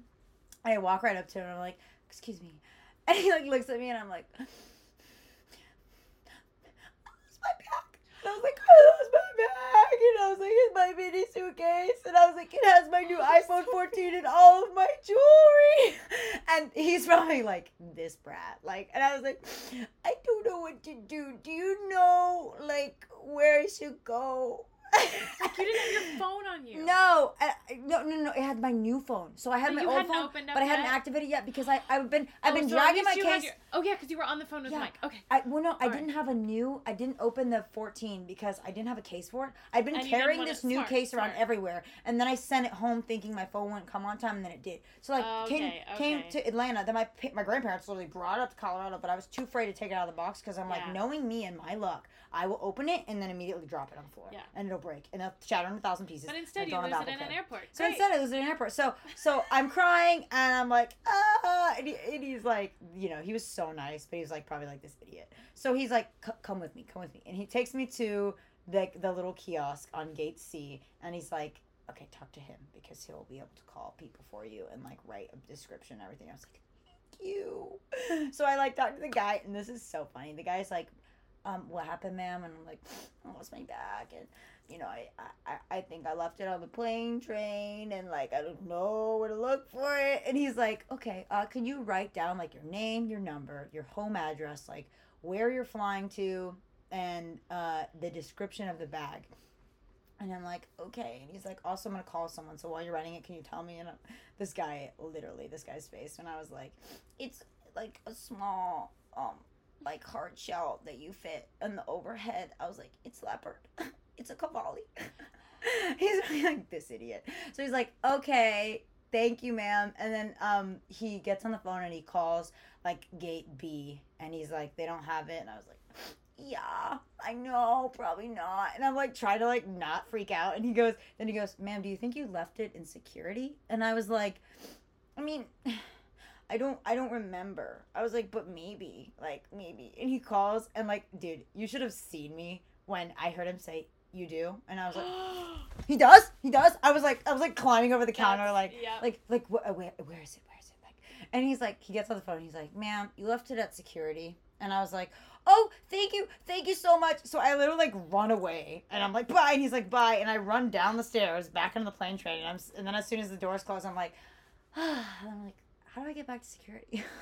And 0.63 0.73
I 0.73 0.77
walk 0.77 1.03
right 1.03 1.17
up 1.17 1.27
to 1.29 1.39
him. 1.39 1.47
I'm 1.47 1.59
like, 1.59 1.77
excuse 2.09 2.41
me. 2.41 2.55
And 3.07 3.15
he 3.15 3.29
like 3.29 3.45
looks 3.45 3.69
at 3.69 3.79
me, 3.79 3.91
and 3.91 3.99
I'm 3.99 4.09
like, 4.09 4.25
it's 4.39 4.49
my 7.43 7.53
bag. 7.59 7.99
And 8.23 8.31
I 8.31 8.33
was 8.33 8.41
like, 8.41 8.59
oh, 8.67 8.93
that's 8.97 9.09
my 9.13 9.24
bag. 9.45 9.99
And 10.01 10.23
I 10.23 10.29
was 10.29 10.39
like, 10.39 10.51
it's 10.51 10.75
my 10.75 10.93
mini 10.97 11.25
suitcase. 11.33 12.01
And 12.05 12.17
I 12.17 12.27
was 12.27 12.35
like, 12.35 12.53
it 12.53 12.65
has 12.65 12.89
my 12.89 13.01
new 13.01 13.19
oh, 13.19 13.41
iPhone 13.41 13.65
14 13.71 14.15
and 14.15 14.25
all 14.25 14.63
of 14.63 14.73
my 14.73 14.87
jewelry. 15.05 15.97
And 16.47 16.71
he's 16.73 17.05
probably 17.07 17.43
like, 17.43 17.71
this 17.95 18.15
brat. 18.15 18.59
Like, 18.63 18.89
and 18.93 19.03
I 19.03 19.13
was 19.13 19.23
like, 19.23 19.43
I 20.05 20.13
don't 20.23 20.45
know 20.45 20.59
what 20.59 20.83
to 20.83 20.95
do. 21.07 21.33
Do 21.43 21.51
you 21.51 21.89
know, 21.89 22.55
like, 22.61 23.07
where 23.23 23.61
I 23.61 23.67
should 23.67 24.03
go? 24.03 24.65
Like 24.97 25.57
you 25.57 25.65
didn't 25.65 25.81
have 25.81 25.91
your 25.91 26.19
phone 26.19 26.47
on 26.47 26.65
you. 26.67 26.83
No, 26.85 27.33
I, 27.39 27.53
no, 27.85 28.03
no, 28.03 28.15
no. 28.23 28.31
It 28.31 28.41
had 28.41 28.59
my 28.59 28.71
new 28.71 28.99
phone, 29.01 29.31
so 29.35 29.51
I 29.51 29.57
had 29.57 29.73
But 29.75 29.85
my 29.85 29.93
old 29.93 30.07
phone, 30.07 30.29
but 30.47 30.57
I 30.57 30.65
hadn't 30.65 30.85
activated 30.85 31.29
yet 31.29 31.45
because 31.45 31.67
I 31.67 31.81
I've 31.89 32.09
been 32.09 32.27
I've 32.43 32.53
Oh, 32.53 32.57
been 32.59 32.69
so 32.69 32.75
dragging 32.75 33.03
my 33.03 33.11
least 33.11 33.17
you 33.17 33.25
had 33.25 33.33
case. 33.35 33.43
your- 33.45 33.53
oh 33.73 33.81
yeah, 33.83 33.93
because 33.93 34.09
you 34.09 34.17
were 34.17 34.23
on 34.23 34.39
the 34.39 34.45
phone 34.45 34.63
with 34.63 34.71
Yeah. 34.71 34.79
Mike. 34.79 34.97
Okay. 35.03 35.21
I 35.31 35.41
well 35.45 35.63
no, 35.63 35.75
I 35.79 35.85
All 35.85 35.91
didn't 35.91 36.09
have 36.09 36.27
a 36.27 36.33
new. 36.33 36.81
I 36.85 36.93
didn't 36.93 37.17
open 37.19 37.49
the 37.49 37.65
14 37.73 38.25
because 38.25 38.59
I 38.65 38.71
didn't 38.71 38.87
have 38.87 38.97
a 38.97 39.01
case 39.01 39.29
for 39.29 39.45
it. 39.47 39.51
I've 39.73 39.85
been 39.85 39.95
And 39.95 40.07
carrying 40.07 40.45
this 40.45 40.63
new 40.63 40.75
smart, 40.77 40.89
case 40.89 41.13
around 41.13 41.29
smart. 41.31 41.41
everywhere, 41.41 41.83
and 42.05 42.19
then 42.19 42.27
I 42.27 42.35
sent 42.35 42.65
it 42.65 42.73
home 42.73 43.01
thinking 43.01 43.33
my 43.33 43.45
phone 43.45 43.71
wouldn't 43.71 43.87
come 43.87 44.05
on 44.05 44.17
time, 44.17 44.37
and 44.37 44.45
then 44.45 44.51
it 44.51 44.61
did. 44.63 44.79
So 45.01 45.13
like 45.13 45.25
oh, 45.27 45.45
came 45.47 45.63
Okay, 45.65 45.83
came 45.97 46.23
to 46.31 46.47
Atlanta. 46.47 46.83
Then 46.85 46.95
my 46.95 47.07
my 47.33 47.43
grandparents 47.43 47.87
literally 47.87 48.07
brought 48.07 48.37
it 48.37 48.41
up 48.41 48.49
to 48.51 48.55
Colorado, 48.55 48.97
but 49.01 49.09
I 49.09 49.15
was 49.15 49.27
too 49.27 49.43
afraid 49.43 49.67
to 49.67 49.73
take 49.73 49.91
it 49.91 49.93
out 49.93 50.07
of 50.07 50.13
the 50.13 50.17
box 50.17 50.41
because 50.41 50.57
I'm 50.57 50.69
like, 50.69 50.91
knowing 50.93 51.27
me 51.27 51.45
and 51.45 51.57
my 51.57 51.75
luck, 51.75 52.07
I 52.31 52.47
will 52.47 52.59
open 52.61 52.89
it 52.89 53.03
and 53.07 53.21
then 53.21 53.29
immediately 53.29 53.65
drop 53.65 53.91
it 53.91 53.97
on 53.97 54.03
the 54.05 54.09
floor, 54.11 54.29
Yeah. 54.31 54.39
and 54.55 54.67
it'll 54.67 54.79
break 54.85 55.03
and 55.11 55.21
it'll 55.21 55.33
shatter 55.45 55.67
in 55.67 55.73
a 55.75 55.79
thousand 55.79 56.05
pieces. 56.05 56.27
But 56.27 56.35
instead, 56.35 56.69
you 56.69 56.79
lose 56.79 56.93
it 56.93 57.07
in 57.07 57.19
an 57.19 57.31
airport. 57.31 57.63
So 57.71 57.83
Great. 57.83 57.89
instead, 57.89 58.11
I 58.11 58.21
lose 58.21 58.31
it 58.31 58.37
in 58.37 58.43
an 58.43 58.49
airport. 58.49 58.71
So 58.71 58.93
so 59.15 59.43
I'm 59.51 59.69
crying 59.69 60.25
and 60.31 60.55
I'm 60.55 60.69
like, 60.69 60.91
ah, 61.07 61.75
and, 61.77 61.87
he, 61.87 61.95
and 62.13 62.23
he's 62.23 62.45
like, 62.45 62.73
you 62.95 63.09
know, 63.09 63.21
he 63.21 63.33
was 63.33 63.45
so 63.45 63.71
nice, 63.71 64.05
but 64.09 64.17
he 64.17 64.21
was 64.21 64.31
like 64.31 64.45
probably 64.45 64.67
like 64.67 64.81
this 64.81 64.95
idiot. 65.01 65.31
So 65.55 65.73
he's 65.73 65.91
like, 65.91 66.07
come 66.41 66.59
with 66.59 66.75
me, 66.75 66.85
come 66.91 67.01
with 67.01 67.13
me, 67.13 67.21
and 67.25 67.35
he 67.35 67.45
takes 67.45 67.73
me 67.73 67.85
to 67.87 68.33
the 68.67 68.89
the 68.99 69.11
little 69.11 69.33
kiosk 69.33 69.89
on 69.93 70.13
gate 70.13 70.39
C, 70.39 70.81
and 71.01 71.13
he's 71.13 71.31
like, 71.31 71.61
okay, 71.89 72.07
talk 72.11 72.31
to 72.33 72.39
him 72.39 72.57
because 72.73 73.03
he'll 73.05 73.25
be 73.29 73.37
able 73.37 73.49
to 73.55 73.63
call 73.63 73.95
people 73.97 74.23
for 74.29 74.45
you 74.45 74.65
and 74.73 74.83
like 74.83 74.99
write 75.05 75.29
a 75.33 75.51
description 75.51 75.97
and 75.97 76.03
everything. 76.03 76.29
I 76.29 76.33
was 76.33 76.45
like, 76.51 76.61
thank 76.85 77.27
you. 77.27 78.31
So 78.31 78.45
I 78.45 78.55
like 78.57 78.75
talked 78.75 78.95
to 78.95 79.01
the 79.01 79.09
guy, 79.09 79.41
and 79.45 79.55
this 79.55 79.69
is 79.69 79.81
so 79.81 80.07
funny. 80.13 80.33
The 80.33 80.43
guy's 80.43 80.71
like, 80.71 80.87
um, 81.45 81.65
what 81.69 81.85
happened, 81.85 82.17
ma'am? 82.17 82.43
And 82.43 82.53
I'm 82.59 82.65
like, 82.65 82.81
I 83.23 83.31
lost 83.31 83.51
my 83.51 83.61
bag, 83.61 84.07
and 84.17 84.27
you 84.69 84.77
know, 84.77 84.87
I, 84.87 85.09
I, 85.45 85.77
I 85.77 85.81
think 85.81 86.05
I 86.05 86.13
left 86.13 86.39
it 86.39 86.47
on 86.47 86.61
the 86.61 86.67
plane 86.67 87.19
train 87.19 87.91
and 87.91 88.09
like 88.09 88.33
I 88.33 88.41
don't 88.41 88.67
know 88.67 89.17
where 89.19 89.29
to 89.29 89.35
look 89.35 89.69
for 89.69 89.97
it. 89.97 90.23
And 90.25 90.35
he's 90.35 90.57
like, 90.57 90.85
okay, 90.91 91.25
uh, 91.29 91.45
can 91.45 91.65
you 91.65 91.81
write 91.81 92.13
down 92.13 92.37
like 92.37 92.53
your 92.53 92.63
name, 92.63 93.07
your 93.07 93.19
number, 93.19 93.69
your 93.71 93.83
home 93.83 94.15
address, 94.15 94.67
like 94.67 94.89
where 95.21 95.51
you're 95.51 95.65
flying 95.65 96.09
to, 96.09 96.55
and 96.91 97.39
uh, 97.49 97.83
the 97.99 98.09
description 98.09 98.69
of 98.69 98.79
the 98.79 98.85
bag. 98.85 99.23
And 100.19 100.33
I'm 100.33 100.43
like, 100.43 100.67
okay. 100.79 101.19
And 101.21 101.31
he's 101.31 101.45
like, 101.45 101.59
also, 101.65 101.89
I'm 101.89 101.95
gonna 101.95 102.03
call 102.03 102.29
someone. 102.29 102.57
So 102.57 102.69
while 102.69 102.81
you're 102.81 102.93
writing 102.93 103.15
it, 103.15 103.23
can 103.23 103.35
you 103.35 103.41
tell 103.41 103.63
me? 103.63 103.79
And 103.79 103.89
uh, 103.89 103.93
this 104.37 104.53
guy, 104.53 104.91
literally, 104.97 105.47
this 105.47 105.63
guy's 105.63 105.87
face. 105.87 106.17
And 106.19 106.27
I 106.27 106.39
was 106.39 106.51
like, 106.51 106.71
it's 107.19 107.43
like 107.75 107.99
a 108.05 108.13
small, 108.13 108.93
um, 109.17 109.35
like 109.83 110.03
hard 110.03 110.37
shell 110.37 110.79
that 110.85 110.99
you 110.99 111.11
fit 111.11 111.49
in 111.61 111.75
the 111.75 111.83
overhead. 111.87 112.51
I 112.59 112.67
was 112.67 112.77
like, 112.77 112.91
it's 113.03 113.21
leopard. 113.23 113.57
it's 114.17 114.29
a 114.29 114.35
Cavalli. 114.35 114.81
he's 115.97 116.21
like 116.43 116.69
this 116.69 116.91
idiot. 116.91 117.27
So 117.53 117.63
he's 117.63 117.71
like, 117.71 117.93
okay, 118.03 118.83
thank 119.11 119.43
you, 119.43 119.53
ma'am. 119.53 119.93
And 119.97 120.13
then 120.13 120.35
um 120.41 120.77
he 120.87 121.19
gets 121.19 121.45
on 121.45 121.51
the 121.51 121.57
phone 121.57 121.83
and 121.83 121.93
he 121.93 122.01
calls 122.01 122.51
like 122.83 123.07
gate 123.19 123.57
B 123.57 124.01
and 124.19 124.33
he's 124.33 124.51
like, 124.51 124.75
they 124.75 124.85
don't 124.85 125.03
have 125.03 125.29
it. 125.29 125.41
And 125.41 125.49
I 125.49 125.55
was 125.55 125.65
like, 125.67 125.79
yeah, 126.37 126.97
I 127.25 127.33
know, 127.33 127.91
probably 127.95 128.27
not. 128.27 128.69
And 128.75 128.83
I'm 128.83 128.95
like 128.95 129.15
trying 129.15 129.39
to 129.39 129.47
like 129.47 129.67
not 129.67 130.09
freak 130.09 130.31
out. 130.31 130.55
And 130.55 130.65
he 130.65 130.73
goes, 130.73 130.93
then 131.17 131.27
he 131.27 131.33
goes, 131.33 131.55
ma'am, 131.59 131.81
do 131.81 131.89
you 131.89 131.97
think 131.97 132.15
you 132.15 132.27
left 132.27 132.59
it 132.59 132.71
in 132.75 132.85
security? 132.85 133.55
And 133.69 133.83
I 133.83 133.93
was 133.93 134.09
like, 134.09 134.35
I 135.17 135.21
mean. 135.21 135.45
I 136.47 136.57
don't 136.57 136.77
I 136.85 136.93
don't 136.93 137.11
remember. 137.11 137.81
I 137.95 138.03
was 138.03 138.13
like, 138.13 138.29
but 138.29 138.47
maybe, 138.47 139.11
like 139.19 139.45
maybe. 139.51 139.95
And 139.99 140.07
he 140.07 140.19
calls 140.19 140.69
and 140.75 140.87
like, 140.87 141.07
dude, 141.17 141.41
you 141.55 141.65
should 141.65 141.81
have 141.81 141.91
seen 141.91 142.35
me 142.35 142.61
when 142.85 143.13
I 143.19 143.31
heard 143.31 143.47
him 143.47 143.57
say 143.57 143.87
you 144.15 144.27
do, 144.27 144.55
and 144.67 144.79
I 144.79 144.87
was 144.87 144.95
like, 144.95 145.05
he 145.87 145.97
does, 145.97 146.31
he 146.41 146.49
does. 146.49 146.73
I 146.83 146.91
was 146.91 147.03
like, 147.03 147.21
I 147.27 147.31
was 147.33 147.41
like 147.41 147.55
climbing 147.55 147.93
over 147.93 148.05
the 148.05 148.11
counter, 148.13 148.43
That's- 148.43 148.53
like, 148.53 148.73
yeah. 148.81 148.97
like, 149.01 149.19
like, 149.29 149.45
wh- 149.47 149.77
where, 149.77 149.91
where 150.05 150.21
is 150.21 150.35
it, 150.37 150.41
where 150.47 150.57
is 150.59 150.67
it, 150.69 150.75
like, 150.83 150.95
and 151.33 151.43
he's 151.43 151.61
like, 151.61 151.81
he 151.81 151.93
gets 151.93 152.09
on 152.09 152.15
the 152.15 152.21
phone, 152.21 152.39
he's 152.41 152.53
like, 152.53 152.75
ma'am, 152.75 153.09
you 153.17 153.27
left 153.27 153.51
it 153.51 153.59
at 153.59 153.75
security, 153.75 154.37
and 154.61 154.71
I 154.73 154.81
was 154.81 154.93
like, 154.93 155.11
oh, 155.47 155.69
thank 155.89 156.13
you, 156.13 156.27
thank 156.47 156.67
you 156.67 156.73
so 156.75 156.97
much. 156.97 157.17
So 157.23 157.37
I 157.39 157.55
literally 157.55 157.77
like 157.85 157.93
run 158.09 158.31
away, 158.31 158.85
and 158.89 159.03
I'm 159.03 159.13
like, 159.13 159.27
bye, 159.27 159.51
and 159.53 159.61
he's 159.61 159.71
like, 159.71 159.89
bye, 159.89 160.15
and 160.15 160.29
I 160.29 160.37
run 160.37 160.69
down 160.71 160.97
the 160.97 161.03
stairs 161.03 161.47
back 161.49 161.75
into 161.75 161.85
the 161.85 161.91
plane 161.91 162.17
train, 162.17 162.39
and 162.39 162.47
I'm, 162.47 162.57
and 162.77 162.87
then 162.87 162.95
as 162.95 163.05
soon 163.07 163.19
as 163.19 163.29
the 163.29 163.37
doors 163.37 163.63
close, 163.63 163.85
I'm 163.85 163.95
like, 163.95 164.13
and 164.75 165.05
I'm 165.29 165.43
like, 165.45 165.57
how 165.93 166.03
do 166.03 166.09
I 166.09 166.13
get 166.13 166.25
back 166.27 166.41
to 166.41 166.47
security? 166.47 167.03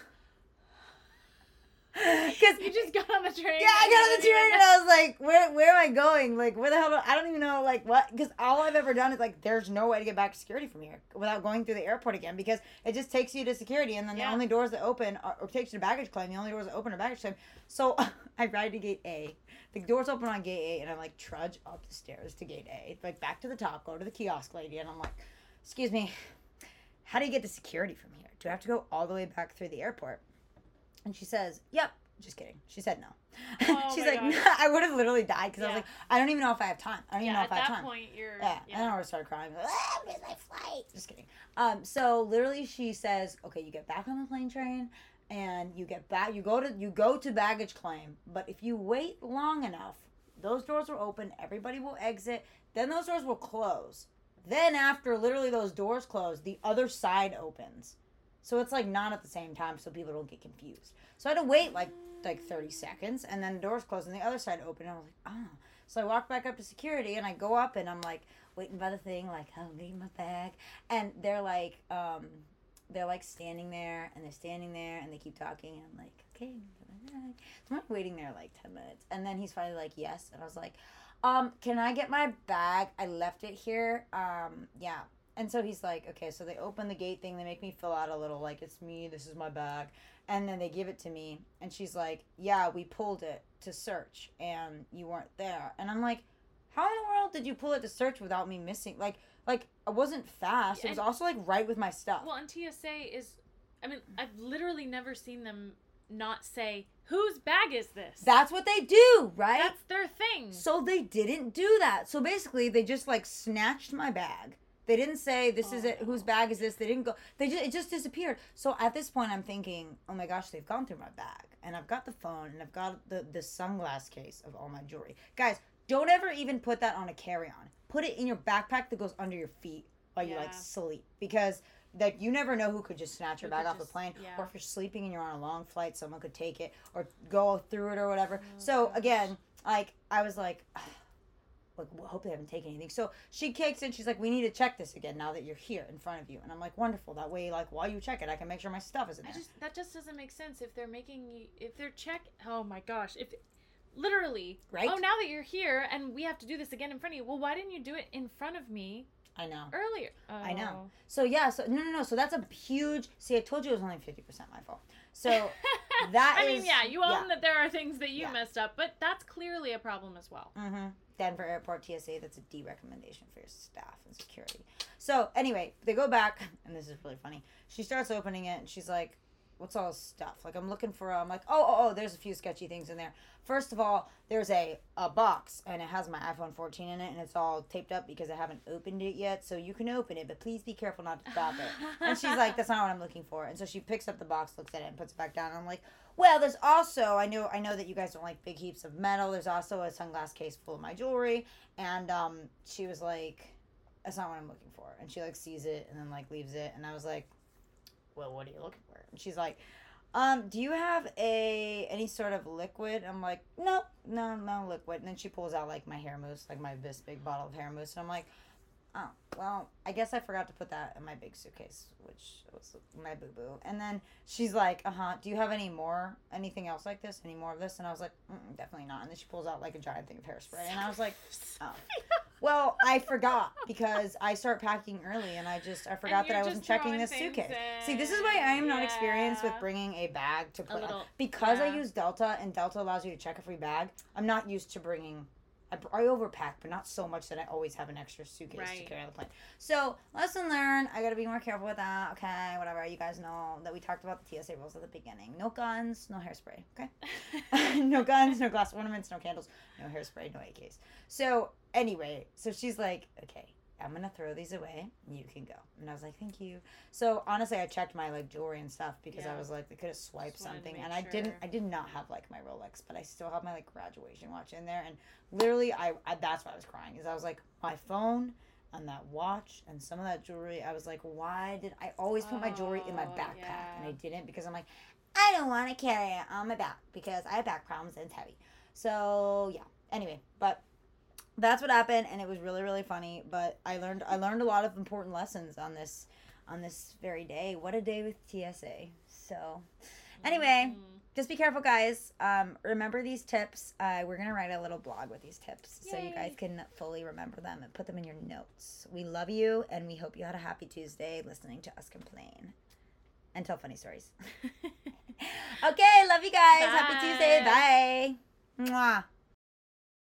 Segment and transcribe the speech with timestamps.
[2.34, 3.60] Because You just got on the train.
[3.62, 6.36] yeah, I got on the train and I was like, where where am I going?
[6.36, 6.90] Like, where the hell?
[6.90, 8.10] Do, I don't even know, like, what?
[8.12, 10.66] Because all I've ever done is like, there's no way to get back to security
[10.68, 13.98] from here without going through the airport again because it just takes you to security
[13.98, 14.28] and then Yeah.
[14.30, 16.30] the only doors that open are, or takes you to baggage claim.
[16.32, 17.36] The only doors that open are baggage claim.
[17.68, 17.96] So
[18.40, 19.36] I ride to gate A.
[19.74, 22.66] The doors open on gate A and I'm like trudge up the stairs to gate
[22.72, 25.14] A, like back to the top, go to the kiosk lady, and I'm like,
[25.64, 26.12] excuse me,
[27.04, 28.30] how do you get to security from here?
[28.40, 30.20] Do I have to go all the way back through the airport?
[31.06, 31.92] And she says, yep.
[32.22, 32.56] Just kidding.
[32.68, 33.08] She said no.
[33.68, 34.36] Oh She's like, gosh.
[34.60, 36.66] I would have literally died because I was like, I don't even know if I
[36.66, 37.02] have time.
[37.10, 37.78] I don't even know if I have time.
[37.78, 38.38] At that point, you're.
[38.40, 39.54] Yeah, then I would start crying.
[39.54, 40.84] Like, ah, where's my flight?
[40.94, 41.26] Just kidding.
[41.58, 44.90] Um, so literally, she says, okay, you get back on the plane train,
[45.30, 46.34] and you get back.
[46.34, 49.96] You go to you go to baggage claim, but if you wait long enough,
[50.42, 51.32] those doors will open.
[51.42, 52.46] Everybody will exit.
[52.74, 54.08] Then those doors will close.
[54.48, 57.96] Then after literally those doors close, the other side opens.
[58.44, 60.92] So it's like not at the same time, so people don't get confused.
[61.18, 61.90] So I had to wait like
[62.24, 64.88] like 30 seconds, and then the doors closed, and the other side opened.
[64.88, 65.58] And I was like, oh.
[65.88, 68.22] So I walk back up to security, and I go up, and I'm like
[68.56, 70.52] waiting by the thing, like I'm getting my bag,
[70.90, 72.28] and they're like, um,
[72.90, 76.24] they're like standing there, and they're standing there, and they keep talking, and I'm like,
[76.36, 76.54] okay,
[77.10, 77.16] so
[77.72, 80.46] I'm like waiting there like 10 minutes, and then he's finally like, yes, and I
[80.46, 80.74] was like,
[81.24, 82.90] um, can I get my bag?
[83.00, 84.06] I left it here.
[84.12, 85.00] Um, yeah.
[85.36, 87.94] And so he's like, okay, so they open the gate thing, they make me fill
[87.94, 89.88] out a little like it's me, this is my bag.
[90.28, 93.74] And then they give it to me and she's like, "Yeah, we pulled it to
[93.74, 96.20] search and you weren't there." And I'm like,
[96.70, 98.96] "How in the world did you pull it to search without me missing?
[98.98, 99.16] Like
[99.46, 100.86] like I wasn't fast.
[100.86, 103.36] It was also like right with my stuff." Well, and TSA is.
[103.84, 105.74] I mean, I've literally never seen them
[106.10, 108.22] not say, whose bag is this?
[108.22, 109.62] That's what they do, right?
[109.62, 110.52] That's their thing.
[110.52, 112.08] So they didn't do that.
[112.08, 114.56] So basically, they just like snatched my bag.
[114.86, 116.00] They didn't say this is it.
[116.02, 116.06] Oh.
[116.06, 116.76] Whose bag is this?
[116.76, 117.16] They didn't go.
[117.38, 118.38] They just it just disappeared.
[118.54, 121.76] So at this point, I'm thinking, oh my gosh, they've gone through my bag, and
[121.76, 125.16] I've got the phone, and I've got the the sunglass case of all my jewelry.
[125.36, 127.70] Guys, don't ever even put that on a carry on.
[127.88, 131.62] Put it in your backpack that goes under your feet while you like sleep because.
[132.00, 134.30] Like you never know who could just snatch your bag off the plane, yeah.
[134.36, 137.08] or if you're sleeping and you're on a long flight, someone could take it or
[137.30, 138.42] go through it or whatever.
[138.42, 138.98] Oh, so gosh.
[138.98, 140.66] again, like I was like,
[141.78, 142.90] like hope they haven't taken anything.
[142.90, 143.92] So she kicks in.
[143.92, 146.30] She's like, we need to check this again now that you're here in front of
[146.30, 146.40] you.
[146.44, 147.14] And I'm like, wonderful.
[147.16, 149.26] That way, like while you check it, I can make sure my stuff is in
[149.26, 149.40] I there.
[149.40, 152.22] just that just doesn't make sense if they're making you if they're check.
[152.48, 153.16] Oh my gosh!
[153.18, 153.34] If
[153.96, 154.90] literally, Right?
[154.92, 157.18] Oh, now that you're here and we have to do this again in front of
[157.18, 157.24] you.
[157.24, 159.08] Well, why didn't you do it in front of me
[159.38, 159.66] I know.
[159.74, 160.10] earlier?
[160.30, 160.36] Oh.
[160.36, 160.90] I know.
[161.08, 161.50] So yeah.
[161.50, 162.04] So no, no, no.
[162.04, 163.10] So that's a huge.
[163.20, 164.82] See, I told you it was only fifty percent my fault.
[165.12, 165.30] So
[166.12, 167.24] that I mean, yeah, you own yeah.
[167.30, 168.32] that there are things that you Yeah.
[168.32, 170.52] messed up, but that's clearly a problem as well.
[170.58, 170.88] Mm-hmm.
[171.18, 172.20] Denver Airport TSA.
[172.22, 174.66] That's a D recommendation for your staff and security.
[174.98, 177.44] So anyway, they go back, and this is really funny.
[177.68, 179.18] She starts opening it, and she's like,
[179.64, 181.14] "What's all stuff?" Like I'm looking for.
[181.14, 183.14] I'm like, "Oh, oh, oh!" There's a few sketchy things in there.
[183.46, 187.10] First of all, there's a a box, and it has my iPhone 14 in it,
[187.12, 189.46] and it's all taped up because I haven't opened it yet.
[189.46, 191.88] So you can open it, but please be careful not to drop it.
[192.02, 194.26] And she's like, "That's not what I'm looking for." And so she picks up the
[194.26, 195.52] box, looks at it, and puts it back down.
[195.52, 195.82] And I'm like,
[196.18, 198.96] "Well, there's also I know I know that you guys don't like big heaps of
[198.96, 199.32] metal.
[199.32, 201.46] There's also a sunglass case full of my jewelry."
[201.78, 203.48] And um, she was like,
[204.04, 206.54] "That's not what I'm looking for." And she like sees it and then like leaves
[206.54, 206.74] it.
[206.76, 207.30] And I was like,
[208.16, 209.58] "Well, what are you looking for?" And she's like,
[210.14, 215.00] "Um, do you have a any sort of liquid?" I'm like, "No, no, no liquid."
[215.00, 217.54] And then she pulls out like my hair mousse, like my this big bottle of
[217.56, 218.26] hair mousse, and I'm like,
[218.96, 222.76] "Oh, well, I guess I forgot to put that in my big suitcase, which was
[223.02, 225.14] my boo boo." And then she's like, "Uh huh.
[225.22, 227.22] Do you have any more, anything else like this?
[227.26, 228.12] Any more of this?" And I was like,
[228.58, 230.88] "Definitely not." And then she pulls out like a giant thing of hairspray, and I
[230.88, 231.16] was like,
[231.62, 231.74] "Oh."
[232.44, 236.44] Well, I forgot because I start packing early, and I just I forgot that I
[236.44, 237.56] wasn't checking this suitcase.
[237.86, 241.06] See, this is why I am not experienced with bringing a bag to put little-
[241.18, 243.92] because I use Delta, and Delta allows you to check a free bag.
[244.14, 245.26] I'm not used to bringing
[245.94, 248.84] I, I overpack, but not so much that I always have an extra suitcase to
[248.86, 249.28] carry on the plane.
[249.58, 250.90] So lesson learned.
[250.94, 252.12] I gotta be more careful with that.
[252.14, 252.86] Okay, whatever.
[252.86, 255.34] You guys know that we talked about the TSA rules at the beginning.
[255.38, 256.64] No guns, no hairspray.
[256.78, 257.80] Okay.
[257.82, 259.48] no guns, no glass ornaments, no candles,
[259.80, 260.78] no hairspray, no AKs.
[261.08, 263.46] So anyway, so she's like, okay,
[263.84, 264.88] I'm gonna throw these away.
[265.10, 265.56] You can go.
[265.80, 266.60] And I was like, thank you.
[266.92, 269.88] So honestly, I checked my like jewelry and stuff because I was like, they could
[269.88, 271.36] have swiped Just something, and I didn't.
[271.42, 274.54] I did not have like my Rolex, but I still have my like graduation watch
[274.54, 274.84] in there.
[274.86, 274.98] And
[275.32, 276.96] literally, I, I that's why I was crying.
[276.98, 278.34] Is I was like, my phone.
[278.76, 282.26] And that watch and some of that jewelry, I was like, why did I always
[282.26, 283.78] put my jewelry in my Oh, backpack?
[283.78, 284.66] And I didn't because I'm like,
[285.16, 288.06] I don't want to carry it on my back because I have back problems and
[288.06, 288.36] it's heavy.
[288.74, 289.62] So yeah.
[289.92, 290.64] Anyway, but
[291.38, 293.24] that's what happened, and it was really really funny.
[293.30, 296.08] But I learned I learned a lot of important lessons on this
[296.48, 297.56] on this very day.
[297.60, 298.88] What a day with TSA.
[299.08, 299.62] So
[300.26, 301.00] anyway, Mm.
[301.16, 302.12] just be careful, guys.
[302.20, 303.74] Um, remember these tips.
[303.80, 307.04] Uh, we're gonna write a little blog with these tips so you guys can fully
[307.04, 308.86] remember them and put them in your notes.
[308.92, 312.54] We love you, and we hope you had a happy Tuesday listening to us complain
[313.36, 314.10] and tell funny stories.
[315.64, 316.64] Okay, love you guys.
[316.66, 317.42] Happy Tuesday.
[317.46, 318.16] Bye.
[318.60, 319.04] Mwah.